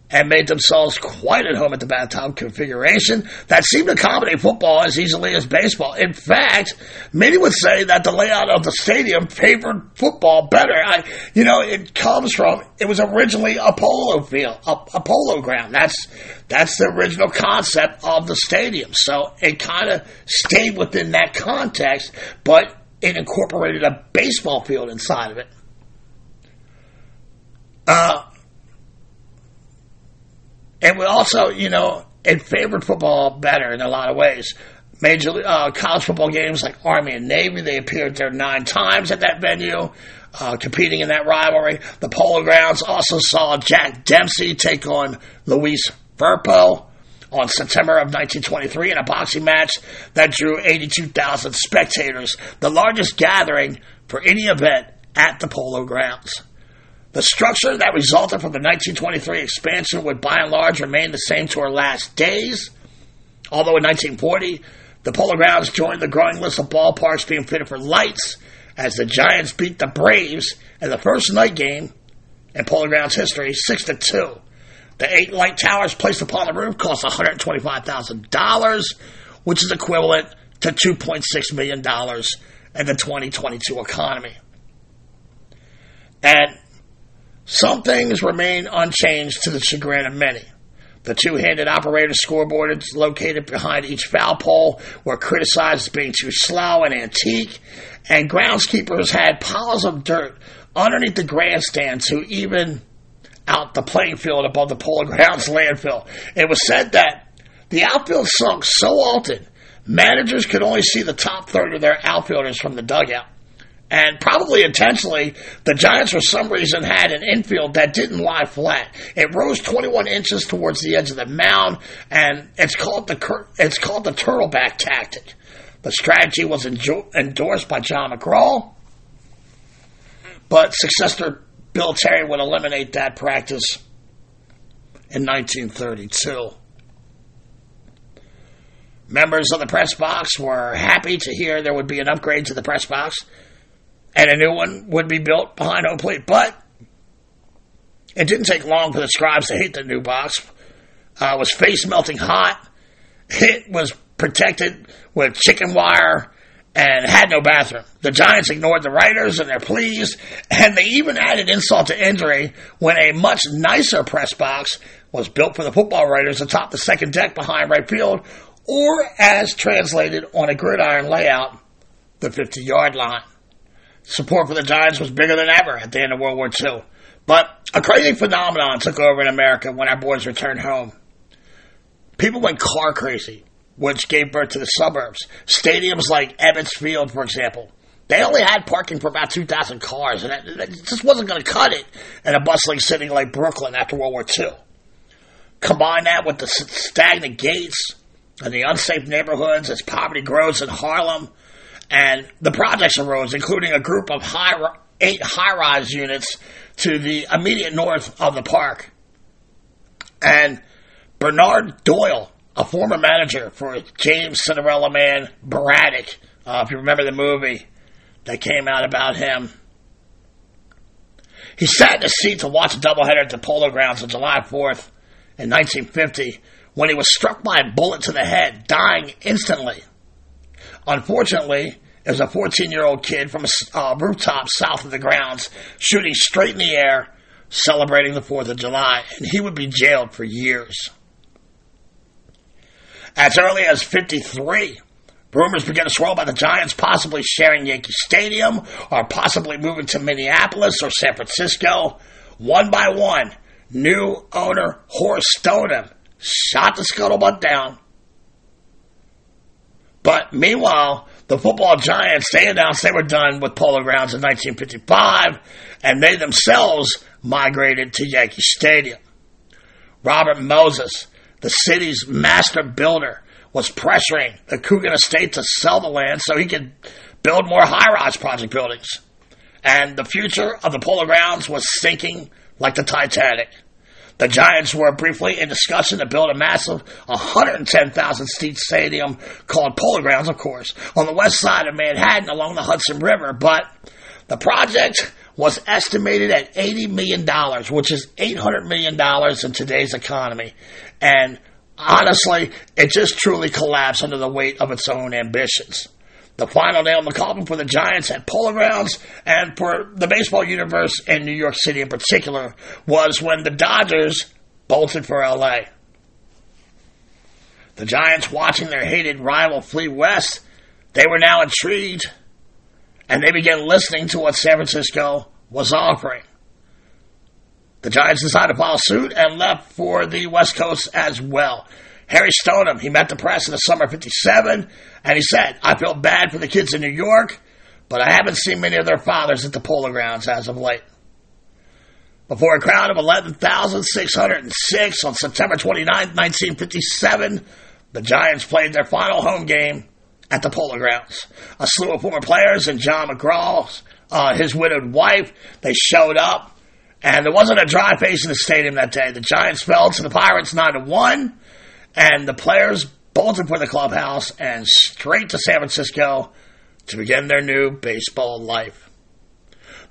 and 0.10 0.30
made 0.30 0.48
themselves 0.48 0.98
quite 0.98 1.46
at 1.46 1.56
home 1.56 1.74
at 1.74 1.80
the 1.80 1.86
bathtub 1.86 2.36
configuration 2.36 3.28
that 3.48 3.64
seemed 3.66 3.88
to 3.88 3.94
accommodate 3.94 4.40
football 4.40 4.82
as 4.82 5.00
easily 5.00 5.34
as 5.34 5.46
baseball. 5.46 5.94
In 5.94 6.14
fact, 6.14 6.76
many 7.12 7.38
would 7.38 7.54
say 7.54 7.86
that 7.86 8.04
the 8.04 8.12
layout 8.12 8.50
of 8.50 8.64
the 8.64 8.72
stadium 8.72 9.28
favored 9.28 9.90
football 9.96 10.48
better. 10.48 10.74
I, 10.74 11.04
you 11.34 11.44
know, 11.44 11.62
it 11.62 11.96
comes 11.96 12.34
from 12.34 12.64
it 12.80 12.88
was 12.88 13.00
originally 13.00 13.58
a 13.58 13.74
polo 13.74 14.22
field, 14.22 14.60
a, 14.68 14.72
a 14.94 15.02
polo 15.02 15.42
ground. 15.42 15.74
That's 15.74 16.08
that's 16.48 16.78
the 16.78 16.92
original 16.96 17.30
concept 17.30 18.04
of 18.04 18.28
the 18.28 18.36
stadium. 18.36 18.92
So 18.94 19.34
it 19.42 19.60
kind 19.60 19.90
of 19.90 20.08
stayed 20.26 20.78
within 20.78 21.12
that 21.12 21.34
context, 21.34 22.12
but 22.44 22.76
it 23.02 23.18
incorporated 23.18 23.84
a 23.84 24.06
baseball 24.14 24.64
field 24.64 24.90
inside 24.90 25.32
of 25.32 25.38
it. 25.38 25.48
Uh, 27.88 28.24
and 30.86 31.00
we 31.00 31.06
also, 31.06 31.50
you 31.50 31.72
know, 31.72 32.06
it 32.24 32.44
favored 32.44 32.84
football 32.84 33.40
better 33.40 33.74
in 33.74 33.82
a 33.82 33.88
lot 33.88 34.12
of 34.12 34.16
ways. 34.16 34.54
Major 35.02 35.32
uh, 35.44 35.72
college 35.72 36.04
football 36.04 36.30
games 36.30 36.62
like 36.62 36.86
Army 36.86 37.14
and 37.14 37.28
Navy, 37.28 37.62
they 37.62 37.78
appeared 37.78 38.16
there 38.16 38.30
nine 38.30 38.66
times 38.66 39.10
at 39.10 39.22
that 39.22 39.42
venue, 39.42 39.90
uh, 40.40 40.58
competing 40.58 41.00
in 41.00 41.08
that 41.08 41.26
rivalry. 41.26 41.80
The 42.02 42.10
Polo 42.10 42.44
Grounds 42.44 42.84
also 42.84 43.18
saw 43.18 43.58
Jack 43.58 44.06
Dempsey 44.06 44.54
take 44.54 44.86
on 44.86 45.18
Luis 45.48 45.90
Firpo 46.18 46.86
on 47.32 47.48
September 47.48 47.94
of 47.94 48.14
1923 48.14 48.92
in 48.92 48.98
a 49.00 49.04
boxing 49.04 49.44
match 49.44 49.72
that 50.14 50.32
drew 50.32 50.60
82,000 50.62 51.54
spectators, 51.56 52.38
the 52.60 52.70
largest 52.70 53.18
gathering 53.18 53.80
for 54.08 54.22
any 54.22 54.44
event 54.44 54.86
at 55.16 55.40
the 55.40 55.48
Polo 55.48 55.84
Grounds. 55.84 56.44
The 57.16 57.22
structure 57.22 57.78
that 57.78 57.94
resulted 57.94 58.42
from 58.42 58.52
the 58.52 58.60
1923 58.60 59.40
expansion 59.40 60.04
would 60.04 60.20
by 60.20 60.36
and 60.38 60.52
large 60.52 60.82
remain 60.82 61.12
the 61.12 61.18
same 61.18 61.48
to 61.48 61.62
our 61.62 61.72
last 61.72 62.14
days. 62.18 62.72
Although 63.50 63.78
in 63.78 63.84
1940, 63.84 64.62
the 65.04 65.14
Polo 65.14 65.36
Grounds 65.36 65.70
joined 65.70 66.02
the 66.02 66.10
growing 66.10 66.42
list 66.42 66.60
of 66.60 66.68
ballparks 66.68 67.26
being 67.26 67.46
fitted 67.46 67.70
for 67.70 67.78
lights 67.78 68.36
as 68.76 68.96
the 68.96 69.06
Giants 69.06 69.54
beat 69.54 69.80
the 69.80 69.88
Braves 69.88 70.56
in 70.82 70.90
the 70.90 70.98
first 70.98 71.32
night 71.32 71.56
game 71.56 71.94
in 72.54 72.66
Polo 72.66 72.88
Grounds 72.88 73.16
history, 73.16 73.54
6 73.54 73.86
to 73.86 73.96
2. 73.96 74.42
The 74.98 75.16
eight 75.16 75.32
light 75.32 75.58
towers 75.58 75.94
placed 75.94 76.22
upon 76.22 76.48
the 76.48 76.54
roof 76.54 76.78
cost 76.78 77.06
$125,000, 77.06 78.82
which 79.46 79.64
is 79.64 79.72
equivalent 79.72 80.28
to 80.60 80.74
$2.6 80.74 81.54
million 81.54 81.78
in 81.78 82.86
the 82.86 82.94
2022 82.94 83.80
economy. 83.80 84.34
And 86.22 86.60
some 87.46 87.84
things 87.84 88.24
remain 88.24 88.68
unchanged 88.68 89.44
to 89.44 89.52
the 89.52 89.60
chagrin 89.60 90.06
of 90.06 90.14
many. 90.14 90.42
The 91.04 91.14
two 91.14 91.36
handed 91.36 91.68
operator 91.68 92.16
scoreboard 92.16 92.76
is 92.82 92.96
located 92.96 93.46
behind 93.46 93.86
each 93.86 94.06
foul 94.06 94.38
pole 94.38 94.82
were 95.04 95.18
criticized 95.18 95.88
as 95.88 95.90
being 95.90 96.14
too 96.20 96.32
slow 96.32 96.84
and 96.84 96.96
antique, 96.96 97.60
and 98.10 98.30
groundskeepers 98.30 99.12
had 99.12 99.40
piles 99.40 99.86
of 99.86 100.04
dirt 100.04 100.40
underneath 100.76 101.14
the 101.14 101.24
grandstands 101.24 102.08
to 102.08 102.22
even 102.28 102.82
out 103.48 103.76
the 103.76 103.84
playing 103.84 104.18
field 104.18 104.46
above 104.46 104.70
the 104.70 104.76
Polo 104.76 105.06
Grounds 105.06 105.48
landfill. 105.48 106.08
It 106.36 106.50
was 106.50 106.66
said 106.66 106.94
that 106.94 107.40
the 107.70 107.84
outfield 107.84 108.28
sunk 108.28 108.64
so 108.66 108.96
often, 108.96 109.46
managers 109.86 110.48
could 110.48 110.64
only 110.64 110.82
see 110.82 111.04
the 111.04 111.14
top 111.14 111.50
third 111.50 111.76
of 111.76 111.82
their 111.82 112.00
outfielders 112.04 112.60
from 112.60 112.74
the 112.74 112.82
dugout. 112.82 113.28
And 113.90 114.20
probably 114.20 114.64
intentionally, 114.64 115.36
the 115.64 115.76
Giants 115.76 116.12
for 116.12 116.20
some 116.20 116.50
reason 116.52 116.82
had 116.82 117.12
an 117.12 117.22
infield 117.24 117.76
that 117.76 117.94
didn't 117.94 118.18
lie 118.18 118.46
flat. 118.46 118.88
It 119.16 119.36
rose 119.36 119.60
21 119.60 120.08
inches 120.08 120.46
towards 120.46 120.82
the 120.82 120.96
edge 120.96 121.12
of 121.12 121.18
the 121.18 121.28
mound, 121.28 121.78
and 122.10 122.50
it's 122.58 122.76
called 122.76 123.08
the 123.08 123.46
it's 123.60 123.78
called 123.78 124.06
the 124.06 124.12
turtleback 124.12 124.78
tactic. 124.78 125.36
The 125.84 125.92
strategy 125.92 126.46
was 126.46 126.66
endorsed 126.66 127.68
by 127.68 127.80
John 127.80 128.10
McGraw, 128.10 128.74
but 130.50 130.74
successor 130.74 131.44
Bill 131.74 131.94
Terry 131.94 132.28
would 132.28 132.40
eliminate 132.40 132.94
that 132.94 133.16
practice 133.16 133.78
in 135.12 135.26
1932. 135.26 136.50
Members 139.08 139.52
of 139.54 139.60
the 139.60 139.68
press 139.68 139.94
box 139.94 140.40
were 140.40 140.74
happy 140.74 141.18
to 141.18 141.32
hear 141.32 141.62
there 141.62 141.76
would 141.76 141.86
be 141.86 142.00
an 142.00 142.08
upgrade 142.08 142.48
to 142.48 142.56
the 142.56 142.64
press 142.64 142.86
box 142.86 143.18
and 144.16 144.30
a 144.30 144.38
new 144.38 144.54
one 144.54 144.90
would 144.90 145.08
be 145.08 145.20
built 145.20 145.56
behind 145.56 145.86
home 145.88 145.98
plate. 145.98 146.26
But 146.26 146.56
it 148.16 148.28
didn't 148.28 148.46
take 148.46 148.66
long 148.66 148.94
for 148.94 149.02
the 149.02 149.08
scribes 149.08 149.48
to 149.48 149.58
hate 149.58 149.74
the 149.74 149.84
new 149.84 150.02
box. 150.02 150.40
Uh, 151.20 151.34
it 151.36 151.40
was 151.40 151.52
face 151.52 151.86
melting 151.86 152.18
hot. 152.18 152.70
It 153.30 153.72
was 153.72 153.94
protected 154.18 154.88
with 155.14 155.34
chicken 155.36 155.74
wire 155.74 156.32
and 156.76 157.10
had 157.10 157.30
no 157.30 157.42
bathroom. 157.42 157.86
The 158.02 158.12
Giants 158.12 158.50
ignored 158.50 158.84
the 158.84 158.92
writers 158.92 159.40
and 159.40 159.50
their 159.50 159.60
pleas, 159.60 160.18
and 160.52 160.76
they 160.76 160.84
even 160.84 161.18
added 161.18 161.50
insult 161.50 161.88
to 161.88 162.08
injury 162.08 162.54
when 162.80 162.98
a 163.00 163.14
much 163.14 163.42
nicer 163.50 164.04
press 164.04 164.34
box 164.34 164.80
was 165.12 165.30
built 165.30 165.56
for 165.56 165.64
the 165.64 165.72
football 165.72 166.06
writers 166.06 166.42
atop 166.42 166.72
the 166.72 166.78
second 166.78 167.14
deck 167.14 167.34
behind 167.34 167.70
right 167.70 167.90
field, 167.90 168.28
or 168.68 169.06
as 169.18 169.56
translated 169.56 170.26
on 170.34 170.50
a 170.50 170.56
gridiron 170.56 171.10
layout, 171.10 171.58
the 172.20 172.30
50 172.30 172.62
yard 172.62 172.96
line. 172.96 173.24
Support 174.06 174.48
for 174.48 174.54
the 174.54 174.64
Giants 174.64 175.00
was 175.00 175.12
bigger 175.12 175.36
than 175.36 175.50
ever 175.50 175.78
at 175.78 175.92
the 175.92 176.02
end 176.02 176.14
of 176.14 176.20
World 176.20 176.38
War 176.38 176.48
II. 176.48 176.84
But 177.26 177.50
a 177.74 177.82
crazy 177.82 178.14
phenomenon 178.14 178.80
took 178.80 179.00
over 179.00 179.22
in 179.22 179.28
America 179.28 179.72
when 179.72 179.88
our 179.88 180.00
boys 180.00 180.28
returned 180.28 180.60
home. 180.60 180.92
People 182.18 182.42
went 182.42 182.60
car 182.60 182.94
crazy, 182.94 183.44
which 183.78 184.08
gave 184.08 184.32
birth 184.32 184.50
to 184.50 184.60
the 184.60 184.66
suburbs. 184.66 185.20
Stadiums 185.46 186.10
like 186.10 186.38
Ebbets 186.38 186.78
Field, 186.78 187.12
for 187.12 187.24
example, 187.24 187.72
they 188.08 188.24
only 188.24 188.42
had 188.42 188.68
parking 188.68 189.00
for 189.00 189.08
about 189.08 189.32
2,000 189.32 189.80
cars, 189.80 190.24
and 190.24 190.32
it, 190.32 190.70
just 190.86 191.04
wasn't 191.04 191.28
going 191.28 191.42
to 191.42 191.52
cut 191.52 191.74
it 191.74 191.86
in 192.24 192.36
a 192.36 192.40
bustling 192.40 192.80
city 192.80 193.10
like 193.10 193.34
Brooklyn 193.34 193.76
after 193.76 193.96
World 193.96 194.14
War 194.14 194.26
II. 194.38 194.52
Combine 195.60 196.04
that 196.04 196.26
with 196.26 196.38
the 196.38 196.48
stagnant 196.48 197.38
gates 197.38 197.96
and 198.44 198.54
the 198.54 198.64
unsafe 198.68 199.08
neighborhoods 199.08 199.72
as 199.72 199.82
poverty 199.82 200.22
grows 200.22 200.62
in 200.62 200.70
Harlem, 200.70 201.30
and 201.90 202.28
the 202.42 202.52
projects 202.52 202.98
arose, 202.98 203.34
including 203.34 203.72
a 203.72 203.80
group 203.80 204.12
of 204.12 204.22
high, 204.22 204.54
eight 205.02 205.22
high-rise 205.22 205.92
units 205.92 206.38
to 206.78 206.98
the 207.00 207.28
immediate 207.32 207.74
north 207.74 208.20
of 208.22 208.36
the 208.36 208.44
park. 208.44 208.92
And 210.22 210.62
Bernard 211.20 211.84
Doyle, 211.84 212.32
a 212.56 212.66
former 212.66 212.98
manager 212.98 213.50
for 213.52 213.78
James 213.98 214.42
Cinderella 214.44 214.90
Man 214.92 215.30
Braddock, 215.44 216.18
uh, 216.46 216.64
if 216.66 216.72
you 216.72 216.78
remember 216.78 217.04
the 217.04 217.12
movie 217.12 217.66
that 218.26 218.42
came 218.42 218.68
out 218.68 218.86
about 218.86 219.16
him, 219.16 219.50
he 221.58 221.66
sat 221.66 221.98
in 221.98 222.04
a 222.04 222.10
seat 222.10 222.40
to 222.40 222.48
watch 222.48 222.76
a 222.76 222.80
doubleheader 222.80 223.22
at 223.22 223.30
the 223.30 223.38
Polo 223.38 223.70
Grounds 223.70 224.04
on 224.04 224.10
July 224.10 224.40
4th 224.42 224.90
in 225.38 225.50
1950 225.50 226.40
when 226.74 226.90
he 226.90 226.96
was 226.96 227.12
struck 227.14 227.44
by 227.44 227.58
a 227.58 227.74
bullet 227.74 228.04
to 228.04 228.12
the 228.12 228.24
head, 228.24 228.68
dying 228.68 229.14
instantly. 229.22 229.82
Unfortunately, 230.88 231.78
was 232.06 232.20
a 232.20 232.28
14 232.28 232.72
year 232.72 232.84
old 232.84 233.04
kid 233.04 233.32
from 233.32 233.46
a 233.46 233.78
uh, 233.78 233.96
rooftop 234.00 234.48
south 234.50 234.86
of 234.86 234.92
the 234.92 235.00
grounds 235.00 235.50
shooting 235.80 236.14
straight 236.14 236.52
in 236.52 236.60
the 236.60 236.76
air, 236.76 237.14
celebrating 237.50 238.14
the 238.14 238.22
4th 238.22 238.50
of 238.50 238.58
July, 238.58 239.04
and 239.18 239.26
he 239.26 239.40
would 239.40 239.56
be 239.56 239.68
jailed 239.68 240.14
for 240.14 240.24
years. 240.24 240.90
As 243.16 243.38
early 243.38 243.64
as 243.64 243.82
53, 243.82 244.80
rumors 245.34 245.66
began 245.66 245.86
to 245.86 245.90
swirl 245.90 246.12
about 246.12 246.28
the 246.28 246.34
Giants 246.34 246.74
possibly 246.74 247.24
sharing 247.24 247.66
Yankee 247.66 247.94
Stadium 247.94 248.62
or 248.92 249.06
possibly 249.06 249.58
moving 249.58 249.86
to 249.88 250.00
Minneapolis 250.00 250.84
or 250.84 250.90
San 250.92 251.16
Francisco. 251.16 252.00
One 252.38 252.70
by 252.70 252.90
one, 252.90 253.32
new 253.72 254.28
owner 254.34 254.82
Horace 254.88 255.24
Stoneham 255.38 255.90
shot 256.18 256.76
the 256.76 256.84
scuttlebutt 256.84 257.40
down. 257.40 257.80
But 260.06 260.34
meanwhile, 260.34 261.08
the 261.28 261.40
football 261.40 261.78
giants, 261.78 262.28
they 262.32 262.48
announced 262.48 262.84
they 262.84 262.92
were 262.92 263.02
done 263.02 263.40
with 263.40 263.56
Polo 263.56 263.82
Grounds 263.82 264.14
in 264.14 264.22
1955, 264.22 265.40
and 265.82 266.02
they 266.02 266.16
themselves 266.16 267.04
migrated 267.24 267.92
to 267.94 268.08
Yankee 268.08 268.44
Stadium. 268.44 269.00
Robert 270.04 270.40
Moses, 270.40 271.08
the 271.42 271.50
city's 271.50 272.06
master 272.08 272.62
builder, 272.62 273.24
was 273.52 273.72
pressuring 273.72 274.38
the 274.46 274.60
Coogan 274.60 274.94
estate 274.94 275.34
to 275.34 275.44
sell 275.44 275.80
the 275.82 275.90
land 275.90 276.22
so 276.22 276.38
he 276.38 276.46
could 276.46 276.72
build 277.24 277.48
more 277.48 277.66
high-rise 277.66 278.16
project 278.16 278.54
buildings. 278.54 279.00
And 279.64 279.98
the 279.98 280.06
future 280.06 280.56
of 280.64 280.72
the 280.72 280.80
Polo 280.80 281.06
Grounds 281.06 281.50
was 281.50 281.66
sinking 281.82 282.30
like 282.60 282.76
the 282.76 282.84
Titanic. 282.84 283.50
The 284.18 284.28
Giants 284.28 284.74
were 284.74 284.94
briefly 284.94 285.40
in 285.40 285.50
discussion 285.50 286.00
to 286.00 286.06
build 286.06 286.30
a 286.30 286.38
massive 286.38 286.82
110,000 287.08 288.28
seat 288.28 288.58
stadium 288.58 289.18
called 289.46 289.76
Polo 289.76 290.02
Grounds, 290.02 290.30
of 290.30 290.38
course, 290.38 290.74
on 290.96 291.06
the 291.06 291.14
west 291.14 291.40
side 291.40 291.68
of 291.68 291.76
Manhattan 291.76 292.30
along 292.30 292.56
the 292.56 292.62
Hudson 292.62 293.00
River, 293.00 293.34
but 293.34 293.66
the 294.28 294.38
project 294.38 295.14
was 295.36 295.60
estimated 295.68 296.32
at 296.32 296.56
$80 296.56 296.90
million, 296.90 297.26
which 297.70 297.92
is 297.92 298.08
$800 298.18 298.68
million 298.68 299.00
in 299.44 299.52
today's 299.52 299.94
economy. 299.94 300.54
And 301.02 301.40
honestly, 301.78 302.52
it 302.78 302.92
just 302.92 303.18
truly 303.18 303.50
collapsed 303.50 304.04
under 304.04 304.18
the 304.18 304.30
weight 304.30 304.62
of 304.62 304.72
its 304.72 304.88
own 304.88 305.14
ambitions. 305.14 305.90
The 306.38 306.48
final 306.48 306.84
nail 306.84 307.00
in 307.00 307.06
the 307.06 307.12
coffin 307.12 307.46
for 307.46 307.56
the 307.56 307.64
Giants 307.64 308.12
at 308.12 308.28
Polo 308.28 308.52
Grounds 308.52 309.00
and 309.26 309.58
for 309.58 309.92
the 309.96 310.08
baseball 310.08 310.44
universe 310.44 311.00
in 311.08 311.24
New 311.24 311.32
York 311.32 311.56
City 311.58 311.82
in 311.82 311.88
particular 311.88 312.56
was 312.86 313.22
when 313.22 313.44
the 313.44 313.52
Dodgers 313.52 314.26
bolted 314.68 315.06
for 315.06 315.22
LA. 315.22 315.60
The 317.76 317.86
Giants, 317.86 318.32
watching 318.32 318.70
their 318.70 318.86
hated 318.86 319.20
rival 319.20 319.62
flee 319.62 319.88
west, 319.88 320.42
they 320.94 321.06
were 321.10 321.20
now 321.20 321.42
intrigued 321.42 322.06
and 323.08 323.24
they 323.24 323.32
began 323.32 323.66
listening 323.66 324.08
to 324.10 324.20
what 324.20 324.36
San 324.36 324.56
Francisco 324.56 325.28
was 325.50 325.72
offering. 325.72 326.24
The 327.82 327.90
Giants 327.92 328.24
decided 328.24 328.54
to 328.54 328.58
follow 328.58 328.78
suit 328.80 329.14
and 329.16 329.38
left 329.38 329.72
for 329.74 330.06
the 330.06 330.28
West 330.28 330.56
Coast 330.56 330.90
as 330.94 331.22
well. 331.22 331.68
Harry 332.08 332.32
Stoneham, 332.32 332.80
he 332.80 332.90
met 332.90 333.10
the 333.10 333.16
press 333.16 333.48
in 333.48 333.52
the 333.52 333.58
summer 333.58 333.86
of 333.86 333.92
57, 333.92 334.70
and 335.04 335.16
he 335.16 335.22
said, 335.22 335.58
I 335.64 335.78
feel 335.78 335.96
bad 335.96 336.32
for 336.32 336.38
the 336.38 336.48
kids 336.48 336.74
in 336.74 336.82
New 336.82 336.92
York, 336.92 337.40
but 337.90 338.02
I 338.02 338.12
haven't 338.12 338.38
seen 338.38 338.62
many 338.62 338.78
of 338.78 338.86
their 338.86 338.98
fathers 338.98 339.46
at 339.46 339.54
the 339.54 339.60
polo 339.60 339.92
grounds 339.92 340.28
as 340.28 340.48
of 340.48 340.58
late. 340.58 340.84
Before 342.28 342.56
a 342.56 342.60
crowd 342.60 342.90
of 342.90 342.98
11,606 342.98 345.04
on 345.04 345.14
September 345.14 345.56
29, 345.56 345.88
1957, 345.88 347.46
the 347.92 348.02
Giants 348.02 348.46
played 348.46 348.74
their 348.74 348.84
final 348.84 349.22
home 349.22 349.46
game 349.46 349.86
at 350.32 350.42
the 350.42 350.50
Polo 350.50 350.78
Grounds. 350.78 351.28
A 351.60 351.68
slew 351.68 351.94
of 351.94 352.02
former 352.02 352.22
players 352.22 352.68
and 352.68 352.80
John 352.80 353.10
McGraw, 353.10 353.82
uh, 354.12 354.36
his 354.36 354.56
widowed 354.56 354.92
wife, 354.92 355.32
they 355.62 355.74
showed 355.74 356.18
up, 356.18 356.58
and 357.04 357.24
there 357.24 357.32
wasn't 357.32 357.62
a 357.62 357.66
dry 357.66 357.96
face 357.98 358.26
in 358.26 358.30
the 358.30 358.36
stadium 358.36 358.74
that 358.76 358.92
day. 358.92 359.12
The 359.12 359.22
Giants 359.22 359.62
fell 359.62 359.92
to 359.92 360.02
the 360.02 360.10
Pirates 360.10 360.52
9 360.54 360.74
to 360.74 360.80
1, 360.80 361.40
and 361.96 362.28
the 362.28 362.34
players 362.34 362.86
bolted 363.14 363.48
for 363.48 363.58
the 363.58 363.68
clubhouse 363.68 364.32
and 364.32 364.68
straight 364.68 365.30
to 365.30 365.40
San 365.40 365.58
Francisco 365.58 366.32
to 366.88 366.98
begin 366.98 367.28
their 367.28 367.42
new 367.42 367.72
baseball 367.72 368.42
life. 368.42 368.90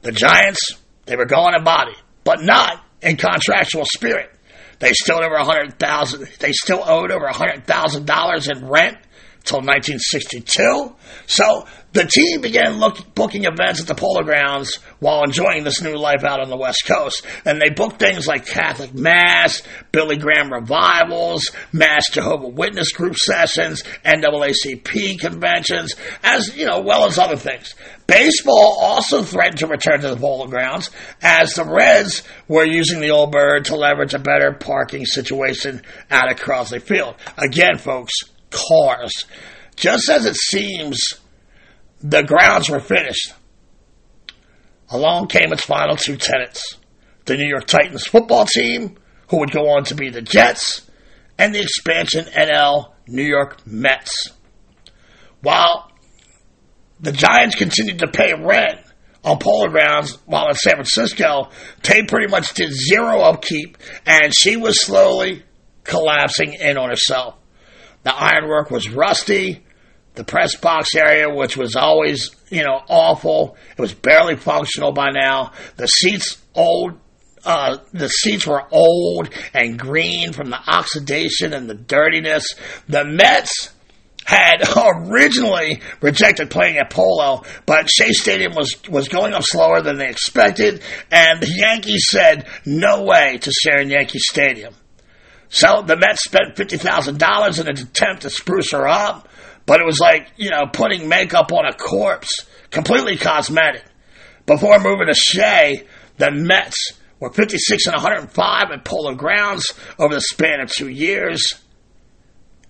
The 0.03 0.13
Giants, 0.13 0.77
they 1.07 1.17
were 1.17 1.25
going 1.25 1.55
in 1.55 1.65
body, 1.65 1.95
but 2.25 2.43
not 2.43 2.85
in 3.03 3.17
contractual 3.17 3.85
spirit. 3.87 4.31
They 4.79 4.93
still 4.93 5.17
owed 5.17 5.25
over 5.25 5.37
a 5.37 5.45
hundred 5.45 5.79
thousand. 5.79 6.29
They 6.41 6.53
still 6.53 6.83
owed 6.85 7.11
over 7.11 7.25
a 7.25 7.33
hundred 7.33 7.67
thousand 7.67 8.07
dollars 8.07 8.49
in 8.49 8.69
rent 8.69 8.99
until 9.45 9.59
1962. 9.59 10.97
So 11.27 11.67
the 11.93 12.07
team 12.07 12.41
began 12.41 12.79
look, 12.79 13.15
booking 13.15 13.45
events 13.45 13.81
at 13.81 13.87
the 13.87 13.95
Polo 13.95 14.23
Grounds 14.23 14.77
while 15.01 15.23
enjoying 15.23 15.65
this 15.65 15.83
new 15.83 15.97
life 15.97 16.25
out 16.25 16.41
on 16.41 16.49
the 16.49 16.57
West 16.57 16.85
Coast. 16.87 17.27
And 17.45 17.61
they 17.61 17.69
booked 17.69 18.01
things 18.01 18.27
like 18.27 18.47
Catholic 18.47 18.95
Mass, 18.95 19.63
Billy 19.93 20.17
Graham 20.17 20.51
revivals, 20.51 21.51
Mass 21.73 22.09
Jehovah 22.11 22.49
Witness 22.49 22.93
group 22.93 23.17
sessions, 23.17 23.83
NAACP 24.05 25.21
conventions, 25.21 25.95
as 26.23 26.57
you 26.57 26.65
know, 26.65 26.81
well 26.81 27.05
as 27.05 27.19
other 27.19 27.37
things. 27.37 27.75
Baseball 28.07 28.79
also 28.81 29.23
threatened 29.23 29.59
to 29.59 29.67
return 29.67 30.01
to 30.01 30.09
the 30.09 30.17
Polo 30.17 30.47
Grounds 30.47 30.91
as 31.23 31.53
the 31.53 31.65
Reds 31.65 32.23
were 32.49 32.65
using 32.65 33.01
the 33.01 33.11
old 33.11 33.31
bird 33.31 33.67
to 33.67 33.77
leverage 33.77 34.15
a 34.15 34.19
better 34.19 34.53
parking 34.53 35.05
situation 35.05 35.83
out 36.11 36.31
at 36.31 36.39
Crosley 36.39 36.81
Field. 36.81 37.15
Again, 37.37 37.77
folks, 37.79 38.15
cars. 38.55 39.27
Just 39.77 40.09
as 40.09 40.25
it 40.25 40.37
seems 40.37 41.15
the 42.01 42.23
grounds 42.23 42.71
were 42.71 42.81
finished. 42.81 43.33
Along 44.91 45.27
came 45.27 45.53
its 45.53 45.65
final 45.65 45.97
two 45.97 46.17
tenants 46.17 46.77
the 47.25 47.37
New 47.37 47.49
York 47.49 47.67
Titans 47.67 48.07
football 48.07 48.45
team, 48.45 48.97
who 49.29 49.39
would 49.39 49.51
go 49.51 49.71
on 49.71 49.85
to 49.85 49.95
be 49.95 50.11
the 50.11 50.21
Jets, 50.21 50.89
and 51.39 51.55
the 51.55 51.61
expansion 51.61 52.27
NL 52.27 52.93
New 53.09 53.23
York 53.23 53.67
Mets. 53.67 54.31
While 55.41 55.91
the 57.01 57.13
Giants 57.13 57.57
continued 57.57 57.99
to 58.01 58.09
pay 58.09 58.35
rent 58.35 58.81
on 59.25 59.39
Polo 59.39 59.69
Grounds 59.69 60.19
while 60.27 60.49
in 60.49 60.55
San 60.55 60.75
Francisco, 60.75 61.49
they 61.83 62.03
pretty 62.03 62.27
much 62.27 62.53
did 62.55 62.73
zero 62.73 63.21
upkeep, 63.21 63.79
and 64.05 64.35
she 64.35 64.57
was 64.57 64.83
slowly 64.83 65.45
collapsing 65.83 66.53
in 66.53 66.77
on 66.77 66.91
herself. 66.91 67.37
The 68.05 68.15
ironwork 68.15 68.71
was 68.71 68.89
rusty, 68.89 69.65
the 70.15 70.25
press 70.25 70.55
box 70.57 70.95
area, 70.95 71.29
which 71.29 71.57
was 71.57 71.75
always, 71.75 72.31
you 72.51 72.63
know, 72.63 72.81
awful. 72.89 73.57
It 73.77 73.81
was 73.81 73.93
barely 73.93 74.37
functional 74.37 74.93
by 74.93 75.11
now. 75.11 75.53
The 75.77 75.87
seats 75.87 76.41
old. 76.55 77.01
Uh, 77.45 77.77
the 77.93 78.09
seats 78.09 78.47
were 78.47 78.63
old 78.71 79.29
and 79.53 79.79
green 79.79 80.33
from 80.33 80.49
the 80.49 80.59
oxidation 80.59 81.53
and 81.53 81.69
the 81.69 81.75
dirtiness. 81.75 82.55
The 82.89 83.05
Mets 83.05 83.71
had 84.25 84.63
originally 84.77 85.83
rejected 86.01 86.51
playing 86.51 86.79
at 86.79 86.91
Polo, 86.91 87.43
but 87.67 87.91
Shea 87.91 88.13
Stadium 88.13 88.55
was, 88.55 88.77
was 88.89 89.09
going 89.09 89.35
up 89.35 89.43
slower 89.45 89.83
than 89.83 89.99
they 89.99 90.09
expected, 90.09 90.81
and 91.11 91.43
the 91.43 91.53
Yankees 91.55 92.07
said 92.09 92.47
no 92.65 93.03
way 93.03 93.39
to 93.39 93.51
share 93.53 93.81
in 93.81 93.91
Yankee 93.91 94.21
Stadium. 94.21 94.75
So 95.55 95.83
the 95.83 95.97
Mets 95.97 96.25
spent 96.25 96.57
$50,000 96.57 97.61
in 97.61 97.69
an 97.69 97.79
attempt 97.79 98.23
to 98.23 98.31
spruce 98.31 98.73
her 98.73 98.89
up 98.89 99.29
but 99.67 99.81
it 99.81 99.87
was 99.87 99.99
like, 99.99 100.31
you 100.37 100.51
know, 100.51 100.67
putting 100.73 101.09
makeup 101.09 101.53
on 101.53 101.67
a 101.67 101.73
corpse, 101.73 102.47
completely 102.71 103.17
cosmetic. 103.17 103.85
Before 104.47 104.79
moving 104.79 105.07
to 105.07 105.15
Shea, 105.15 105.87
the 106.19 106.31
Mets 106.31 106.93
were 107.19 107.33
56 107.33 107.87
and 107.87 107.95
105 107.95 108.65
at 108.71 108.85
Polo 108.85 109.15
Grounds 109.15 109.73
over 109.99 110.15
the 110.15 110.21
span 110.21 110.61
of 110.61 110.71
two 110.71 110.89
years. 110.89 111.55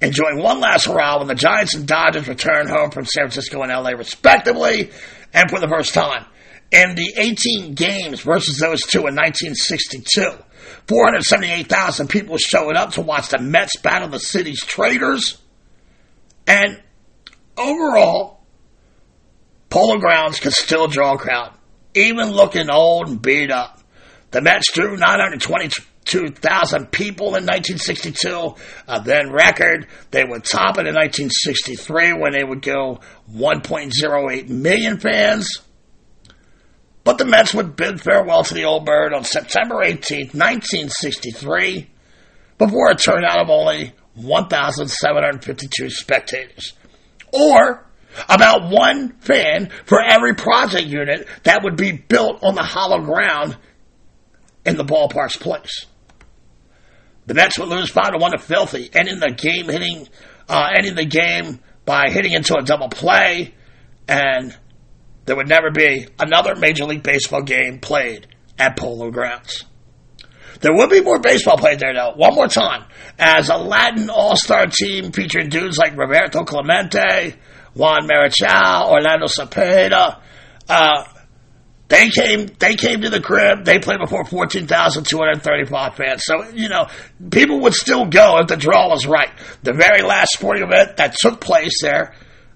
Enjoying 0.01 0.41
one 0.41 0.61
last 0.61 0.87
hurrah 0.87 1.19
when 1.19 1.29
the 1.29 1.35
Giants 1.35 1.75
and 1.75 1.87
Dodgers 1.87 2.29
returned 2.29 2.69
home 2.69 2.91
from 2.91 3.07
San 3.07 3.25
Francisco 3.25 3.63
and 3.63 3.73
LA, 3.73 3.91
respectively, 3.91 4.91
and 5.33 5.51
for 5.51 5.59
the 5.59 5.69
first 5.69 5.95
time. 5.95 6.27
In 6.71 6.95
the 6.95 7.15
18 7.17 7.75
games 7.75 8.21
versus 8.21 8.59
those 8.59 8.83
two 8.83 9.07
in 9.07 9.15
1962, 9.15 10.31
478,000 10.89 12.09
people 12.09 12.37
showed 12.37 12.77
up 12.77 12.93
to 12.93 13.01
watch 13.01 13.29
the 13.29 13.39
Mets 13.39 13.77
battle 13.79 14.09
the 14.09 14.21
city's 14.21 14.61
traitors. 14.61 15.39
And 16.47 16.83
overall, 17.57 18.41
Polo 19.71 19.99
Grounds 19.99 20.41
could 20.41 20.53
still 20.53 20.87
draw 20.87 21.15
a 21.15 21.19
crowd, 21.19 21.53
even 21.95 22.31
looking 22.31 22.69
old 22.71 23.09
and 23.09 23.21
beat 23.21 23.51
up. 23.51 23.81
The 24.31 24.43
Mets 24.43 24.71
drew 24.73 24.97
922,000 24.97 26.91
people 26.91 27.29
in 27.29 27.47
1962, 27.47 28.55
a 28.87 29.01
then 29.01 29.33
record. 29.33 29.87
They 30.11 30.25
would 30.25 30.45
top 30.45 30.77
it 30.79 30.87
in 30.87 30.95
1963 30.95 32.13
when 32.13 32.33
they 32.33 32.45
would 32.45 32.61
go 32.61 33.01
1.08 33.33 34.49
million 34.49 34.99
fans. 34.99 35.61
But 37.05 37.19
the 37.19 37.27
Mets 37.27 37.53
would 37.55 37.77
bid 37.77 38.01
farewell 38.01 38.45
to 38.45 38.55
the 38.55 38.65
old 38.65 38.87
bird 38.87 39.13
on 39.13 39.25
September 39.25 39.83
18, 39.83 40.29
1963, 40.29 41.91
before 42.57 42.91
a 42.91 42.95
turnout 42.95 43.41
of 43.41 43.51
only 43.51 43.93
1,752 44.15 45.91
spectators. 45.91 46.73
Or 47.33 47.85
about 48.29 48.71
one 48.71 49.13
fan 49.21 49.71
for 49.85 50.01
every 50.03 50.35
project 50.35 50.87
unit 50.87 51.29
that 51.43 51.63
would 51.63 51.77
be 51.77 51.93
built 51.93 52.43
on 52.43 52.55
the 52.55 52.63
hollow 52.63 53.01
ground 53.01 53.57
in 54.65 54.77
the 54.77 54.85
ballpark's 54.85 55.37
place. 55.37 55.87
The 57.27 57.35
Mets 57.35 57.59
would 57.59 57.69
lose 57.69 57.91
five 57.91 58.13
to 58.13 58.19
one 58.19 58.33
to 58.33 58.39
Philly, 58.39 58.89
ending 58.93 59.19
the 59.19 59.31
game 59.31 59.69
hitting, 59.69 60.09
uh, 60.49 60.71
ending 60.75 60.95
the 60.95 61.07
game 61.07 61.61
by 61.85 62.11
hitting 62.11 62.33
into 62.33 62.57
a 62.57 62.63
double 62.63 62.89
play, 62.89 63.55
and 64.07 64.57
there 65.25 65.37
would 65.37 65.49
never 65.49 65.71
be 65.71 66.07
another 66.19 66.55
Major 66.55 66.85
League 66.85 67.03
Baseball 67.03 67.43
game 67.43 67.79
played 67.79 68.27
at 68.59 68.77
Polo 68.77 69.11
Grounds. 69.11 69.65
There 70.61 70.75
would 70.75 70.91
be 70.91 71.01
more 71.01 71.19
baseball 71.19 71.57
played 71.59 71.81
there, 71.81 71.95
though, 71.95 72.13
one 72.17 72.35
more 72.35 72.49
time, 72.49 72.85
as 73.19 73.49
a 73.51 73.57
Latin 73.57 74.09
all-star 74.09 74.67
team 74.67 75.13
featuring 75.13 75.49
dudes 75.49 75.79
like 75.79 75.97
Roberto 75.97 76.45
Clemente, 76.45 77.35
Juan 77.75 78.09
Marichal, 78.09 78.91
Orlando 78.91 79.27
Cepeda, 79.27 80.21
uh, 80.69 81.05
they 81.89 82.09
came. 82.09 82.47
They 82.59 82.77
came 82.77 83.03
to 83.03 83.11
the 83.11 83.21
crib. 83.21 83.65
They 83.65 83.79
played 83.79 84.01
before 84.01 84.25
fourteen 84.25 84.67
thousand 84.67 85.05
two 85.05 85.19
hundred 85.19 85.43
thirty-five 85.43 85.95
fans. 85.95 86.25
So 86.25 86.49
you 86.49 86.71
know, 86.71 86.89
people 87.31 87.61
would 87.61 87.75
still 87.75 88.07
go 88.07 88.39
if 88.39 88.47
the 88.47 88.57
draw 88.57 88.89
was 88.89 89.07
right. 89.07 89.31
The 89.63 89.75
very 89.75 90.01
last 90.01 90.33
sporting 90.33 90.63
event 90.63 90.97
that 90.97 91.15
took 91.15 91.41
place 91.41 91.83
there 91.83 92.15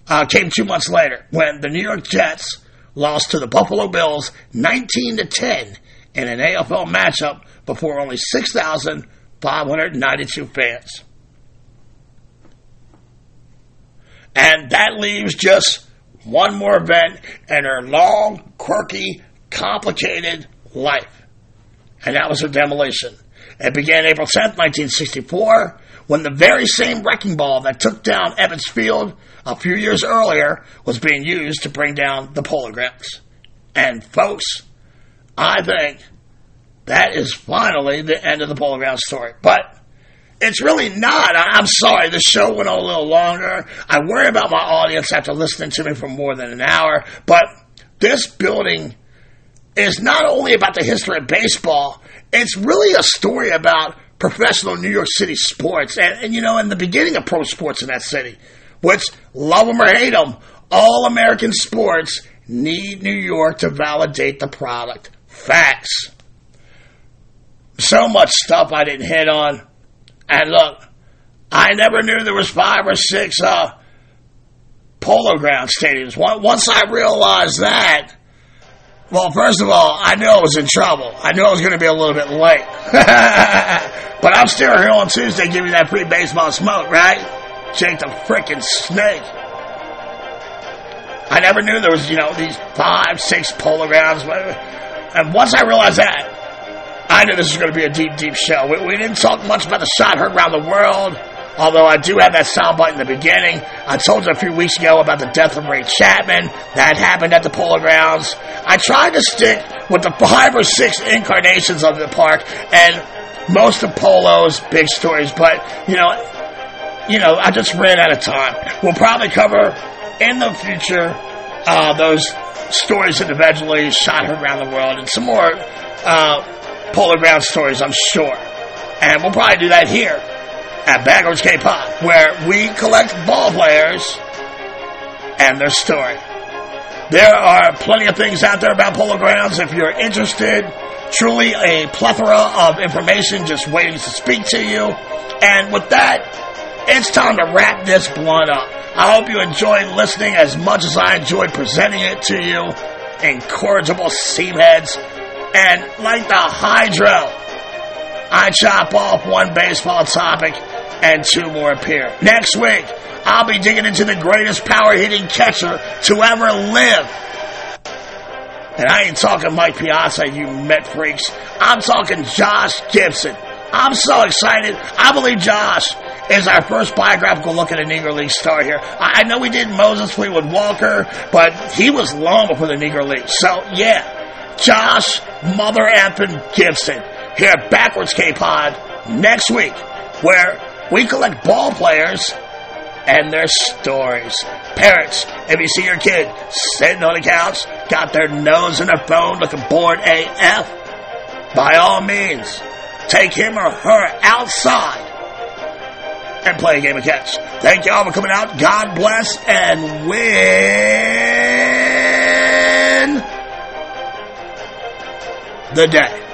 uh, 0.08 0.24
came 0.26 0.50
two 0.50 0.64
months 0.64 0.88
later 0.88 1.26
when 1.30 1.60
the 1.60 1.68
New 1.68 1.82
York 1.82 2.06
Jets 2.06 2.58
lost 2.94 3.30
to 3.32 3.38
the 3.38 3.46
Buffalo 3.46 3.88
Bills 3.88 4.32
nineteen 4.52 5.16
to 5.18 5.24
ten 5.24 5.76
in 6.14 6.28
an 6.28 6.38
AFL 6.38 6.86
matchup 6.86 7.42
before 7.66 8.00
only 8.00 8.16
six 8.16 8.52
thousand 8.52 9.06
five 9.40 9.66
hundred 9.66 9.94
ninety-two 9.94 10.46
fans. 10.46 11.04
And 14.34 14.70
that 14.70 14.94
leaves 14.98 15.34
just 15.34 15.86
one 16.24 16.54
more 16.54 16.76
event 16.76 17.20
in 17.48 17.64
her 17.64 17.82
long, 17.82 18.52
quirky, 18.58 19.22
complicated 19.50 20.46
life. 20.74 21.22
And 22.04 22.14
that 22.14 22.28
was 22.28 22.42
her 22.42 22.48
demolition. 22.48 23.14
It 23.58 23.74
began 23.74 24.06
April 24.06 24.26
10th, 24.26 24.56
1964, 24.56 25.80
when 26.08 26.22
the 26.22 26.30
very 26.30 26.66
same 26.66 27.02
wrecking 27.02 27.36
ball 27.36 27.60
that 27.60 27.78
took 27.78 28.02
down 28.02 28.32
Ebbets 28.32 28.68
Field 28.68 29.14
a 29.46 29.54
few 29.54 29.76
years 29.76 30.02
earlier 30.02 30.64
was 30.84 30.98
being 30.98 31.24
used 31.24 31.62
to 31.62 31.68
bring 31.68 31.94
down 31.94 32.32
the 32.32 32.42
Polo 32.42 32.72
Grounds. 32.72 33.20
And 33.74 34.02
folks, 34.02 34.62
I 35.36 35.62
think 35.62 36.02
that 36.86 37.14
is 37.14 37.32
finally 37.32 38.02
the 38.02 38.22
end 38.22 38.42
of 38.42 38.48
the 38.48 38.54
Grounds 38.54 39.02
story. 39.06 39.34
But 39.40 39.78
it's 40.40 40.62
really 40.62 40.88
not. 40.88 41.36
I, 41.36 41.58
am 41.58 41.66
sorry. 41.66 42.08
The 42.08 42.20
show 42.20 42.54
went 42.54 42.68
on 42.68 42.78
a 42.78 42.82
little 42.82 43.06
longer. 43.06 43.66
I 43.88 44.00
worry 44.00 44.28
about 44.28 44.50
my 44.50 44.58
audience 44.58 45.12
after 45.12 45.32
listening 45.32 45.70
to 45.70 45.84
me 45.84 45.94
for 45.94 46.08
more 46.08 46.34
than 46.34 46.52
an 46.52 46.62
hour. 46.62 47.04
But 47.26 47.44
this 47.98 48.26
building 48.26 48.94
is 49.76 50.00
not 50.00 50.24
only 50.24 50.54
about 50.54 50.74
the 50.74 50.84
history 50.84 51.18
of 51.18 51.26
baseball, 51.26 52.02
it's 52.32 52.56
really 52.56 52.94
a 52.94 53.02
story 53.02 53.50
about 53.50 53.96
professional 54.18 54.76
New 54.76 54.90
York 54.90 55.08
City 55.10 55.34
sports. 55.34 55.96
And, 55.98 56.24
and 56.24 56.34
you 56.34 56.40
know, 56.40 56.58
in 56.58 56.68
the 56.68 56.76
beginning 56.76 57.16
of 57.16 57.26
pro 57.26 57.42
sports 57.42 57.82
in 57.82 57.88
that 57.88 58.02
city, 58.02 58.36
which 58.80 59.04
love 59.34 59.66
them 59.66 59.80
or 59.80 59.88
hate 59.88 60.12
them, 60.12 60.36
all 60.70 61.06
American 61.06 61.52
sports 61.52 62.26
need 62.46 63.02
New 63.02 63.10
York 63.10 63.58
to 63.58 63.70
validate 63.70 64.40
the 64.40 64.48
product. 64.48 65.10
Facts. 65.26 66.10
So 67.78 68.08
much 68.08 68.30
stuff 68.30 68.72
I 68.72 68.84
didn't 68.84 69.06
hit 69.06 69.28
on. 69.28 69.66
And 70.28 70.50
look, 70.50 70.82
I 71.50 71.74
never 71.74 72.02
knew 72.02 72.24
there 72.24 72.34
was 72.34 72.50
five 72.50 72.86
or 72.86 72.94
six 72.94 73.40
uh, 73.40 73.78
polo 75.00 75.36
ground 75.36 75.70
stadiums. 75.70 76.16
Once 76.16 76.68
I 76.68 76.90
realized 76.90 77.60
that, 77.60 78.14
well, 79.10 79.30
first 79.30 79.62
of 79.62 79.68
all, 79.68 79.98
I 80.00 80.16
knew 80.16 80.26
I 80.26 80.40
was 80.40 80.56
in 80.56 80.66
trouble. 80.66 81.14
I 81.16 81.32
knew 81.32 81.42
I 81.42 81.50
was 81.50 81.60
going 81.60 81.72
to 81.72 81.78
be 81.78 81.86
a 81.86 81.92
little 81.92 82.14
bit 82.14 82.28
late. 82.28 82.66
but 82.92 84.36
I'm 84.36 84.46
still 84.46 84.76
here 84.76 84.90
on 84.90 85.08
Tuesday 85.08 85.48
giving 85.48 85.72
that 85.72 85.88
free 85.88 86.04
baseball 86.04 86.52
smoke, 86.52 86.90
right? 86.90 87.18
Jake 87.74 88.00
the 88.00 88.06
freaking 88.26 88.62
snake. 88.62 89.22
I 91.30 91.40
never 91.40 91.62
knew 91.62 91.80
there 91.80 91.90
was, 91.90 92.10
you 92.10 92.16
know, 92.16 92.32
these 92.34 92.56
five, 92.74 93.20
six 93.20 93.52
polo 93.52 93.86
grounds. 93.86 94.24
And 95.14 95.32
once 95.32 95.54
I 95.54 95.66
realized 95.66 95.98
that, 95.98 97.06
I 97.08 97.24
knew 97.24 97.36
this 97.36 97.48
was 97.48 97.56
going 97.56 97.72
to 97.72 97.76
be 97.76 97.84
a 97.84 97.90
deep, 97.90 98.16
deep 98.16 98.34
show. 98.34 98.66
We, 98.66 98.84
we 98.84 98.96
didn't 98.96 99.16
talk 99.16 99.44
much 99.46 99.66
about 99.66 99.80
the 99.80 99.88
shot 99.96 100.18
heard 100.18 100.32
around 100.32 100.52
the 100.52 100.68
world, 100.68 101.14
although 101.58 101.84
I 101.84 101.96
do 101.96 102.16
have 102.20 102.32
that 102.32 102.46
soundbite 102.46 102.92
in 102.92 102.98
the 102.98 103.04
beginning. 103.04 103.60
I 103.86 103.96
told 103.98 104.24
you 104.24 104.30
a 104.30 104.38
few 104.38 104.52
weeks 104.52 104.78
ago 104.78 105.00
about 105.00 105.18
the 105.18 105.26
death 105.26 105.56
of 105.56 105.66
Ray 105.66 105.82
Chapman. 105.82 106.46
That 106.76 106.96
happened 106.96 107.34
at 107.34 107.42
the 107.42 107.50
Polo 107.50 107.78
Grounds. 107.80 108.34
I 108.38 108.76
tried 108.76 109.14
to 109.14 109.22
stick 109.22 109.58
with 109.90 110.02
the 110.02 110.14
five 110.18 110.54
or 110.54 110.62
six 110.62 111.00
incarnations 111.00 111.82
of 111.82 111.98
the 111.98 112.08
park 112.08 112.44
and 112.72 113.02
most 113.52 113.82
of 113.82 113.94
Polo's 113.96 114.60
big 114.70 114.88
stories, 114.88 115.32
but, 115.32 115.88
you 115.88 115.96
know, 115.96 116.12
you 117.08 117.18
know, 117.18 117.34
I 117.34 117.50
just 117.50 117.74
ran 117.74 117.98
out 117.98 118.12
of 118.12 118.20
time. 118.20 118.54
We'll 118.82 118.92
probably 118.92 119.30
cover 119.30 119.74
in 120.20 120.38
the 120.38 120.52
future 120.54 121.14
uh, 121.66 121.94
those 121.96 122.28
stories 122.70 123.20
individually 123.20 123.90
shot 123.90 124.26
heard 124.26 124.42
around 124.42 124.64
the 124.64 124.70
world 124.70 124.98
and 124.98 125.08
some 125.08 125.24
more 125.24 125.50
uh, 126.04 126.92
Polo 126.92 127.16
Ground 127.16 127.42
stories, 127.42 127.82
I'm 127.82 127.92
sure. 127.92 128.36
And 129.00 129.22
we'll 129.22 129.32
probably 129.32 129.56
do 129.58 129.68
that 129.70 129.88
here 129.88 130.22
at 130.88 131.04
Backwards 131.04 131.42
K 131.42 131.58
Pod, 131.58 132.02
where 132.02 132.48
we 132.48 132.68
collect 132.68 133.12
ball 133.26 133.52
players 133.52 134.18
and 135.38 135.60
their 135.60 135.68
story. 135.68 136.16
There 137.10 137.34
are 137.34 137.76
plenty 137.76 138.06
of 138.06 138.16
things 138.16 138.42
out 138.42 138.62
there 138.62 138.72
about 138.72 138.94
Polo 138.94 139.18
Grounds 139.18 139.58
if 139.58 139.72
you're 139.74 139.90
interested. 139.90 140.64
Truly 141.12 141.52
a 141.52 141.88
plethora 141.88 142.38
of 142.38 142.78
information 142.78 143.46
just 143.46 143.68
waiting 143.68 143.94
to 143.94 143.98
speak 143.98 144.44
to 144.46 144.62
you. 144.62 144.88
And 145.40 145.72
with 145.72 145.90
that, 145.90 146.24
it's 146.88 147.10
time 147.10 147.36
to 147.36 147.52
wrap 147.54 147.84
this 147.84 148.08
blunt 148.08 148.50
up. 148.50 148.68
I 148.96 149.14
hope 149.14 149.28
you 149.28 149.40
enjoyed 149.40 149.94
listening 149.94 150.34
as 150.34 150.56
much 150.56 150.84
as 150.84 150.96
I 150.96 151.16
enjoyed 151.16 151.52
presenting 151.52 152.00
it 152.00 152.22
to 152.22 152.42
you. 152.42 152.72
Incorrigible 153.22 154.10
seamheads. 154.10 154.96
And 155.54 155.80
like 156.02 156.28
the 156.28 156.34
Hydra, 156.34 157.47
I 158.30 158.50
chop 158.50 158.94
off 158.94 159.26
one 159.26 159.54
baseball 159.54 160.04
topic 160.04 160.54
and 161.02 161.24
two 161.24 161.50
more 161.50 161.72
appear. 161.72 162.14
Next 162.22 162.56
week, 162.56 162.84
I'll 163.24 163.46
be 163.46 163.58
digging 163.58 163.86
into 163.86 164.04
the 164.04 164.16
greatest 164.16 164.64
power 164.64 164.94
hitting 164.94 165.26
catcher 165.28 165.78
to 166.04 166.22
ever 166.22 166.50
live. 166.72 167.06
And 168.78 168.86
I 168.86 169.04
ain't 169.04 169.16
talking 169.16 169.54
Mike 169.54 169.76
Piazza, 169.76 170.28
you 170.28 170.46
Met 170.46 170.86
freaks. 170.86 171.24
I'm 171.60 171.80
talking 171.80 172.24
Josh 172.24 172.80
Gibson. 172.92 173.34
I'm 173.72 173.94
so 173.94 174.22
excited. 174.22 174.76
I 174.76 175.12
believe 175.12 175.38
Josh 175.38 175.94
is 176.30 176.46
our 176.46 176.62
first 176.62 176.94
biographical 176.94 177.54
look 177.54 177.72
at 177.72 177.80
a 177.80 177.84
Negro 177.84 178.14
League 178.14 178.30
star 178.30 178.62
here. 178.62 178.78
I 178.80 179.24
know 179.24 179.38
we 179.38 179.50
did 179.50 179.68
Moses 179.68 180.12
Fleetwood 180.12 180.50
Walker, 180.50 181.06
but 181.32 181.72
he 181.72 181.90
was 181.90 182.14
long 182.14 182.48
before 182.48 182.66
the 182.66 182.74
Negro 182.74 183.06
League. 183.06 183.28
So, 183.28 183.62
yeah, 183.74 184.56
Josh 184.56 185.20
Mother 185.56 185.82
Effin 185.82 186.54
Gibson 186.54 187.02
here 187.38 187.50
at 187.50 187.70
Backwards 187.70 188.12
K 188.12 188.32
Pod 188.32 188.76
next 189.08 189.50
week, 189.50 189.74
where 190.22 190.60
we 190.90 191.06
collect 191.06 191.44
ball 191.44 191.70
players 191.72 192.32
and 193.06 193.32
their 193.32 193.46
stories. 193.46 194.34
Parents, 194.76 195.24
if 195.48 195.58
you 195.58 195.68
see 195.68 195.84
your 195.84 195.96
kid 195.98 196.28
sitting 196.76 197.02
on 197.02 197.14
the 197.14 197.20
couch, 197.20 197.64
got 197.88 198.12
their 198.12 198.28
nose 198.28 198.80
in 198.80 198.88
their 198.88 199.06
phone 199.06 199.38
looking 199.38 199.62
bored 199.70 200.00
AF, 200.00 201.54
by 201.54 201.76
all 201.76 202.02
means, 202.02 202.60
take 203.08 203.32
him 203.32 203.56
or 203.56 203.70
her 203.70 204.18
outside 204.22 205.04
and 206.44 206.58
play 206.58 206.78
a 206.78 206.80
game 206.80 206.96
of 206.96 207.04
catch. 207.04 207.36
Thank 207.62 207.86
you 207.86 207.92
all 207.92 208.04
for 208.04 208.12
coming 208.12 208.30
out. 208.32 208.58
God 208.58 208.94
bless 208.94 209.42
and 209.46 210.08
win 210.08 210.28
the 215.74 215.86
day. 215.86 216.27